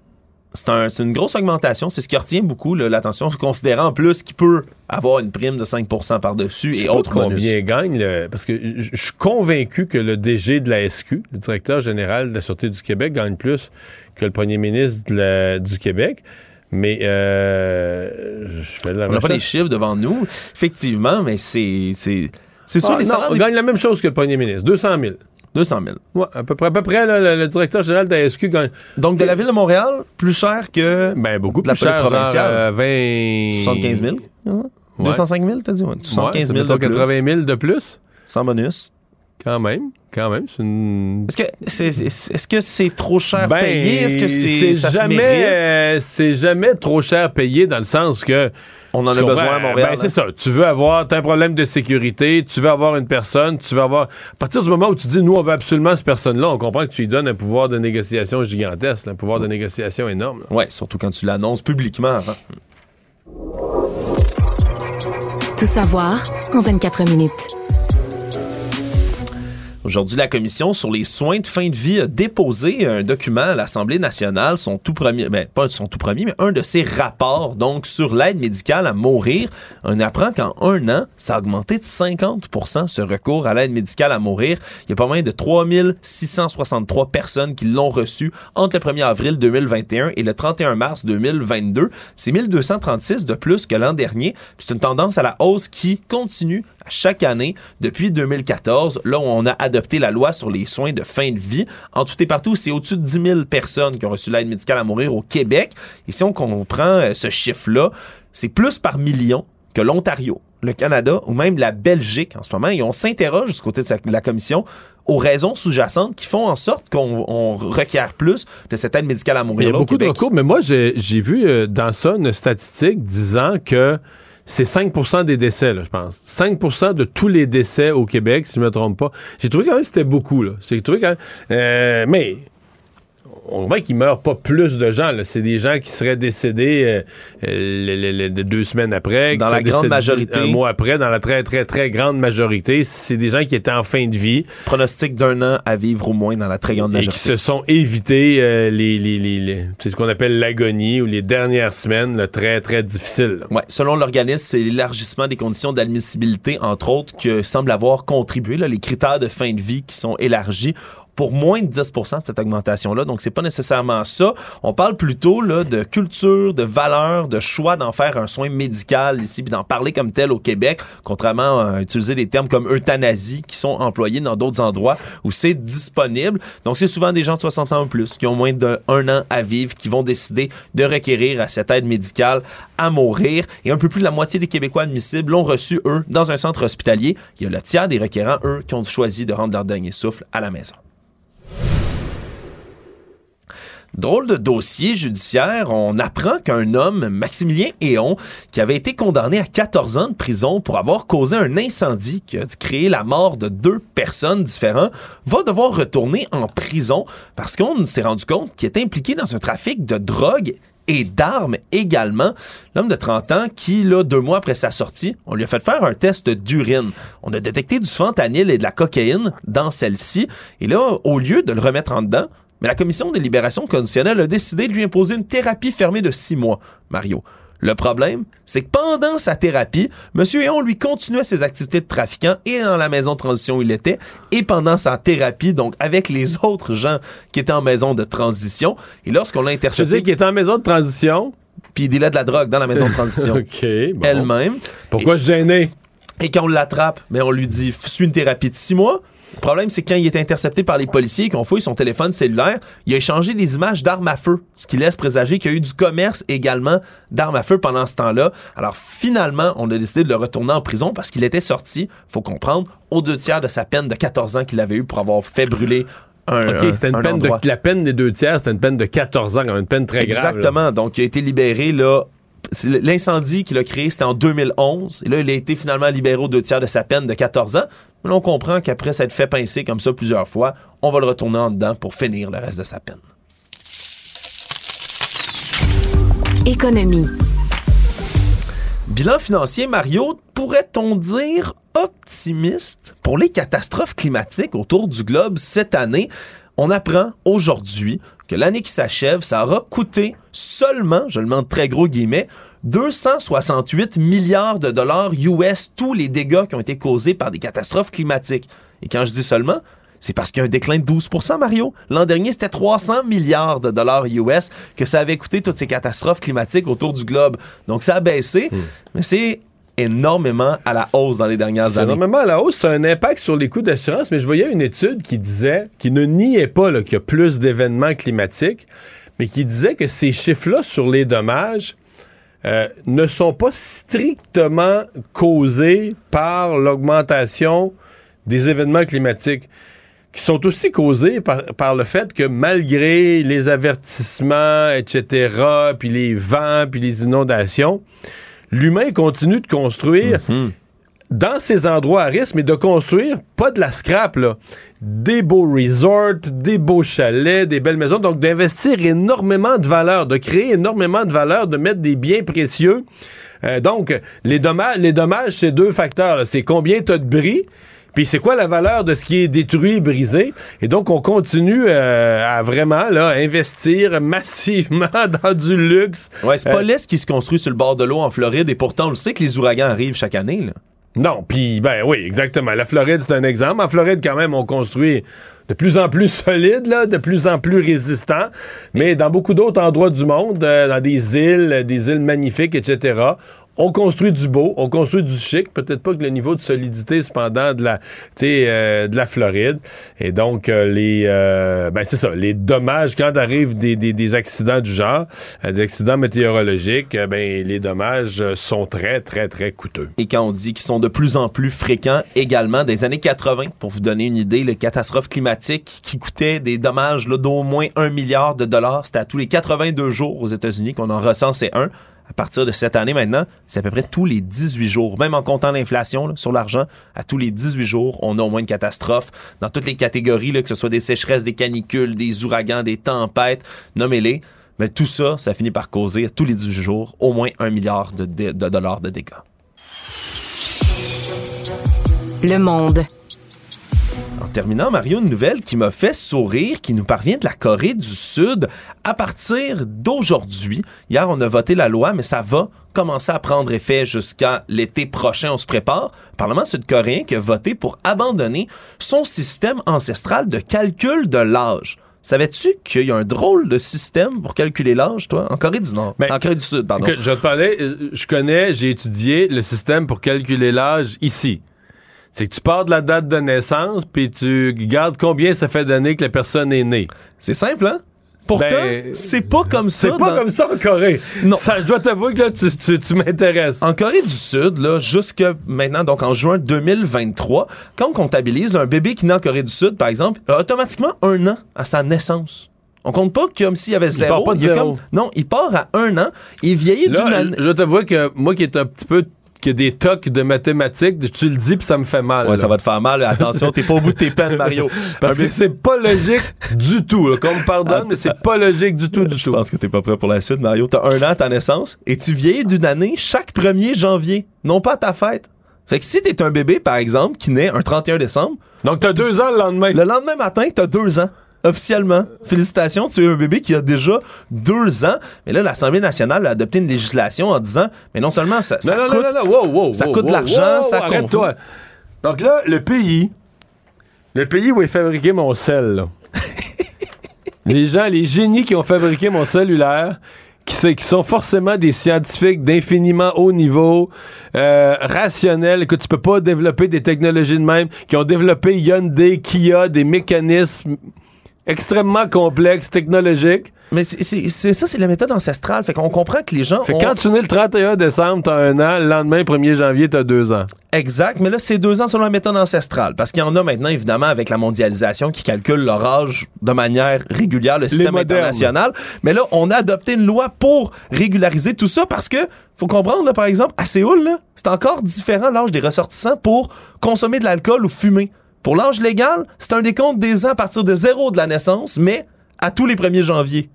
[0.57, 1.91] C'est une grosse augmentation.
[1.91, 5.65] C'est ce qui retient beaucoup l'attention, considérant en plus qu'il peut avoir une prime de
[5.65, 7.43] 5% par-dessus et autres bonus.
[7.43, 11.81] combien gagne, parce que je suis convaincu que le DG de la SQ, le directeur
[11.81, 13.73] général de la Sûreté du Québec, gagne plus
[14.15, 16.23] que le premier ministre du Québec.
[16.71, 22.81] Mais euh, je fais On n'a pas les chiffres devant nous, effectivement, mais c'est c'est
[22.81, 23.33] sûr ah, les salaires.
[23.35, 25.15] gagne la même chose que le premier ministre, 200 000.
[25.55, 25.97] 200 000.
[26.15, 26.67] Ouais, à peu près.
[26.67, 28.71] À peu près le, directeur général de la SQ gagne.
[28.97, 31.15] Donc, de la ville de Montréal, plus cher que.
[31.17, 32.01] Ben, beaucoup plus cher.
[32.01, 32.73] Provinciale.
[32.73, 33.51] 20...
[33.65, 34.17] 75 000.
[34.99, 35.85] 205 000, t'as dit?
[35.85, 35.95] Ouais.
[36.03, 36.89] 75 000 de plus.
[36.91, 38.01] 80 000 de plus.
[38.27, 38.91] Sans bonus.
[39.45, 39.91] Quand même.
[40.11, 41.27] Quand même, c'est une.
[41.29, 44.03] Est-ce que c'est est-ce que c'est trop cher ben, payé?
[44.05, 48.53] Est-ce que c'est ça jamais euh, c'est jamais trop cher payé dans le sens que
[48.93, 49.91] on en a besoin à Montréal.
[49.91, 50.27] Ben, c'est ça.
[50.37, 53.83] Tu veux avoir as un problème de sécurité, tu veux avoir une personne, tu veux
[53.83, 56.59] avoir à partir du moment où tu dis nous on veut absolument cette personne-là, on
[56.59, 60.45] comprend que tu lui donnes un pouvoir de négociation gigantesque, un pouvoir de négociation énorme.
[60.49, 62.37] Ouais, surtout quand tu l'annonces publiquement avant.
[65.59, 66.23] Tout savoir
[66.55, 67.57] en 24 minutes.
[69.85, 73.55] Aujourd'hui, la commission sur les soins de fin de vie a déposé un document à
[73.55, 77.55] l'Assemblée nationale, son tout premier, ben, pas son tout premier, mais un de ses rapports,
[77.55, 79.51] donc sur l'aide médicale à mourir.
[79.83, 84.11] On apprend qu'en un an, ça a augmenté de 50% ce recours à l'aide médicale
[84.13, 84.57] à mourir.
[84.87, 89.39] Il y a pas moins de 3663 personnes qui l'ont reçu entre le 1er avril
[89.39, 91.91] 2021 et le 31 mars 2022.
[92.17, 94.35] C'est 1236 de plus que l'an dernier.
[94.57, 99.23] C'est une tendance à la hausse qui continue à chaque année depuis 2014, là où
[99.23, 101.67] on a adopté la loi sur les soins de fin de vie.
[101.93, 104.79] En tout et partout, c'est au-dessus de 10 000 personnes qui ont reçu l'aide médicale
[104.79, 105.73] à mourir au Québec.
[106.09, 107.91] Et si on comprend euh, ce chiffre-là,
[108.33, 109.45] c'est plus par million
[109.75, 112.69] que l'Ontario, le Canada ou même la Belgique en ce moment.
[112.69, 114.65] Et on s'interroge du côté de la commission
[115.07, 119.45] aux raisons sous-jacentes qui font en sorte qu'on requiert plus de cette aide médicale à
[119.45, 119.69] mourir.
[119.69, 123.03] Il y a beaucoup de recours, mais moi, j'ai vu euh, dans ça une statistique
[123.03, 123.99] disant que
[124.47, 126.21] c'est 5% des décès, je pense.
[126.27, 129.11] 5% de tous les décès au Québec, si je ne me trompe pas.
[129.39, 130.43] J'ai trouvé quand même que c'était beaucoup.
[130.43, 130.53] Là.
[130.61, 131.19] J'ai trouvé quand même...
[131.51, 132.39] Euh, mais
[133.47, 135.13] on voit qu'il meurt pas plus de gens.
[135.25, 137.05] C'est des gens qui seraient décédés
[137.45, 139.37] euh, euh, deux semaines après.
[139.37, 140.41] Dans la grande majorité.
[140.41, 142.85] Un mois après, dans la très, très, très grande majorité.
[142.85, 144.47] C'est des gens qui étaient en fin de vie.
[144.65, 147.11] Pronostic d'un an à vivre au moins dans la très grande majorité.
[147.11, 151.23] Et qui se sont évités euh, les, les, c'est ce qu'on appelle l'agonie ou les
[151.23, 153.41] dernières semaines très, très difficiles.
[153.51, 153.63] Ouais.
[153.69, 158.57] Selon l'organisme, c'est l'élargissement des conditions d'admissibilité, entre autres, que semble avoir contribué.
[158.57, 160.75] Là, les critères de fin de vie qui sont élargis
[161.17, 163.05] pour moins de 10% de cette augmentation-là.
[163.05, 164.35] Donc, c'est pas nécessairement ça.
[164.63, 169.23] On parle plutôt là, de culture, de valeur, de choix d'en faire un soin médical
[169.23, 173.43] ici, puis d'en parler comme tel au Québec, contrairement à utiliser des termes comme euthanasie
[173.47, 176.41] qui sont employés dans d'autres endroits où c'est disponible.
[176.65, 179.23] Donc, c'est souvent des gens de 60 ans ou plus qui ont moins d'un an
[179.31, 182.43] à vivre qui vont décider de requérir à cette aide médicale
[182.79, 183.45] à mourir.
[183.65, 186.37] Et un peu plus de la moitié des Québécois admissibles l'ont reçu, eux, dans un
[186.37, 187.17] centre hospitalier.
[187.39, 189.93] Il y a le tiers des requérants, eux, qui ont choisi de rendre leur dernier
[189.93, 190.75] souffle à la maison.
[193.97, 198.17] Drôle de dossier judiciaire, on apprend qu'un homme, Maximilien Héon,
[198.51, 202.37] qui avait été condamné à 14 ans de prison pour avoir causé un incendie qui
[202.37, 204.91] a créé la mort de deux personnes différentes,
[205.27, 207.05] va devoir retourner en prison
[207.37, 210.57] parce qu'on s'est rendu compte qu'il était impliqué dans un trafic de drogue
[210.89, 212.35] et d'armes également.
[212.75, 215.63] L'homme de 30 ans qui, là, deux mois après sa sortie, on lui a fait
[215.63, 216.91] faire un test d'urine.
[217.23, 220.29] On a détecté du fentanyl et de la cocaïne dans celle-ci.
[220.61, 222.27] Et là, au lieu de le remettre en dedans,
[222.65, 226.11] mais la commission des libérations conditionnelles a décidé de lui imposer une thérapie fermée de
[226.11, 227.23] six mois, Mario.
[227.61, 230.25] Le problème, c'est que pendant sa thérapie, M.
[230.41, 233.71] Héon lui continuait ses activités de trafiquant et dans la maison de transition où il
[233.71, 233.99] était,
[234.33, 237.01] et pendant sa thérapie, donc avec les autres gens
[237.33, 238.77] qui étaient en maison de transition.
[239.05, 239.91] Et lorsqu'on l'a intercepté...
[239.91, 241.35] Tu dis qu'il était en maison de transition?
[241.75, 243.35] Puis il dealait de la drogue dans la maison de transition.
[243.37, 244.55] OK, Elle-même.
[244.89, 245.71] Pourquoi se gêner?
[246.19, 249.03] Et quand on l'attrape, mais on lui dit, suis une thérapie de six mois,
[249.35, 252.13] le problème, c'est quand il est intercepté par les policiers qui ont fouillé son téléphone
[252.13, 255.55] cellulaire, il a échangé des images d'armes à feu, ce qui laisse présager qu'il y
[255.55, 256.81] a eu du commerce également
[257.11, 258.33] d'armes à feu pendant ce temps-là.
[258.57, 262.23] Alors finalement, on a décidé de le retourner en prison parce qu'il était sorti, faut
[262.23, 265.23] comprendre, aux deux tiers de sa peine de 14 ans qu'il avait eu pour avoir
[265.25, 265.87] fait brûler
[266.27, 268.87] un, OK, c'était une peine de, la peine des deux tiers, c'était une peine de
[268.87, 270.25] 14 ans, une peine très grave.
[270.25, 270.73] Exactement.
[270.73, 272.05] Donc, il a été libéré là
[272.65, 275.03] L'incendie qu'il a créé, c'était en 2011.
[275.07, 277.57] Et là, il a été finalement libéré aux deux tiers de sa peine de 14
[277.57, 277.65] ans.
[278.05, 280.53] Mais là, on comprend qu'après s'être fait pincer comme ça plusieurs fois,
[280.83, 282.99] on va le retourner en dedans pour finir le reste de sa peine.
[286.45, 287.07] Économie.
[288.89, 296.11] Bilan financier, Mario, pourrait-on dire optimiste pour les catastrophes climatiques autour du globe cette année?
[296.59, 301.43] On apprend aujourd'hui que l'année qui s'achève, ça aura coûté seulement, je le mets en
[301.43, 302.29] très gros guillemets,
[302.65, 307.91] 268 milliards de dollars US tous les dégâts qui ont été causés par des catastrophes
[307.91, 308.49] climatiques.
[308.83, 309.61] Et quand je dis seulement,
[310.01, 311.73] c'est parce qu'il y a un déclin de 12% Mario.
[311.89, 316.21] L'an dernier, c'était 300 milliards de dollars US que ça avait coûté toutes ces catastrophes
[316.21, 317.37] climatiques autour du globe.
[317.69, 318.57] Donc ça a baissé, hmm.
[318.95, 319.41] mais c'est
[319.77, 321.93] énormément à la hausse dans les dernières années.
[321.93, 324.51] Énormément à la hausse, ça a un impact sur les coûts d'assurance, mais je voyais
[324.51, 328.67] une étude qui disait, qui ne niait pas qu'il y a plus d'événements climatiques,
[329.19, 331.77] mais qui disait que ces chiffres-là sur les dommages
[332.47, 337.73] euh, ne sont pas strictement causés par l'augmentation
[338.27, 339.49] des événements climatiques
[340.13, 346.67] qui sont aussi causés par, le fait que malgré les avertissements, etc., puis les vents,
[346.71, 347.83] puis les inondations,
[348.51, 350.53] l'humain continue de construire mhm.
[351.11, 354.37] Dans ces endroits à risque, mais de construire pas de la scrap, là.
[354.81, 357.99] Des beaux resorts, des beaux chalets, des belles maisons.
[357.99, 362.85] Donc, d'investir énormément de valeur, de créer énormément de valeur, de mettre des biens précieux.
[363.45, 366.27] Euh, donc, les dommages, les dommages, c'est deux facteurs.
[366.27, 367.47] C'est combien tu as de bris
[367.95, 370.35] puis c'est quoi la valeur de ce qui est détruit, brisé?
[370.61, 374.89] Et donc, on continue euh, à vraiment là, investir massivement
[375.23, 376.11] dans du luxe.
[376.25, 378.51] Ouais, c'est pas euh, l'Est qui se construit sur le bord de l'eau en Floride.
[378.51, 380.43] Et pourtant, on le sait que les ouragans arrivent chaque année.
[380.45, 380.55] Là.
[380.97, 382.53] Non, puis ben oui, exactement.
[382.53, 383.61] La Floride, c'est un exemple.
[383.61, 385.03] En Floride, quand même, on construit
[385.49, 388.27] de plus en plus solide, là, de plus en plus résistant.
[388.75, 392.95] Mais dans beaucoup d'autres endroits du monde, euh, dans des îles, des îles magnifiques, etc.,
[393.57, 397.03] on construit du beau, on construit du chic, peut-être pas que le niveau de solidité
[397.03, 397.81] cependant de la,
[398.23, 399.59] euh, de la Floride.
[400.01, 404.61] Et donc euh, les, euh, ben c'est ça, les dommages quand arrivent des, des, accidents
[404.61, 405.07] du genre,
[405.45, 409.91] des accidents météorologiques, ben les dommages sont très très très coûteux.
[409.99, 413.45] Et quand on dit qu'ils sont de plus en plus fréquents, également des années 80,
[413.59, 417.91] pour vous donner une idée, les catastrophes climatiques qui coûtaient des dommages d'au moins un
[417.91, 421.71] milliard de dollars, c'était à tous les 82 jours aux États-Unis qu'on en recensait un
[422.15, 425.15] à partir de cette année maintenant, c'est à peu près tous les 18 jours, même
[425.15, 426.65] en comptant l'inflation sur l'argent,
[426.95, 429.11] à tous les 18 jours, on a au moins une catastrophe
[429.41, 433.43] dans toutes les catégories, que ce soit des sécheresses, des canicules, des ouragans, des tempêtes,
[433.75, 434.21] nommez-les.
[434.61, 437.91] Mais tout ça, ça finit par causer tous les 18 jours au moins un milliard
[437.93, 439.11] de dollars de dégâts.
[442.23, 442.85] Le monde
[444.21, 447.75] en terminant, Mario, une nouvelle qui m'a fait sourire, qui nous parvient de la Corée
[447.75, 448.49] du Sud
[448.85, 450.63] à partir d'aujourd'hui.
[450.91, 454.87] Hier, on a voté la loi, mais ça va commencer à prendre effet jusqu'à l'été
[454.87, 455.33] prochain.
[455.33, 455.93] On se prépare.
[456.13, 461.79] Le Parlement sud-coréen qui a voté pour abandonner son système ancestral de calcul de l'âge.
[462.03, 465.73] Savais-tu qu'il y a un drôle de système pour calculer l'âge, toi, en Corée du
[465.73, 465.95] Nord?
[465.99, 466.87] en Corée du Sud, pardon.
[466.87, 471.41] je vais te parler, euh, je connais, j'ai étudié le système pour calculer l'âge ici
[472.15, 475.65] c'est que tu pars de la date de naissance, puis tu gardes combien ça fait
[475.65, 476.87] d'années que la personne est née.
[477.19, 477.81] C'est simple, hein?
[478.29, 479.89] Pourtant, ben, c'est pas comme ça.
[479.91, 481.01] C'est pas comme ça en Corée.
[481.25, 481.37] Non.
[481.37, 483.63] Ça, je dois t'avouer que là, tu, tu, m'intéresses.
[483.63, 488.65] En Corée du Sud, là, jusque maintenant, donc en juin 2023, quand on comptabilise un
[488.65, 491.83] bébé qui naît en Corée du Sud, par exemple, a automatiquement un an à sa
[491.83, 492.49] naissance.
[492.85, 494.07] On compte pas comme s'il y avait zéro.
[494.07, 494.79] Il part pas de zéro.
[494.93, 496.09] non, il part à un an.
[496.43, 497.37] Il vieillit d'une année.
[497.37, 499.05] Je dois t'avouer que moi qui est un petit peu
[499.51, 502.29] a des tocs de mathématiques, tu le dis puis ça me fait mal.
[502.29, 503.03] Ouais, ça va te faire mal.
[503.03, 504.69] Attention, t'es pas au bout de tes peines, Mario.
[505.01, 506.23] Parce que c'est pas logique
[506.57, 507.09] du tout.
[507.09, 507.17] Là.
[507.17, 509.19] Qu'on me pardonne, mais c'est pas logique du tout, du tout.
[509.19, 510.67] Je pense que t'es pas prêt pour la suite, Mario.
[510.67, 514.61] T'as un an à ta naissance et tu vieillis d'une année chaque 1er janvier, non
[514.61, 515.29] pas à ta fête.
[515.67, 518.37] Fait que si t'es un bébé, par exemple, qui naît un 31 décembre...
[518.65, 519.73] Donc t'as deux ans le lendemain.
[519.73, 521.09] Le lendemain matin, t'as deux ans
[521.45, 522.07] officiellement.
[522.25, 524.01] Félicitations, tu es un bébé qui a déjà
[524.31, 524.97] deux ans.
[525.27, 528.77] Mais là, l'Assemblée nationale a adopté une législation en disant, mais non seulement ça, ça
[528.89, 531.11] coûte, ça coûte de l'argent, ça compte.
[531.11, 531.35] toi
[532.03, 533.11] Donc là, le pays,
[534.15, 535.85] le pays où est fabriqué mon sel,
[537.47, 540.01] les gens, les génies qui ont fabriqué mon cellulaire,
[540.47, 543.91] qui, qui, sont forcément des scientifiques d'infiniment haut niveau,
[544.37, 549.21] euh, rationnels, que tu peux pas développer des technologies de même, qui ont développé Hyundai,
[549.21, 550.77] Kia, des mécanismes
[551.47, 553.53] extrêmement complexe, technologique.
[553.73, 555.65] Mais c'est ça, c'est la méthode ancestrale.
[555.65, 556.63] Fait qu'on comprend que les gens.
[556.65, 560.05] Fait quand tu nais le 31 décembre, t'as un an, le lendemain, 1er janvier, t'as
[560.05, 560.45] deux ans.
[560.73, 562.95] Exact, mais là, c'est deux ans selon la méthode ancestrale.
[562.95, 566.53] Parce qu'il y en a maintenant, évidemment, avec la mondialisation qui calcule leur âge de
[566.53, 568.73] manière régulière, le système international.
[569.03, 573.05] Mais là, on a adopté une loi pour régulariser tout ça parce que, faut comprendre,
[573.05, 576.49] là, par exemple, à Séoul, c'est encore différent l'âge des ressortissants pour
[576.81, 578.13] consommer de l'alcool ou fumer.
[578.45, 581.79] Pour l'âge légal, c'est un décompte des ans à partir de zéro de la naissance,
[581.79, 582.07] mais
[582.39, 583.49] à tous les 1er janvier.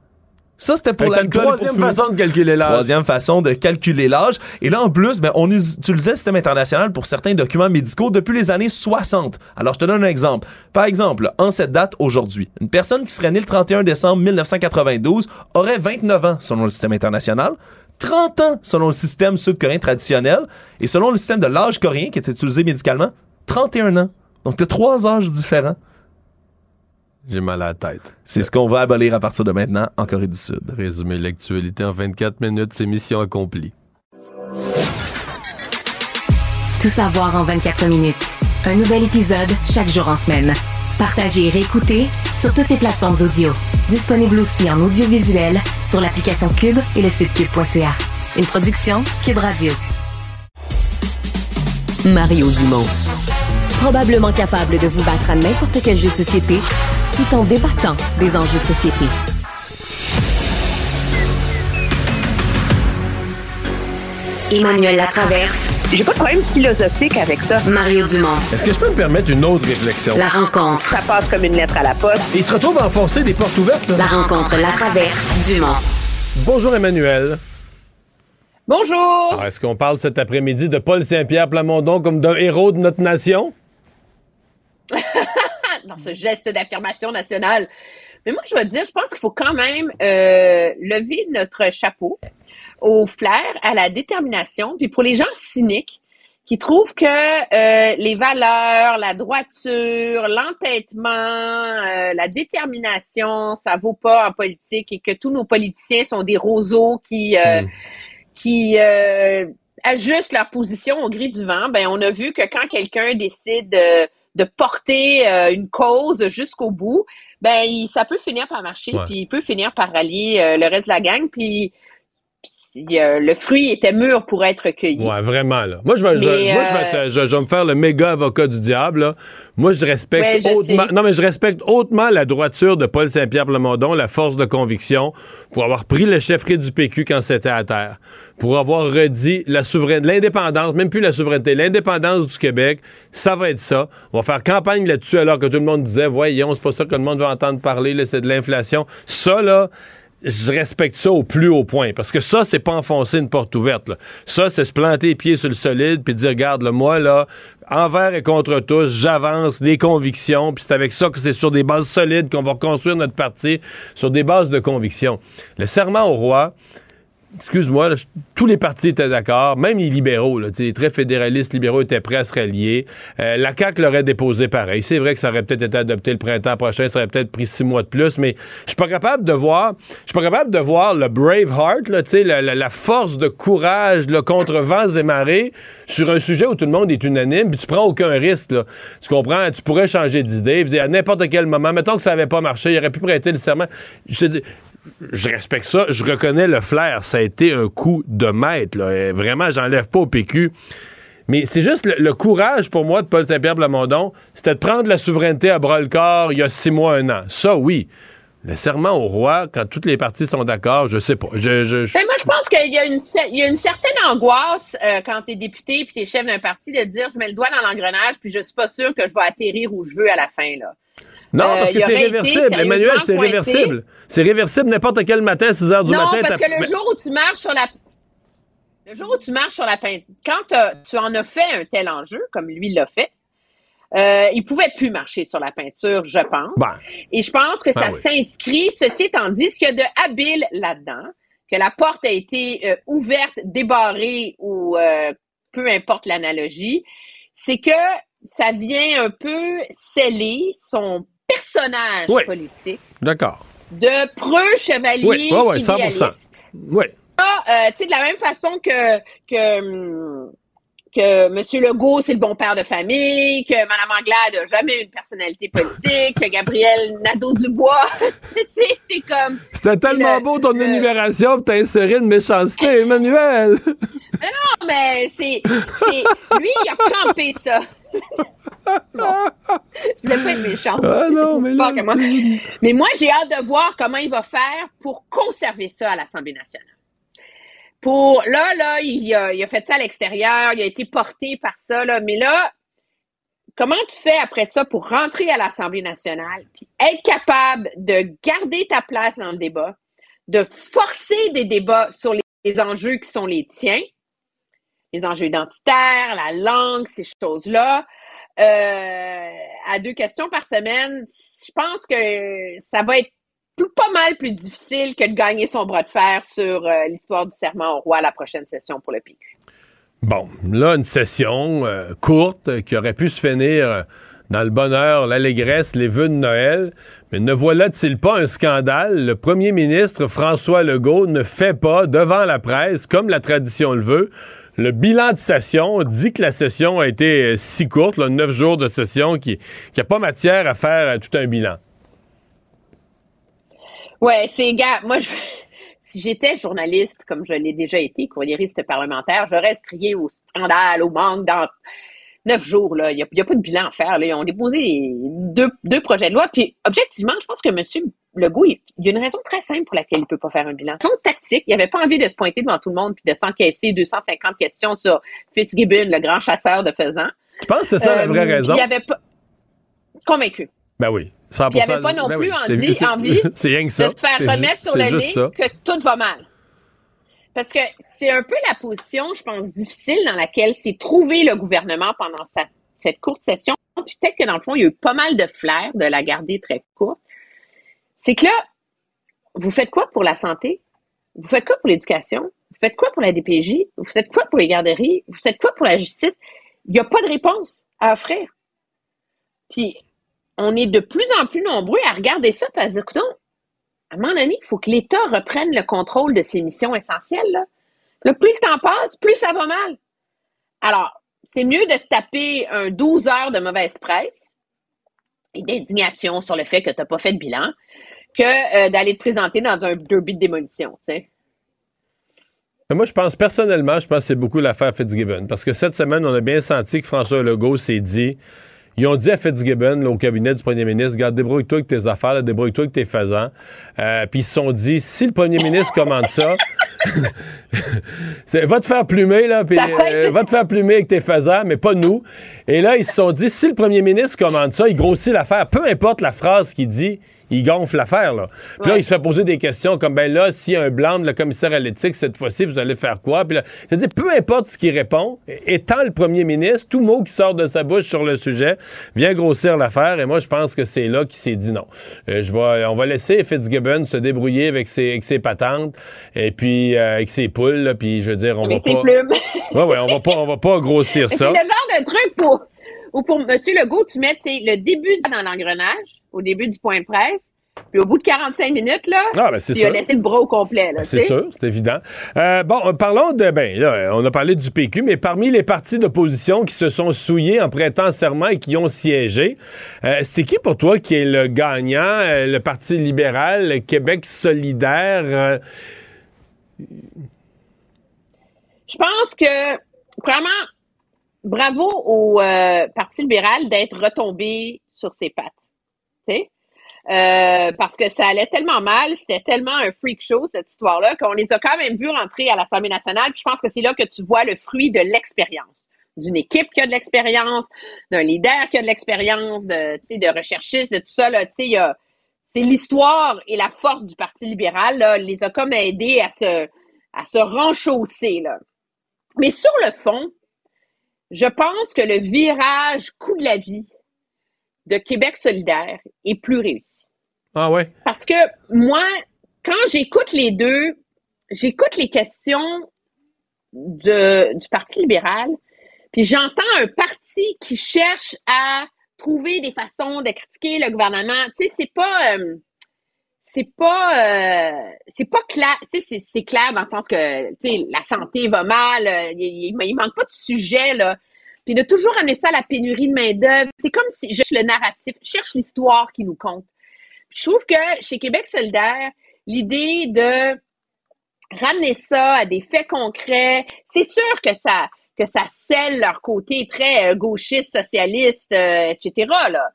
[0.57, 1.43] Ça, c'était pour l'alcool.
[1.43, 2.71] Troisième façon de calculer l'âge.
[2.71, 4.39] Troisième façon de calculer l'âge.
[4.63, 8.33] Et là, en plus, ben, on utilisait le système international pour certains documents médicaux depuis
[8.33, 9.37] les années 60.
[9.55, 10.47] Alors, je te donne un exemple.
[10.73, 15.29] Par exemple, en cette date aujourd'hui, une personne qui serait née le 31 décembre 1992
[15.53, 17.53] aurait 29 ans selon le système international.
[17.99, 20.39] 30 ans selon le système sud-coréen traditionnel
[20.81, 23.11] et selon le système de l'âge coréen qui est utilisé médicalement,
[23.45, 24.09] 31 ans.
[24.43, 25.75] Donc, tu as trois âges différents.
[27.29, 28.13] J'ai mal à la tête.
[28.23, 30.61] C'est ce qu'on va abolir à partir de maintenant en Corée du Sud.
[30.75, 33.71] Résumer l'actualité en 24 minutes, c'est mission accomplie.
[36.81, 38.37] Tout savoir en 24 minutes.
[38.65, 40.53] Un nouvel épisode chaque jour en semaine.
[40.97, 43.51] Partagez et réécoutez sur toutes les plateformes audio.
[43.89, 47.91] Disponible aussi en audiovisuel sur l'application Cube et le site cube.ca.
[48.37, 49.71] Une production Cube Radio.
[52.05, 52.85] Mario Dumont
[53.79, 56.59] probablement capable de vous battre à n'importe quel jeu de société
[57.15, 59.05] tout en débattant des enjeux de société.
[64.51, 65.69] Emmanuel Latraverse.
[65.91, 67.59] J'ai pas de problème philosophique avec ça.
[67.69, 68.35] Mario Dumont.
[68.53, 70.15] Est-ce que je peux me permettre une autre réflexion?
[70.17, 70.85] La rencontre.
[70.85, 72.21] Ça passe comme une lettre à la poste.
[72.35, 73.87] il se retrouve à enfoncer des portes ouvertes.
[73.89, 73.97] Là.
[73.97, 75.67] La rencontre, la traverse, Dumont.
[76.37, 77.37] Bonjour Emmanuel.
[78.67, 79.41] Bonjour.
[79.43, 83.53] Est-ce qu'on parle cet après-midi de Paul Saint-Pierre Plamondon comme d'un héros de notre nation?
[85.85, 87.67] dans ce geste d'affirmation nationale.
[88.25, 92.19] Mais moi, je veux dire, je pense qu'il faut quand même euh, lever notre chapeau
[92.81, 94.75] au flair, à la détermination.
[94.77, 96.01] Puis pour les gens cyniques
[96.45, 104.29] qui trouvent que euh, les valeurs, la droiture, l'entêtement, euh, la détermination, ça vaut pas
[104.29, 107.67] en politique et que tous nos politiciens sont des roseaux qui mm.
[108.33, 108.77] qui
[109.83, 113.75] ajustent leur position au gris du vent, ben on a vu que quand quelqu'un décide
[114.39, 117.05] de, porter euh, une cause jusqu'au bout,
[117.41, 120.87] ben ça peut finir par marcher, puis il peut finir par rallier euh, le reste
[120.87, 121.73] de la gang, puis
[122.75, 125.07] le fruit était mûr pour être cueilli.
[125.07, 125.81] Ouais, vraiment, là.
[125.83, 129.15] Moi, je vais, me faire le méga avocat du diable,
[129.57, 133.93] Moi, je respecte hautement, non, mais je respecte hautement la droiture de Paul Saint-Pierre Plamondon,
[133.93, 135.13] la force de conviction,
[135.51, 137.97] pour avoir pris le chefferie du PQ quand c'était à terre,
[138.37, 142.79] pour avoir redit la souveraineté, l'indépendance, même plus la souveraineté, l'indépendance du Québec,
[143.11, 143.89] ça va être ça.
[144.13, 146.85] On va faire campagne là-dessus alors que tout le monde disait, voyons, c'est pas ça
[146.85, 148.85] que le monde va entendre parler, c'est de l'inflation.
[149.07, 149.69] Ça, là,
[150.23, 151.93] je respecte ça au plus haut point.
[151.93, 153.91] Parce que ça, c'est pas enfoncer une porte ouverte.
[154.25, 157.27] Ça, c'est se planter les pieds sur le solide puis dire, regarde, le moi, là,
[157.69, 161.63] envers et contre tous, j'avance, les convictions, puis c'est avec ça que c'est sur des
[161.63, 163.61] bases solides qu'on va construire notre parti,
[163.95, 165.19] sur des bases de conviction.
[165.57, 166.53] Le serment au roi,
[167.35, 167.89] excuse-moi,
[168.35, 172.23] tous les partis étaient d'accord, même les libéraux, les très fédéralistes libéraux étaient prêts à
[172.23, 172.85] se rallier.
[173.19, 174.81] Euh, la CAQ l'aurait déposé pareil.
[174.81, 177.45] C'est vrai que ça aurait peut-être été adopté le printemps prochain, ça aurait peut-être pris
[177.45, 178.35] six mois de plus, mais
[178.65, 179.73] je suis pas capable de voir,
[180.05, 184.21] je suis pas capable de voir le brave heart, là, la, force de courage là,
[184.21, 185.53] contre vents et marées
[185.85, 188.51] sur un sujet où tout le monde est unanime, puis tu prends aucun risque.
[188.51, 188.63] Là.
[189.01, 189.49] Tu comprends?
[189.51, 192.77] Tu pourrais changer d'idée, à n'importe quel moment, mettons que ça avait pas marché, il
[192.77, 193.65] aurait pu prêter le serment.
[194.07, 194.41] Je te
[195.11, 195.85] je respecte ça.
[195.89, 197.03] Je reconnais le flair.
[197.03, 198.77] Ça a été un coup de maître.
[199.13, 200.51] Vraiment, j'enlève pas au PQ.
[201.29, 204.97] Mais c'est juste le, courage pour moi de Paul Saint-Pierre Blamondon, c'était de prendre la
[204.97, 207.23] souveraineté à bras le corps il y a six mois, un an.
[207.27, 207.87] Ça, oui.
[208.43, 211.27] Le serment au roi, quand toutes les parties sont d'accord, je sais pas.
[211.27, 215.85] Ben, moi, je pense qu'il y, a une, certaine angoisse euh, quand tu es député
[215.85, 218.31] puis tu es chef d'un parti de dire je mets le doigt dans l'engrenage puis
[218.31, 220.55] je suis pas sûr que je vais atterrir où je veux à la fin.
[221.31, 222.59] Non, euh, parce que c'est réversible.
[222.59, 223.85] Emmanuel, c'est réversible.
[224.07, 226.17] C'est réversible n'importe quel matin, 6 heures du matin.
[226.17, 227.67] Non, parce que le jour où tu marches sur la
[228.89, 231.87] le jour où tu marches sur la peinture, quand tu en as fait un tel
[231.87, 233.11] enjeu, comme lui l'a fait,
[233.95, 236.53] euh, il pouvait plus marcher sur la peinture, je pense.
[236.57, 236.73] Ben.
[237.11, 239.83] Et je pense que ça ben s'inscrit, ceci étant dit, ce qu'il y a de
[240.03, 241.07] habile là-dedans,
[241.51, 245.13] que la porte a été euh, ouverte, débarrée ou euh,
[245.51, 246.83] peu importe l'analogie,
[247.35, 247.71] c'est que
[248.37, 252.79] ça vient un peu sceller son personnage politique.
[253.01, 253.45] D'accord.
[253.71, 256.11] De preux chevalier oui, ouais, 100%.
[256.71, 256.85] Oui.
[257.19, 260.31] Euh, tu sais, de la même façon que, que, hum,
[260.95, 261.63] que M.
[261.63, 265.49] Legault, c'est le bon père de famille, que Mme Anglade n'a jamais eu une personnalité
[265.49, 267.89] politique, que Gabriel Nadeau-Dubois,
[268.33, 269.39] c'est comme...
[269.51, 273.57] C'était tellement beau ton énumération, t'as inséré une méchanceté, Emmanuel!
[273.67, 275.41] non, mais c'est...
[276.39, 277.59] Lui, il a campé ça.
[278.93, 280.79] Je voulais pas être méchante.
[280.83, 281.53] Ah non, mais,
[282.61, 286.33] mais moi, j'ai hâte de voir comment il va faire pour conserver ça à l'Assemblée
[286.33, 286.67] nationale.
[287.81, 291.37] Pour là, là, il a, il a fait ça à l'extérieur, il a été porté
[291.41, 292.51] par ça, là, mais là,
[293.55, 298.67] comment tu fais après ça pour rentrer à l'Assemblée nationale, puis être capable de garder
[298.67, 299.75] ta place dans le débat,
[300.27, 302.13] de forcer des débats sur
[302.43, 303.81] les enjeux qui sont les tiens,
[304.93, 307.85] les enjeux identitaires, la langue, ces choses-là.
[308.39, 309.29] Euh,
[309.67, 311.05] à deux questions par semaine,
[311.45, 313.11] je pense que ça va être
[313.75, 317.35] pas mal plus difficile que de gagner son bras de fer sur euh, l'histoire du
[317.35, 319.17] serment au roi à la prochaine session pour le PQ.
[320.01, 323.85] Bon, là, une session euh, courte qui aurait pu se finir
[324.29, 326.71] dans le bonheur, l'allégresse, les vœux de Noël.
[327.11, 329.05] Mais ne voilà-t-il pas un scandale?
[329.05, 333.81] Le premier ministre François Legault ne fait pas devant la presse, comme la tradition le
[333.81, 334.09] veut,
[334.59, 338.57] le bilan de session dit que la session a été euh, si courte, neuf jours
[338.57, 341.55] de session, qu'il n'y a pas matière à faire euh, tout un bilan.
[344.01, 344.81] Ouais, c'est gars.
[344.83, 344.97] Moi,
[345.85, 350.89] si j'étais journaliste, comme je l'ai déjà été, courriériste parlementaire, j'aurais crié au scandale, au
[350.89, 351.47] manque dans
[352.25, 352.75] neuf jours.
[352.89, 353.97] Il n'y a, pas de bilan à faire.
[353.97, 354.07] Là.
[354.07, 356.27] Ils ont déposé deux, deux projets de loi.
[356.33, 357.81] Puis, objectivement, je pense que monsieur
[358.15, 360.29] le goût, il y a une raison très simple pour laquelle il ne peut pas
[360.29, 360.77] faire un bilan.
[360.81, 363.13] Son tactique, il n'avait pas envie de se pointer devant tout le monde puis de
[363.13, 365.01] s'encaisser 250 questions sur
[365.33, 367.09] Fitzgibbon, le grand chasseur de faisans.
[367.41, 368.55] Je pense que c'est ça la vraie euh, raison?
[368.55, 368.99] Il avait pas
[370.05, 370.49] convaincu.
[370.79, 371.11] Ben oui.
[371.31, 371.51] 100%.
[371.53, 372.31] il avait pas non ben plus
[372.83, 376.25] envie, de se faire remettre sur le nez que tout va mal.
[377.35, 381.35] Parce que c'est un peu la position, je pense, difficile dans laquelle s'est trouvé le
[381.35, 382.25] gouvernement pendant
[382.79, 383.53] cette courte session.
[383.75, 386.03] Peut-être que dans le fond, il y a eu pas mal de flair de la
[386.03, 386.99] garder très courte
[387.99, 388.31] c'est que là,
[389.35, 390.61] vous faites quoi pour la santé?
[391.15, 392.23] Vous faites quoi pour l'éducation?
[392.23, 393.67] Vous faites quoi pour la DPJ?
[393.77, 395.03] Vous faites quoi pour les garderies?
[395.07, 396.15] Vous faites quoi pour la justice?
[396.65, 398.27] Il n'y a pas de réponse à offrir.
[399.49, 399.77] Puis,
[400.37, 403.01] on est de plus en plus nombreux à regarder ça et à dire, écoute,
[403.89, 407.45] à mon ami, il faut que l'État reprenne le contrôle de ses missions essentielles.
[408.03, 409.77] Là, plus le temps passe, plus ça va mal.
[410.61, 411.01] Alors,
[411.33, 414.31] c'est mieux de taper un 12 heures de mauvaise presse
[415.33, 417.51] et d'indignation sur le fait que tu n'as pas fait de bilan
[418.17, 420.77] que euh, d'aller te présenter dans un derby de démolition.
[422.71, 425.25] Moi, je pense, personnellement, je pense que c'est beaucoup l'affaire Fitzgibbon.
[425.27, 428.17] Parce que cette semaine, on a bien senti que François Legault s'est dit
[428.79, 432.23] ils ont dit à Fitzgibbon, au cabinet du premier ministre, garde, débrouille-toi avec tes affaires,
[432.23, 433.27] débrouille-toi avec tes faisans.
[433.77, 436.37] Euh, puis ils se sont dit, si le premier ministre commande ça,
[438.45, 439.59] va te faire plumer, là, puis
[439.91, 442.03] euh, va te faire plumer avec tes faisans, mais pas nous.
[442.47, 445.47] Et là, ils se sont dit, si le premier ministre commande ça, il grossit l'affaire.
[445.47, 448.27] Peu importe la phrase qu'il dit, il gonfle l'affaire, là.
[448.61, 450.69] Puis là, il se fait poser des questions comme, ben là, s'il y a un
[450.69, 453.25] blanc de le commissaire à l'éthique, cette fois-ci, vous allez faire quoi?
[453.25, 457.13] Puis là, c'est-à-dire, peu importe ce qu'il répond, étant le premier ministre, tout mot qui
[457.13, 458.57] sort de sa bouche sur le sujet
[458.95, 459.99] vient grossir l'affaire.
[459.99, 461.67] Et moi, je pense que c'est là qu'il s'est dit non.
[462.09, 465.75] Euh, je vais, on va laisser Fitzgibbon se débrouiller avec ses, avec ses patentes
[466.15, 468.81] et puis euh, avec ses poules, là, puis je veux dire, on va pas...
[468.81, 469.11] plumes.
[469.53, 471.17] ouais, ouais, on va pas, on va pas grossir ça.
[471.17, 472.41] C'est le genre de truc pour,
[472.93, 473.27] ou pour M.
[473.27, 477.29] Legault, tu mets le début dans l'engrenage au début du point de presse.
[477.71, 480.27] Puis au bout de 45 minutes, là, ah, ben tu as laissé le bras au
[480.27, 480.71] complet.
[480.75, 481.77] Ben, c'est sûr, c'est évident.
[482.17, 483.29] Euh, bon, euh, parlons de...
[483.31, 486.91] Ben, là, on a parlé du PQ, mais parmi les partis d'opposition qui se sont
[486.93, 489.37] souillés en prêtant serment et qui ont siégé,
[489.83, 491.79] euh, c'est qui pour toi qui est le gagnant?
[491.79, 495.39] le Parti libéral, le Québec solidaire?
[496.59, 499.55] Je pense que,
[500.03, 500.29] vraiment,
[501.23, 502.19] bravo au
[502.75, 505.33] Parti libéral d'être retombé sur ses pattes.
[506.89, 511.13] Euh, parce que ça allait tellement mal, c'était tellement un freak show cette histoire-là qu'on
[511.13, 513.11] les a quand même vus rentrer à l'Assemblée nationale.
[513.15, 515.63] Je pense que c'est là que tu vois le fruit de l'expérience,
[515.97, 517.47] d'une équipe qui a de l'expérience,
[517.91, 521.09] d'un leader qui a de l'expérience, de, de recherchistes, de tout ça.
[522.31, 526.47] C'est l'histoire et la force du Parti libéral là, les a comme aidés à se,
[526.93, 528.21] à se renchausser.
[528.21, 528.37] Là.
[529.17, 530.11] Mais sur le fond,
[531.11, 533.65] je pense que le virage coup de la vie
[534.69, 536.85] de Québec solidaire est plus réussi.
[537.35, 537.71] Ah ouais?
[537.85, 538.13] Parce que
[538.49, 538.83] moi,
[539.43, 540.75] quand j'écoute les deux,
[541.31, 542.69] j'écoute les questions
[543.53, 545.29] de, du Parti libéral,
[545.91, 548.65] puis j'entends un parti qui cherche à
[548.97, 551.25] trouver des façons de critiquer le gouvernement.
[551.37, 552.15] Tu sais, c'est pas...
[552.15, 552.35] Euh,
[553.31, 557.35] c'est pas euh, c'est pas clair tu sais c'est clair dans le sens que tu
[557.43, 560.97] sais la santé va mal euh, il, il, manque pas de sujet là
[561.49, 563.49] puis de toujours amener ça à la pénurie de main-d'œuvre.
[563.57, 566.45] C'est comme si je cherche le narratif, je cherche l'histoire qui nous compte.
[567.09, 568.91] je trouve que chez Québec solidaire,
[569.25, 570.39] l'idée de
[571.31, 576.47] ramener ça à des faits concrets, c'est sûr que ça que ça scelle leur côté
[576.51, 579.07] très euh, gauchiste, socialiste, euh, etc.
[579.31, 579.49] Là.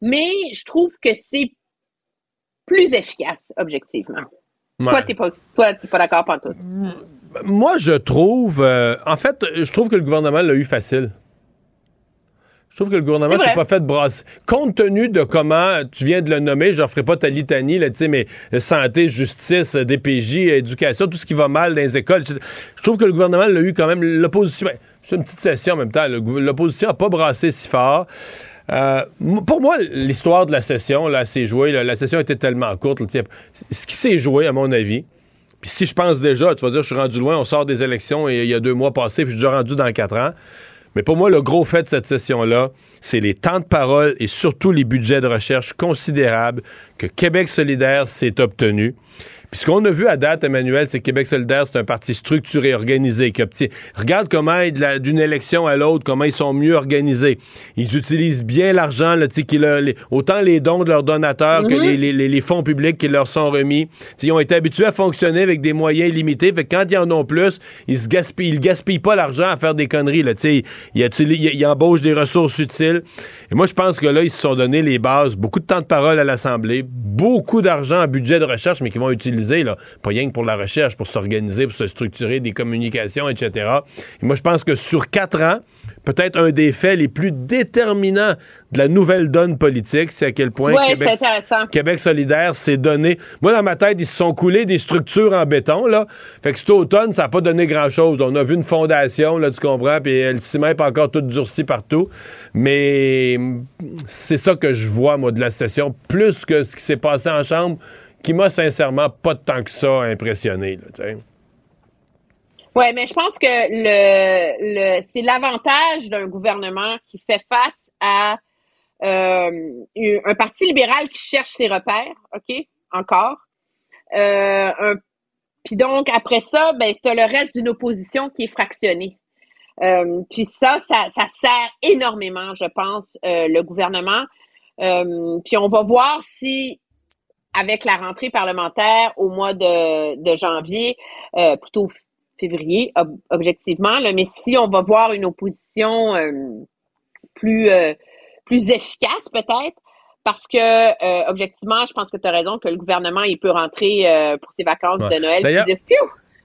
[0.00, 1.52] Mais je trouve que c'est
[2.66, 4.24] plus efficace, objectivement.
[4.80, 6.54] Toi, t'es pas, pas d'accord, tout.
[7.44, 8.62] Moi, je trouve.
[8.62, 11.12] Euh, en fait, je trouve que le gouvernement l'a eu facile.
[12.76, 14.22] Je trouve que le gouvernement s'est pas fait brasser.
[14.44, 17.78] Compte tenu de comment tu viens de le nommer, je ne ferai pas ta litanie,
[17.78, 18.26] là, mais
[18.58, 22.24] santé, justice, DPJ, éducation, tout ce qui va mal dans les écoles.
[22.28, 24.04] Je trouve que le gouvernement l'a eu quand même.
[24.04, 26.06] L'opposition, ben, c'est une petite session en même temps.
[26.06, 28.06] L'opposition n'a pas brassé si fort.
[28.70, 29.00] Euh,
[29.46, 31.72] pour moi, l'histoire de la session, là, s'est jouée.
[31.72, 33.00] la session était tellement courte.
[33.70, 35.06] ce qui s'est joué, à mon avis,
[35.62, 37.82] puis si je pense déjà, tu vas dire, je suis rendu loin, on sort des
[37.82, 40.16] élections et il y a deux mois passés, puis je suis déjà rendu dans quatre
[40.18, 40.32] ans.
[40.96, 42.70] Mais pour moi, le gros fait de cette session-là,
[43.06, 46.62] c'est les temps de parole et surtout les budgets de recherche considérables
[46.98, 48.96] que Québec solidaire s'est obtenu.
[49.50, 52.14] Puis ce qu'on a vu à date, Emmanuel, c'est que Québec solidaire, c'est un parti
[52.14, 53.68] structuré, organisé, qui obtient.
[53.94, 54.60] Regarde comment,
[54.98, 57.38] d'une élection à l'autre, comment ils sont mieux organisés.
[57.76, 59.26] Ils utilisent bien l'argent, là,
[60.10, 62.16] autant les dons de leurs donateurs que mhm.
[62.16, 63.88] les, fonds publics qui leur sont remis.
[64.22, 66.52] ils ont été habitués à fonctionner avec des moyens limités.
[66.52, 69.56] Fait que quand ils en ont plus, ils se gaspillent, ils gaspillent pas l'argent à
[69.56, 70.22] faire des conneries.
[70.22, 70.64] Là, ils,
[70.94, 72.95] ils, embauchent des ressources utiles.
[73.50, 75.80] Et moi, je pense que là, ils se sont donné les bases, beaucoup de temps
[75.80, 79.64] de parole à l'Assemblée, beaucoup d'argent en budget de recherche, mais qui vont utiliser
[80.02, 83.80] pas rien que pour la recherche, pour s'organiser, pour se structurer des communications, etc.
[84.22, 85.58] Et moi, je pense que sur quatre ans,
[86.04, 88.34] peut-être un des faits les plus déterminants
[88.72, 90.72] de la nouvelle donne politique, c'est à quel point
[91.70, 93.18] Québec, solidaire s'est donné.
[93.42, 96.06] Moi, dans ma tête, ils se sont coulés des structures en béton, là.
[96.42, 98.18] Fait que cet automne, ça n'a pas donné grand-chose.
[98.20, 101.26] On a vu une fondation, là, tu comprends, puis elle s'y met pas encore toute
[101.26, 102.08] durcie partout.
[102.54, 102.85] Mais
[104.06, 107.28] c'est ça que je vois, moi, de la session, plus que ce qui s'est passé
[107.30, 107.78] en Chambre
[108.22, 110.80] qui m'a sincèrement pas tant que ça impressionné.
[112.74, 118.36] Oui, mais je pense que le, c'est l'avantage d'un gouvernement qui fait face à
[119.04, 119.84] euh,
[120.24, 123.36] un parti libéral qui cherche ses repères, OK, encore.
[124.16, 124.94] Euh,
[125.64, 129.18] puis donc, après ça, ben, tu as le reste d'une opposition qui est fractionnée.
[129.82, 134.24] Euh, puis ça, ça, ça, sert énormément, je pense, euh, le gouvernement.
[134.80, 136.80] Euh, puis on va voir si,
[137.52, 140.96] avec la rentrée parlementaire au mois de, de janvier,
[141.60, 141.88] plutôt
[142.38, 142.92] février,
[143.30, 146.12] objectivement, là, mais si on va voir une opposition
[147.34, 147.70] plus,
[148.44, 149.80] plus efficace peut-être,
[150.22, 154.36] parce que objectivement, je pense que tu as raison que le gouvernement il peut rentrer
[154.42, 155.64] pour ses vacances de Noël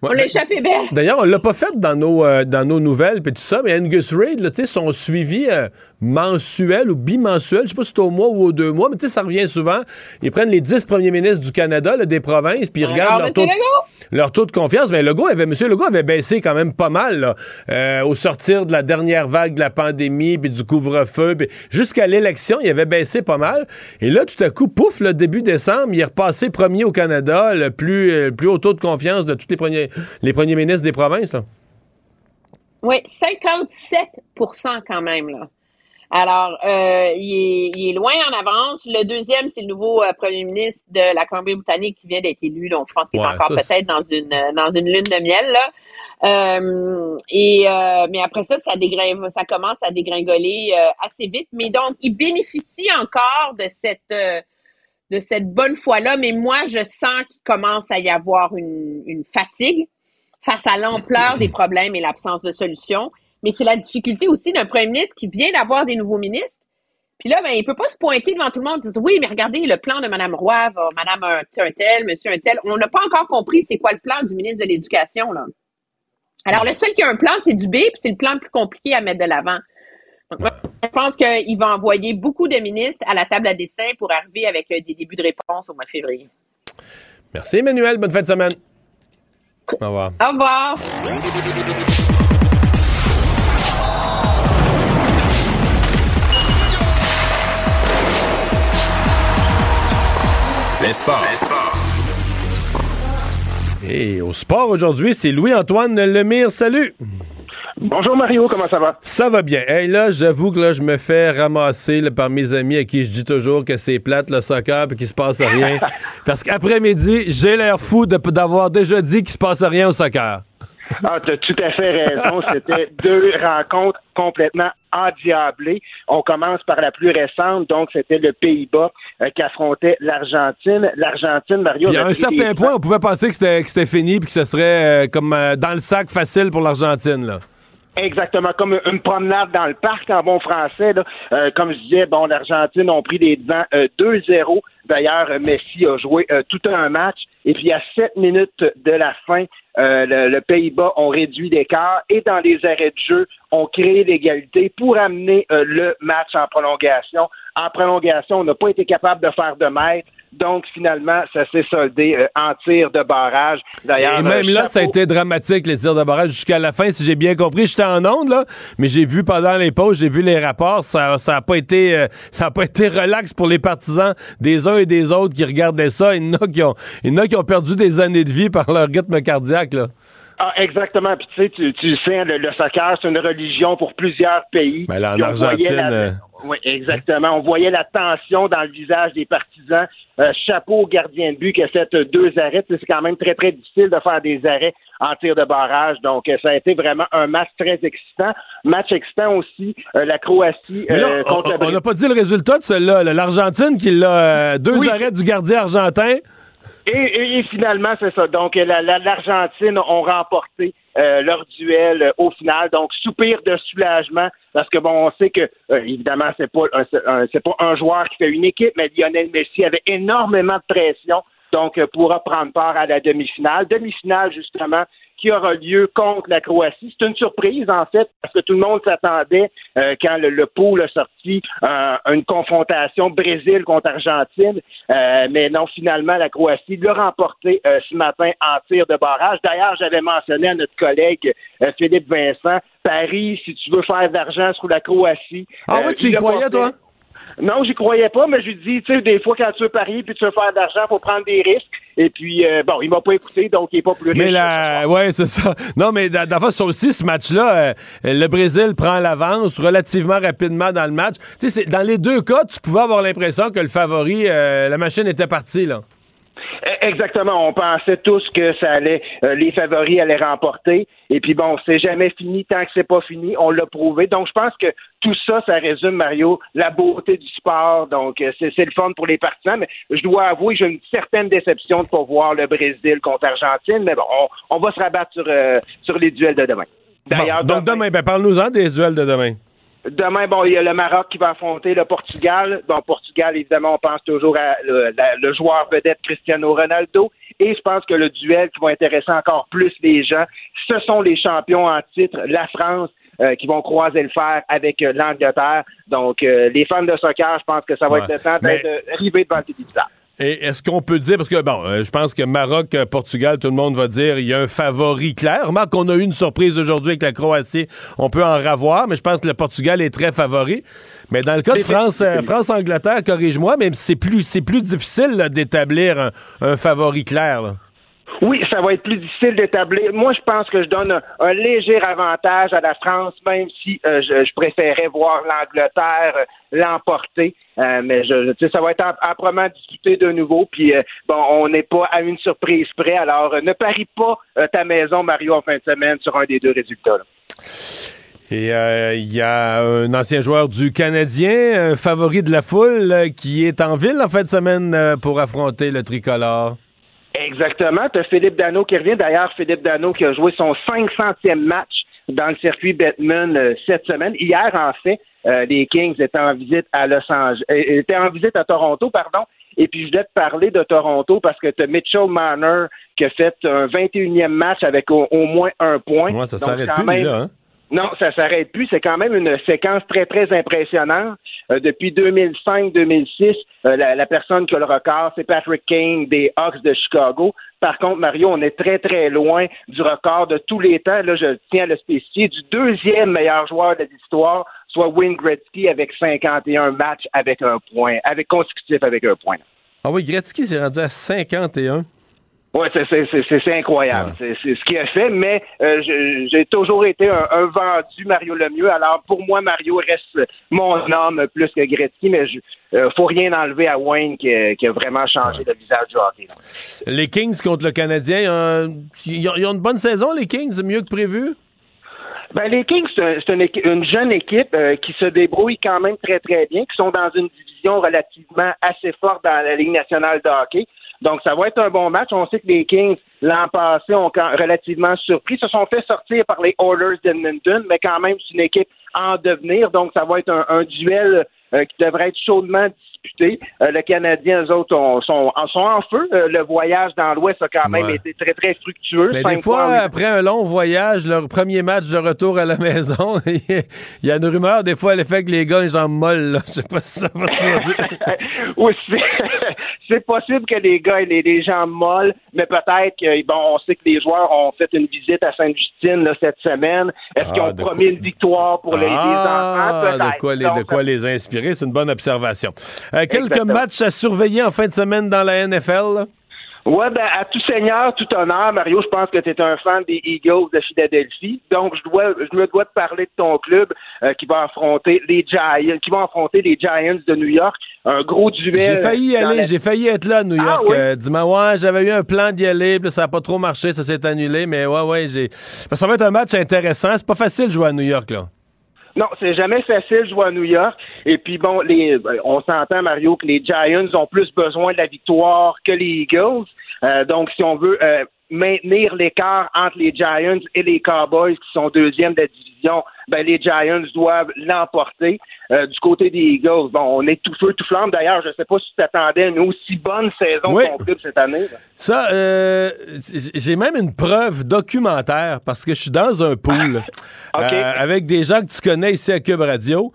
[0.02, 0.88] dire on l'a échappé belle.
[0.92, 3.78] D'ailleurs, on l'a pas fait dans nos, euh, dans nos nouvelles puis tout ça, mais
[3.78, 5.70] Angus Reid, là, son suivi euh,
[6.02, 8.98] mensuel ou bimensuel, je sais pas si c'est au mois ou aux deux mois, mais
[8.98, 9.82] tu sais, ça revient souvent.
[10.22, 13.34] Ils prennent les dix premiers ministres du Canada, là, des provinces, puis ils regardent leur
[13.34, 13.46] taux,
[14.12, 14.90] leur taux, de confiance.
[14.90, 15.54] Mais Legault avait, M.
[15.68, 17.36] Legault avait baissé quand même pas mal
[17.70, 22.08] euh, au sortir de la dernière vague de la pandémie, puis du couvre-feu, puis jusqu'à
[22.08, 23.68] l'élection, il avait baissé pas mal.
[24.02, 27.54] Et là, tout à coup, pouf, le début décembre, il est repassé premier au Canada,
[27.54, 29.91] le plus, le plus haut taux de confiance de tous les premiers
[30.22, 31.44] les premiers ministres des provinces, là?
[32.84, 35.48] Oui, 57% quand même, là.
[36.14, 38.86] Alors, euh, il, est, loin en avance.
[38.86, 42.68] Le deuxième, c'est le nouveau euh, premier ministre de la Colombie-Britannique qui vient d'être élu.
[42.68, 45.52] Donc, je pense qu'il est encore peut-être dans une dans une lune de miel.
[45.54, 45.72] Là.
[46.24, 47.66] Euh, et
[48.10, 51.48] mais après ça, ça ça commence à dégringoler assez vite.
[51.54, 54.44] Mais donc, il bénéficie encore de cette
[55.12, 56.18] de cette bonne foi-là.
[56.18, 59.88] Mais moi, je sens qu'il commence à y avoir une, fatigue
[60.44, 63.12] face à l'ampleur des problèmes et l'absence de solutions.
[63.44, 66.64] Mais c'est la difficulté aussi d'un premier ministre qui vient d'avoir des nouveaux ministres.
[67.20, 69.20] Puis là, ben, il peut pas se pointer devant tout le monde et dire, oui,
[69.20, 72.60] mais regardez, le plan de Mme Roy Mme un, tel, Monsieur un tel.
[72.64, 75.46] On n'a pas encore compris c'est quoi le plan du ministre de l'Éducation, là.
[76.46, 78.40] Alors, le seul qui a un plan, c'est du B, puis c'est le plan le
[78.40, 79.60] plus compliqué à mettre de l'avant.
[80.84, 84.46] Je pense qu'il va envoyer beaucoup de ministres à la table à dessin pour arriver
[84.48, 86.30] avec euh, des débuts de réponse au mois de février.
[87.34, 87.98] Merci, Emmanuel.
[87.98, 88.54] Bonne fin de semaine.
[89.80, 90.12] Au revoir.
[90.22, 90.76] Au revoir.
[100.82, 101.24] Les sports.
[103.88, 106.52] Et au sport aujourd'hui, c'est Louis-Antoine Lemire.
[106.52, 106.94] Salut!
[107.84, 108.96] Bonjour Mario, comment ça va?
[109.02, 109.62] Ça va bien.
[109.68, 113.10] Et là, j'avoue que là, je me fais ramasser par mes amis à qui je
[113.10, 115.80] dis toujours que c'est plate le soccer et qu'il se passe rien.
[116.26, 120.42] Parce qu'après-midi, j'ai l'air fou d'avoir déjà dit qu'il se passe rien au soccer.
[121.06, 122.42] Ah, tu as tout à fait raison.
[122.52, 125.82] C'était deux rencontres complètement endiablées.
[126.10, 128.92] On commence par la plus récente, donc c'était le Pays-Bas
[129.22, 130.92] euh, qui affrontait l'Argentine.
[130.98, 131.88] L'Argentine, Mario.
[131.88, 135.06] Puis à un certain point, on pouvait penser que c'était fini puis que ce serait
[135.06, 137.40] euh, comme euh, dans le sac facile pour l'Argentine, là.
[138.02, 140.96] Exactement, comme une promenade dans le parc en bon français.
[141.32, 144.58] Euh, comme je disais, bon, l'Argentine ont pris des devants 2-0.
[144.58, 147.20] Euh, D'ailleurs, Messi a joué euh, tout un match.
[147.46, 149.46] Et puis, à 7 minutes de la fin,
[149.78, 154.74] le, le Pays-Bas ont réduit l'écart et dans les arrêts de jeu, ont créé l'égalité
[154.76, 157.30] pour amener le match en prolongation.
[157.56, 160.10] En prolongation, on n'a pas été capable de faire de mètres.
[160.32, 163.60] Donc, finalement, ça s'est soldé euh, en tir de barrage.
[163.84, 166.72] D'ailleurs, Et même euh, là, ça a été dramatique, les tirs de barrage, jusqu'à la
[166.72, 167.68] fin, si j'ai bien compris.
[167.68, 168.46] J'étais en onde, là,
[168.78, 170.84] mais j'ai vu pendant les pauses, j'ai vu les rapports.
[170.86, 174.78] Ça n'a pas été euh, ça a pas été relax pour les partisans des uns
[174.78, 176.16] et des autres qui regardaient ça.
[176.16, 178.24] Il y en a qui ont, il y en a qui ont perdu des années
[178.24, 179.88] de vie par leur rythme cardiaque, là.
[180.44, 181.16] Ah, exactement.
[181.16, 184.88] Puis tu sais, tu, tu sais, hein, le, soccer, c'est une religion pour plusieurs pays.
[184.90, 186.18] Mais là, en Argentine.
[186.44, 187.38] Oui, exactement.
[187.38, 189.88] On voyait la tension dans le visage des partisans.
[190.20, 192.66] Euh, chapeau au gardien de but qui a fait deux arrêts.
[192.68, 195.98] C'est quand même très, très difficile de faire des arrêts en tir de barrage.
[196.02, 198.34] Donc, euh, ça a été vraiment un match très excitant.
[198.64, 200.88] Match excitant aussi, euh, la Croatie
[201.28, 203.04] contre On n'a pas dit le résultat de celle-là.
[203.04, 206.16] L'Argentine qui l'a deux arrêts du gardien argentin.
[206.94, 208.28] Et, finalement, c'est ça.
[208.28, 212.70] Donc, l'Argentine ont remporté euh, leur duel euh, au final.
[212.70, 216.66] Donc, soupir de soulagement parce que bon, on sait que euh, évidemment c'est pas
[217.32, 221.24] c'est pas un joueur qui fait une équipe, mais Lionel Messi avait énormément de pression.
[221.54, 223.68] Donc, pourra prendre part à la demi-finale.
[223.68, 224.84] Demi-finale, justement,
[225.22, 226.96] qui aura lieu contre la Croatie.
[227.00, 230.48] C'est une surprise, en fait, parce que tout le monde s'attendait, euh, quand le, le
[230.48, 234.60] pool a sorti, euh, une confrontation Brésil contre Argentine.
[234.90, 239.38] Euh, mais non, finalement, la Croatie l'a remporté ce matin en tir de barrage.
[239.44, 241.34] D'ailleurs, j'avais mentionné à notre collègue
[241.78, 245.46] Philippe Vincent, Paris, si tu veux faire d'argent sur la Croatie.
[245.68, 246.72] Ah oui, tu y croyais, toi?
[247.40, 249.70] Non, j'y croyais pas, mais je lui dis, tu sais, des fois, quand tu veux
[249.70, 251.81] parier puis tu veux faire de l'argent, faut prendre des risques.
[251.98, 254.20] Et puis, euh, bon, il m'a pas écouté, donc il est pas plus riche.
[254.20, 255.56] Mais là, ouais, c'est ça.
[255.78, 257.74] Non, mais d'abord, sur aussi, ce match-là, euh,
[258.04, 261.16] le Brésil prend l'avance relativement rapidement dans le match.
[261.40, 264.78] Tu sais, dans les deux cas, tu pouvais avoir l'impression que le favori, euh, la
[264.78, 265.82] machine était partie, là.
[266.66, 267.48] E, exactement.
[267.48, 270.88] On pensait tous que ça allait, euh, les favoris allaient remporter.
[271.10, 273.36] Et puis bon, c'est jamais fini tant que c'est pas fini.
[273.38, 274.08] On l'a prouvé.
[274.08, 274.68] Donc je pense que
[275.02, 277.88] tout ça, ça résume Mario la beauté du sport.
[277.88, 279.60] Donc euh, c'est le fun pour les partisans.
[279.60, 283.84] Mais je dois avouer, j'ai une certaine déception de pas voir le Brésil contre l'Argentine.
[283.84, 284.04] Mais bon,
[284.50, 286.66] on, va se rabattre sur euh, sur les duels de demain.
[287.08, 289.34] D'ailleurs, donc demain, ben, parle-nous-en des duels de demain.
[289.90, 292.62] Demain, bon, il y a le Maroc qui va affronter le Portugal.
[292.68, 297.12] Bon, Portugal, évidemment, on pense toujours à le, joueur vedette Cristiano Ronaldo.
[297.40, 300.26] Et je pense que le duel qui va intéresser encore plus les gens,
[300.68, 304.82] ce sont les champions en titre, la France, euh, qui vont croiser le fer avec
[304.84, 305.64] euh, l'Angleterre.
[305.88, 309.24] Donc, euh, les fans de soccer, je pense que ça va être le temps d'arriver
[309.24, 309.88] devant le téléviseur.
[310.20, 313.40] Et est-ce qu'on peut dire, parce que bon, euh, je pense que Maroc, euh, Portugal,
[313.40, 315.48] tout le monde va dire il y a un favori clair.
[315.48, 317.68] Remarque qu'on a eu une surprise aujourd'hui avec la Croatie.
[317.98, 320.64] On peut en ravoir, mais je pense que le Portugal est très favori.
[321.10, 325.28] Mais dans le cas de France, euh, France-Angleterre, corrige-moi, mais c'est plus, c'est plus difficile
[325.32, 326.12] d'établir
[326.42, 327.56] un, favori clair.
[328.22, 329.90] Oui, ça va être plus difficile d'établir.
[329.94, 334.34] Moi, je pense que je donne un, léger avantage à la France, même si je,
[334.36, 336.16] préférais voir l'Angleterre
[336.52, 337.36] l'emporter.
[337.58, 340.48] Euh, mais je, ça va être âprement discuté de nouveau.
[340.52, 342.98] Puis euh, bon, on n'est pas à une surprise près.
[342.98, 344.18] Alors, euh, ne parie pas
[344.52, 346.98] ta maison, Mario, en fin de semaine sur un des deux résultats.
[348.30, 353.60] Et il y a un ancien joueur du Canadien, favori de la foule, qui est
[353.60, 356.56] en ville en fin de semaine pour affronter le tricolore.
[357.26, 357.90] Exactement.
[357.94, 358.96] Tu as Philippe Dano qui revient.
[358.96, 364.14] D'ailleurs, Philippe Dano qui a joué son 500e match dans le circuit Batman cette semaine.
[364.20, 368.10] Hier, en fait, euh, les Kings étaient en visite à Los Angeles, euh, étaient en
[368.10, 369.26] visite à Toronto, pardon.
[369.58, 372.68] Et puis, je voulais te parler de Toronto parce que tu as Mitchell Manor
[372.98, 376.12] qui a fait un 21e match avec au, moins un point.
[376.14, 377.30] Ouais, ça s'arrête plus, là, hein?
[377.72, 378.68] Non, ça s'arrête plus.
[378.70, 381.18] C'est quand même une séquence très, très impressionnante.
[381.52, 386.62] Euh, depuis 2005-2006, la, la, personne qui a le record, c'est Patrick Kane des Hawks
[386.64, 387.34] de Chicago.
[387.62, 391.02] Par contre, Mario, on est très, très loin du record de tous les temps.
[391.02, 395.68] Là, je tiens à le spécifier, du deuxième meilleur joueur de l'histoire soit Wayne Gretzky
[395.68, 399.38] avec 51 matchs avec un point, avec consécutif avec un point.
[399.84, 401.86] Ah oui, Gretzky s'est rendu à 51.
[402.54, 404.14] Oui, c'est incroyable.
[404.20, 405.82] C'est ce qu'il a fait, mais euh,
[406.30, 408.70] j'ai toujours été un, vendu Mario Lemieux.
[408.70, 412.42] Alors, pour moi, Mario reste mon homme plus que Gretzky, mais il
[412.74, 416.28] ne euh, faut rien enlever à Wayne qui, a vraiment changé le visage du hockey.
[416.88, 418.68] Les Kings contre le Canadien, euh,
[419.06, 421.36] ils ont une bonne saison, les Kings, mieux que prévu?
[422.34, 426.48] Ben, les Kings, c'est une, jeune équipe euh, qui se débrouille quand même très, très
[426.48, 430.66] bien, qui sont dans une division relativement assez forte dans la Ligue nationale de hockey.
[431.02, 432.10] Donc, ça va être un bon match.
[432.12, 436.42] On sait que les Kings, l'an passé, ont relativement surpris, se sont fait sortir par
[436.42, 439.72] les Oilers d'Edmonton, mais quand même, c'est une équipe en devenir.
[439.72, 442.70] Donc, ça va être un, duel euh, qui devrait être chaudement
[443.22, 446.08] euh, le Canadien, eux autres, sont, en feu.
[446.14, 449.12] Euh, le voyage dans l'Ouest a quand même été très, très fructueux.
[449.14, 453.20] Mais des fois, après un long voyage, leur premier match de retour à la maison,
[453.26, 453.64] il
[454.04, 456.40] y a une rumeur, des fois, elle fait que les gars, ils jambes molles.
[456.48, 457.88] Je sais pas si ça va se produire.
[458.58, 458.74] oui,
[459.88, 463.76] c'est possible que les gars aient les, jambes molles, mais peut-être que, bon, on sait
[463.76, 466.92] que les joueurs ont fait une visite à Sainte-Justine cette semaine.
[467.16, 470.06] Est-ce qu'ils ah, ont promis une victoire pour les, ah, enfants?
[470.06, 471.56] De quoi, les, de quoi les inspirer?
[471.56, 472.54] C'est une bonne observation.
[472.94, 476.08] Euh, quelques matchs à surveiller en fin de semaine dans la NFL?
[476.66, 479.84] Oui, ben, à tout seigneur, tout honneur, Mario, je pense que tu es un fan
[479.88, 481.42] des Eagles de Philadelphie.
[481.52, 483.74] Donc, je dois, je me dois de parler de ton club
[484.04, 487.56] euh, qui va affronter les Giants, qui va affronter les Giants de New York.
[487.86, 488.60] Un gros duel.
[488.60, 490.66] J'ai failli y aller, j'ai failli être là à New York.
[490.70, 493.40] Ah, euh, dis-moi, ouais, j'avais eu un plan d'y aller, puis ça n'a pas trop
[493.40, 495.30] marché, ça s'est annulé, mais ouais, ouais, j'ai.
[495.32, 496.90] Ça va être un match intéressant.
[496.96, 498.28] C'est pas facile de jouer à New York, là.
[498.96, 500.78] Non, c'est jamais facile de jouer à New York.
[501.06, 504.78] Et puis bon, les, ben, on s'entend, Mario, que les Giants ont plus besoin de
[504.78, 506.46] la victoire que les Eagles.
[506.84, 511.52] Euh, donc, si on veut euh, maintenir l'écart entre les Giants et les Cowboys, qui
[511.54, 515.20] sont deuxièmes de la division, ben, les Giants doivent l'emporter.
[515.52, 517.92] Euh, du côté des Eagles, bon, on est tout feu, tout flamme.
[517.92, 520.64] D'ailleurs, je ne sais pas si tu t'attendais à une aussi bonne saison oui.
[521.04, 521.48] cette année.
[521.76, 522.70] Ça, euh,
[523.36, 526.82] j'ai même une preuve documentaire parce que je suis dans un pool
[527.36, 529.92] euh, avec des gens que tu connais ici à Cube Radio.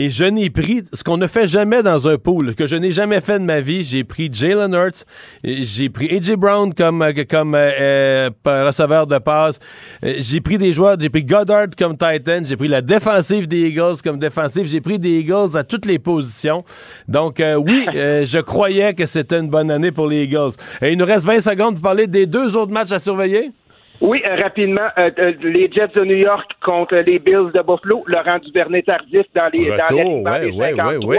[0.00, 2.92] Et je n'ai pris ce qu'on ne fait jamais dans un pool, que je n'ai
[2.92, 3.82] jamais fait de ma vie.
[3.82, 5.04] J'ai pris Jalen Hurts,
[5.42, 9.58] j'ai pris AJ Brown comme, euh, comme euh, euh, receveur de passe.
[10.04, 13.96] J'ai pris des joueurs, j'ai pris Goddard comme Titan, j'ai pris la défensive des Eagles
[14.04, 14.66] comme défensive.
[14.66, 16.62] J'ai pris des Eagles à toutes les positions.
[17.08, 20.52] Donc oui, je croyais que c'était une bonne année pour les Eagles.
[20.80, 23.50] Et il nous reste 20 secondes pour parler des deux autres matchs à surveiller.
[24.00, 28.04] Oui, euh, rapidement, euh, euh, les Jets de New York contre les Bills de Buffalo,
[28.06, 31.18] Laurent Duvernay tardif dans les, dans les ouais, ouais,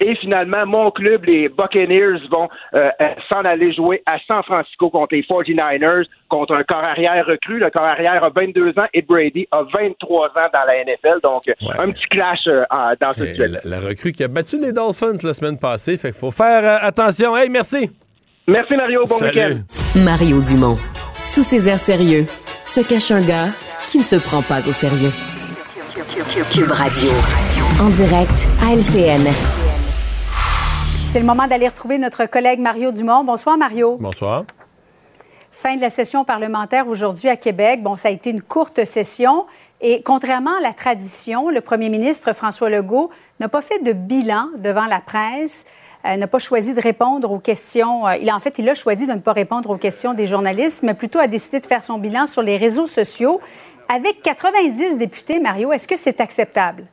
[0.00, 2.88] Et finalement, mon club, les Buccaneers, vont euh,
[3.28, 7.58] s'en aller jouer à San Francisco contre les 49ers, contre un corps arrière recru.
[7.58, 11.20] Le corps arrière a 22 ans et Brady a 23 ans dans la NFL.
[11.22, 11.42] Donc,
[11.78, 13.60] un petit clash dans ce duel.
[13.64, 15.98] La, la, recrue qui a battu les Dolphins la semaine passée.
[15.98, 17.36] Fait qu'il faut faire attention.
[17.36, 17.90] Hey, merci.
[18.48, 19.04] Merci, Mario.
[19.06, 19.58] Bon week-end.
[19.96, 20.78] Mario Dumont.
[21.28, 22.26] Sous ses airs sérieux,
[22.64, 23.48] se cache un gars
[23.88, 25.10] qui ne se prend pas au sérieux.
[26.52, 27.10] Cube Radio.
[27.80, 29.26] En direct à LCN.
[31.08, 33.24] C'est le moment d'aller retrouver notre collègue Mario Dumont.
[33.24, 33.96] Bonsoir, Mario.
[33.98, 34.44] Bonsoir.
[35.50, 37.82] Fin de la session parlementaire aujourd'hui à Québec.
[37.82, 39.46] Bon, ça a été une courte session.
[39.80, 44.48] Et contrairement à la tradition, le premier ministre François Legault n'a pas fait de bilan
[44.58, 45.66] devant la presse.
[46.06, 48.06] Euh, n'a pas choisi de répondre aux questions.
[48.06, 50.82] Euh, il, en fait, il a choisi de ne pas répondre aux questions des journalistes,
[50.82, 53.40] mais plutôt a décidé de faire son bilan sur les réseaux sociaux.
[53.88, 56.84] Avec 90 députés, Mario, est-ce que c'est acceptable?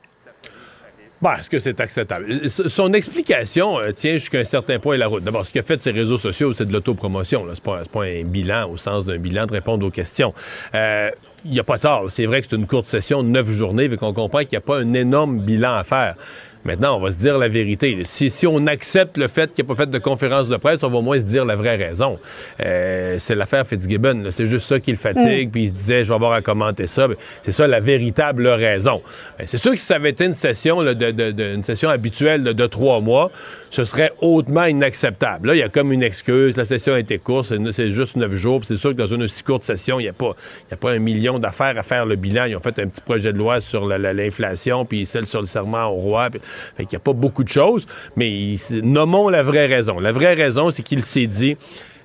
[1.22, 2.50] Bon, est-ce que c'est acceptable?
[2.50, 5.24] Son explication euh, tient jusqu'à un certain point la route.
[5.24, 7.46] D'abord, ce qu'il fait de ces réseaux sociaux, c'est de l'autopromotion.
[7.46, 10.34] Ce n'est pas, un bilan au sens d'un bilan de répondre aux questions.
[10.74, 12.10] il n'y a pas tort.
[12.10, 14.58] C'est vrai que c'est une courte session de neuf journées, mais qu'on comprend qu'il n'y
[14.58, 16.16] a pas un énorme bilan à faire.
[16.66, 17.98] Maintenant, on va se dire la vérité.
[18.06, 20.82] Si, si on accepte le fait qu'il n'y a pas fait de conférence de presse,
[20.84, 22.20] on va au moins se dire la vraie raison.
[22.64, 24.24] Euh, c'est l'affaire Fitzgibbon.
[24.32, 25.50] C'est juste ça qui le fatigue.
[25.50, 25.52] Mm.
[25.52, 27.08] Puis il se disait, je vais avoir à commenter ça.
[27.42, 29.02] C'est ça la véritable raison.
[29.38, 32.68] Ben, c'est sûr que si ça avait été une session, de, une session habituelle de,
[32.68, 33.30] trois mois,
[33.70, 35.50] ce serait hautement inacceptable.
[35.50, 36.56] Là, il y a comme une excuse.
[36.56, 37.54] La session a été courte.
[37.72, 38.62] C'est juste neuf jours.
[38.64, 40.34] C'est sûr que dans une aussi courte session, il n'y a, pas,
[40.72, 42.46] a pas un million d'affaires à faire le bilan.
[42.46, 45.88] Ils ont fait un petit projet de loi sur l'inflation, puis celle sur le serment
[45.88, 46.30] au roi.
[46.78, 47.86] Fait qu'il n'y a pas beaucoup de choses,
[48.16, 50.00] mais nommons la vraie raison.
[50.00, 51.58] La vraie raison, c'est qu'il s'est dit,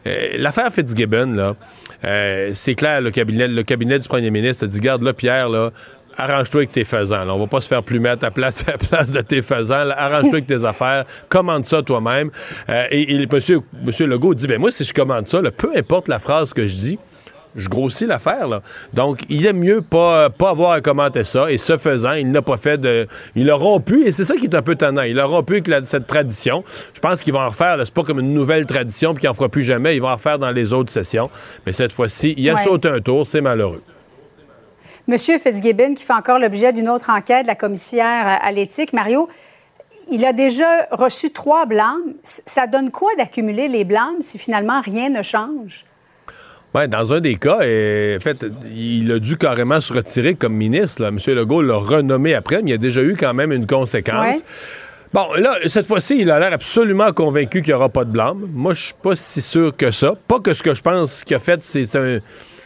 [0.06, 1.56] euh, l'affaire Fitzgibbon, là,
[2.04, 5.48] euh, c'est clair, le cabinet, le cabinet du premier ministre a dit, garde là, Pierre,
[5.48, 5.70] là,
[6.16, 7.24] arrange-toi avec tes faisans.
[7.24, 7.34] Là.
[7.34, 9.88] On va pas se faire plumer à ta place à la place de tes faisans.
[9.90, 11.04] Arrange-toi avec tes affaires.
[11.28, 12.30] Commande ça toi-même.
[12.68, 16.08] Euh, et, et monsieur, monsieur Legault dit, ben moi, si je commande ça, peu importe
[16.08, 16.98] la phrase que je dis,
[17.56, 18.48] je grossis l'affaire.
[18.48, 18.62] Là.
[18.92, 21.50] Donc, il est mieux pas, pas avoir à commenter ça.
[21.50, 23.06] Et ce faisant, il n'a pas fait de.
[23.34, 25.02] Il a rompu, et c'est ça qui est un peu tannant.
[25.02, 26.64] Il a rompu avec cette tradition.
[26.94, 27.76] Je pense qu'il va en refaire.
[27.84, 29.96] C'est pas comme une nouvelle tradition, puis qu'il en fera plus jamais.
[29.96, 31.30] Il va en refaire dans les autres sessions.
[31.66, 33.26] Mais cette fois-ci, il a sauté un tour.
[33.26, 33.82] C'est malheureux.
[35.06, 39.26] Monsieur Fitzgibbon, qui fait encore l'objet d'une autre enquête, la commissaire à l'éthique, Mario,
[40.10, 42.14] il a déjà reçu trois blâmes.
[42.24, 45.86] Ça donne quoi d'accumuler les blâmes si finalement rien ne change?
[46.86, 51.04] Dans un des cas, en fait, il a dû carrément se retirer comme ministre.
[51.04, 51.18] M.
[51.34, 54.36] Legault l'a renommé après, mais il y a déjà eu quand même une conséquence.
[55.12, 58.46] Bon, là, cette fois-ci, il a l'air absolument convaincu qu'il n'y aura pas de blâme.
[58.52, 60.12] Moi, je suis pas si sûr que ça.
[60.28, 62.18] Pas que ce que je pense qu'il a fait, c'est un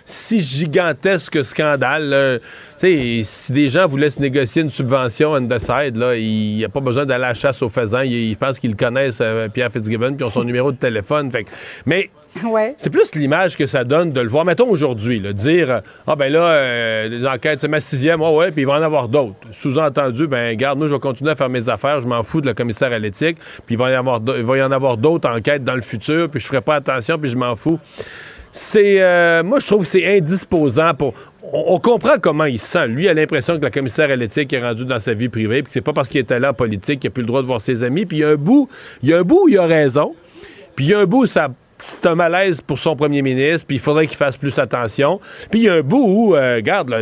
[0.05, 2.41] si gigantesque scandale.
[2.79, 6.69] si des gens voulaient se négocier une subvention on the side, là, il n'y a
[6.69, 8.01] pas besoin d'aller à la chasse aux faisans.
[8.01, 11.31] Ils, pensent qu'ils connaissent, euh, Pierre Fitzgibbon, puis ont son numéro de téléphone.
[11.31, 11.47] Fait,
[11.87, 12.11] mais
[12.77, 14.45] c'est plus l'image que ça donne de le voir.
[14.45, 18.63] Mettons aujourd'hui, dire Ah ben là, euh, les enquêtes, c'est ma sixième, oh ouais, puis
[18.63, 19.37] il va en avoir d'autres.
[19.53, 22.47] Sous-entendu, ben garde, nous, je vais continuer à faire mes affaires, je m'en fous de
[22.47, 23.37] la commissaire à l'éthique,
[23.67, 26.29] puis il va y avoir il va y en avoir d'autres enquêtes dans le futur,
[26.31, 27.79] puis je ferai pas attention, puis je m'en fous.
[28.51, 31.15] C'est euh, moi je trouve que c'est indisposant pour
[31.55, 32.87] on, comprend comment il se sent.
[32.87, 35.73] Lui a l'impression que la commissaire à l'éthique est rendue dans sa vie privée, puis
[35.73, 37.61] c'est pas parce qu'il était là en politique qu'il a plus le droit de voir
[37.61, 38.69] ses amis, puis il y a un bout,
[39.03, 40.15] il y a un bout où il a raison.
[40.75, 41.51] Puis il y a un bout ça
[41.83, 45.21] c'est un malaise pour son premier ministre, puis il faudrait qu'il fasse plus attention.
[45.51, 46.95] Puis il y a un bout où, euh, regarde,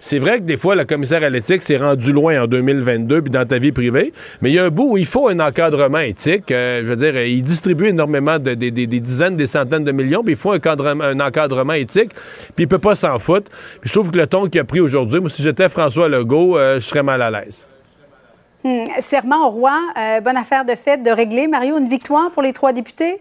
[0.00, 3.30] c'est vrai que des fois, la commissaire à l'éthique s'est rendu loin en 2022, puis
[3.30, 4.12] dans ta vie privée,
[4.42, 6.50] mais il y a un bout où il faut un encadrement éthique.
[6.50, 10.32] Euh, je veux dire, il distribue énormément de, des dizaines, des centaines de millions, puis
[10.32, 12.10] il faut un, encadrement éthique,
[12.56, 13.50] puis il peut pas s'en foutre.
[13.80, 16.58] Puis je trouve que le ton qu'il a pris aujourd'hui, moi, si j'étais François Legault,
[16.58, 17.68] euh, je serais mal à l'aise.
[18.64, 19.78] Hum, serment au roi,
[20.22, 21.46] bonne affaire de fête de régler.
[21.46, 23.20] Mario, une victoire pour les trois députés?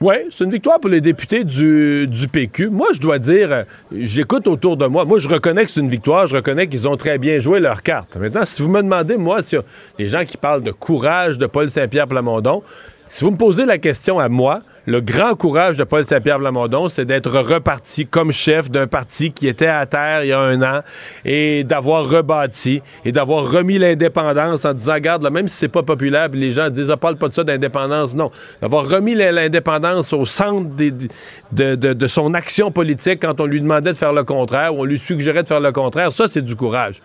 [0.00, 2.68] Oui, c'est une victoire pour les députés du, du PQ.
[2.68, 5.04] Moi, je dois dire, j'écoute autour de moi.
[5.04, 6.26] Moi, je reconnais que c'est une victoire.
[6.26, 8.16] Je reconnais qu'ils ont très bien joué leur carte.
[8.16, 9.56] Maintenant, si vous me demandez, moi, si
[9.98, 12.62] les gens qui parlent de courage de Paul Saint-Pierre Plamondon,
[13.06, 16.88] si vous me posez la question à moi, le grand courage de Paul Saint-Pierre Blamondon,
[16.88, 20.60] c'est d'être reparti comme chef d'un parti qui était à terre il y a un
[20.62, 20.80] an
[21.24, 25.82] et d'avoir rebâti et d'avoir remis l'indépendance en disant, regarde, là, même si c'est pas
[25.82, 28.14] populaire, les gens disent, ah, parle pas de ça d'indépendance.
[28.14, 28.30] Non.
[28.60, 30.70] D'avoir remis l'indépendance au centre
[31.52, 34.98] de, son action politique quand on lui demandait de faire le contraire ou on lui
[34.98, 37.00] suggérait de faire le contraire, ça, c'est du courage.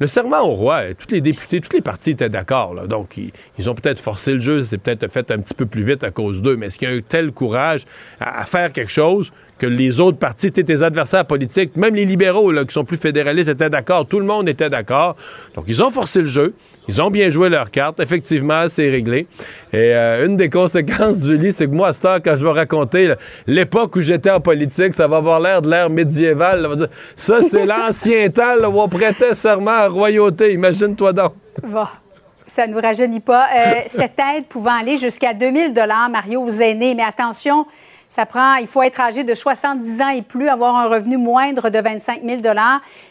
[0.00, 2.86] Le serment au roi, tous les députés, tous les partis étaient d'accord.
[2.86, 3.16] Donc,
[3.58, 6.12] ils, ont peut-être forcé le jeu, c'est peut-être fait un petit peu plus vite à
[6.12, 6.56] cause d'eux.
[6.56, 7.84] Mais est-ce qu'il y a eu tel courage
[8.20, 9.32] à, faire quelque chose?
[9.58, 13.48] Que les autres partis, tes adversaires politiques, même les libéraux là, qui sont plus fédéralistes
[13.48, 15.16] étaient d'accord, tout le monde était d'accord.
[15.54, 16.54] Donc ils ont forcé le jeu.
[16.88, 18.00] Ils ont bien joué leur carte.
[18.00, 19.26] Effectivement, c'est réglé.
[19.74, 22.52] Et euh, une des conséquences, Julie, c'est que moi, à ce temps, quand je vais
[22.52, 23.12] raconter
[23.46, 26.66] l'époque où j'étais en politique, ça va avoir l'air de l'ère médiévale.
[27.14, 30.54] Ça, c'est l'ancien temps où on prêtait serment à royauté.
[30.54, 31.34] Imagine-toi donc.
[31.62, 31.84] Bon.
[32.46, 33.46] Ça ne nous rajeunit pas.
[33.54, 36.94] Euh, cette aide pouvant aller jusqu'à 2000 dollars, Mario, aux aînés.
[36.94, 37.66] Mais attention,
[38.08, 41.68] ça prend, il faut être âgé de 70 ans et plus, avoir un revenu moindre
[41.68, 42.38] de 25 000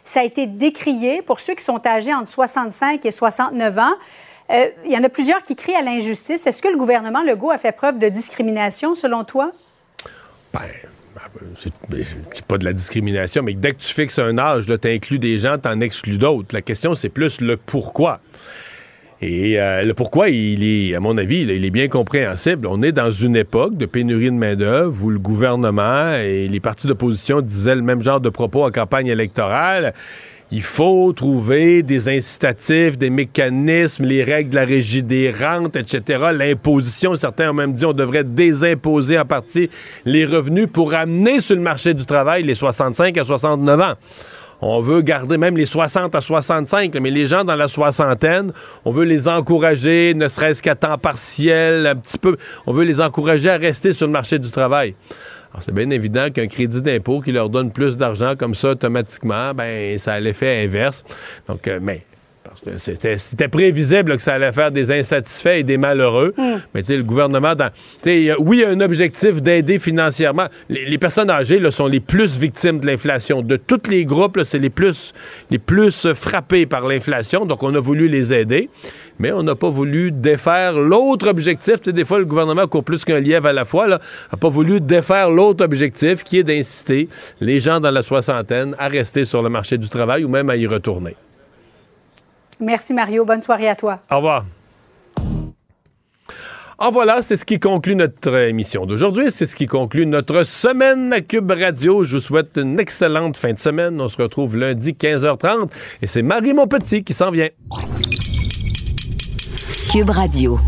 [0.04, 3.84] Ça a été décrié pour ceux qui sont âgés entre 65 et 69 ans.
[4.50, 6.48] Euh, il y en a plusieurs qui crient à l'injustice.
[6.48, 9.52] Est-ce que le gouvernement Legault a fait preuve de discrimination, selon toi?
[10.54, 10.62] Ben
[11.58, 15.40] c'est pas de la discrimination, mais dès que tu fixes un âge, tu inclus des
[15.40, 16.54] gens, tu en exclus d'autres.
[16.54, 18.20] La question, c'est plus le pourquoi.
[19.22, 22.68] Et euh, le pourquoi, il est, à mon avis, il est bien compréhensible.
[22.68, 26.86] On est dans une époque de pénurie de main-d'œuvre où le gouvernement et les partis
[26.86, 29.94] d'opposition disaient le même genre de propos en campagne électorale.
[30.52, 36.28] Il faut trouver des incitatifs, des mécanismes, les règles de la régie des rentes, etc.
[36.32, 39.70] L'imposition, certains ont même dit on devrait désimposer en partie
[40.06, 43.94] les revenus pour amener sur le marché du travail les 65 à 69 ans
[44.62, 48.52] on veut garder même les 60 à 65, mais les gens dans la soixantaine,
[48.86, 52.38] on veut les encourager, ne serait-ce qu'à temps partiel, un petit peu.
[52.66, 54.96] On veut les encourager à rester sur le marché du travail.
[55.52, 59.54] Alors, c'est bien évident qu'un crédit d'impôt qui leur donne plus d'argent comme ça automatiquement,
[59.54, 61.04] ben ça a l'effet inverse.
[61.48, 62.06] Donc, euh, mais
[62.78, 66.34] c'était prévisible que ça allait faire des insatisfaits et des malheureux.
[66.38, 66.58] Hmm.
[66.74, 67.70] Mais tu sais, le gouvernement, dans,
[68.06, 70.48] oui, il y a un objectif d'aider financièrement.
[70.70, 73.42] Les, personnes âgées là, sont les plus victimes de l'inflation.
[73.42, 75.14] De tous les groupes, c'est les plus,
[75.50, 77.46] les plus frappés par l'inflation.
[77.46, 78.70] Donc, on a voulu les aider.
[79.20, 81.82] Mais on n'a pas voulu défaire l'autre objectif.
[81.82, 83.88] Tu des fois, le gouvernement court plus qu'un lièvre à la fois.
[83.88, 84.00] n'a
[84.40, 87.10] pas voulu défaire l'autre objectif qui est d'inciter
[87.42, 90.56] les gens dans la soixantaine à rester sur le marché du travail ou même à
[90.56, 91.16] y retourner.
[92.60, 93.26] Merci Mario.
[93.26, 94.00] Bonne soirée à toi.
[94.12, 94.46] Au revoir.
[96.80, 99.32] En voilà, c'est ce qui conclut notre émission d'aujourd'hui.
[99.32, 102.04] C'est ce qui conclut notre semaine à Cube Radio.
[102.04, 104.00] Je vous souhaite une excellente fin de semaine.
[104.00, 105.70] On se retrouve lundi 15h30
[106.04, 107.50] et c'est Marie Montpetit qui s'en vient.
[109.92, 110.60] Cube Radio.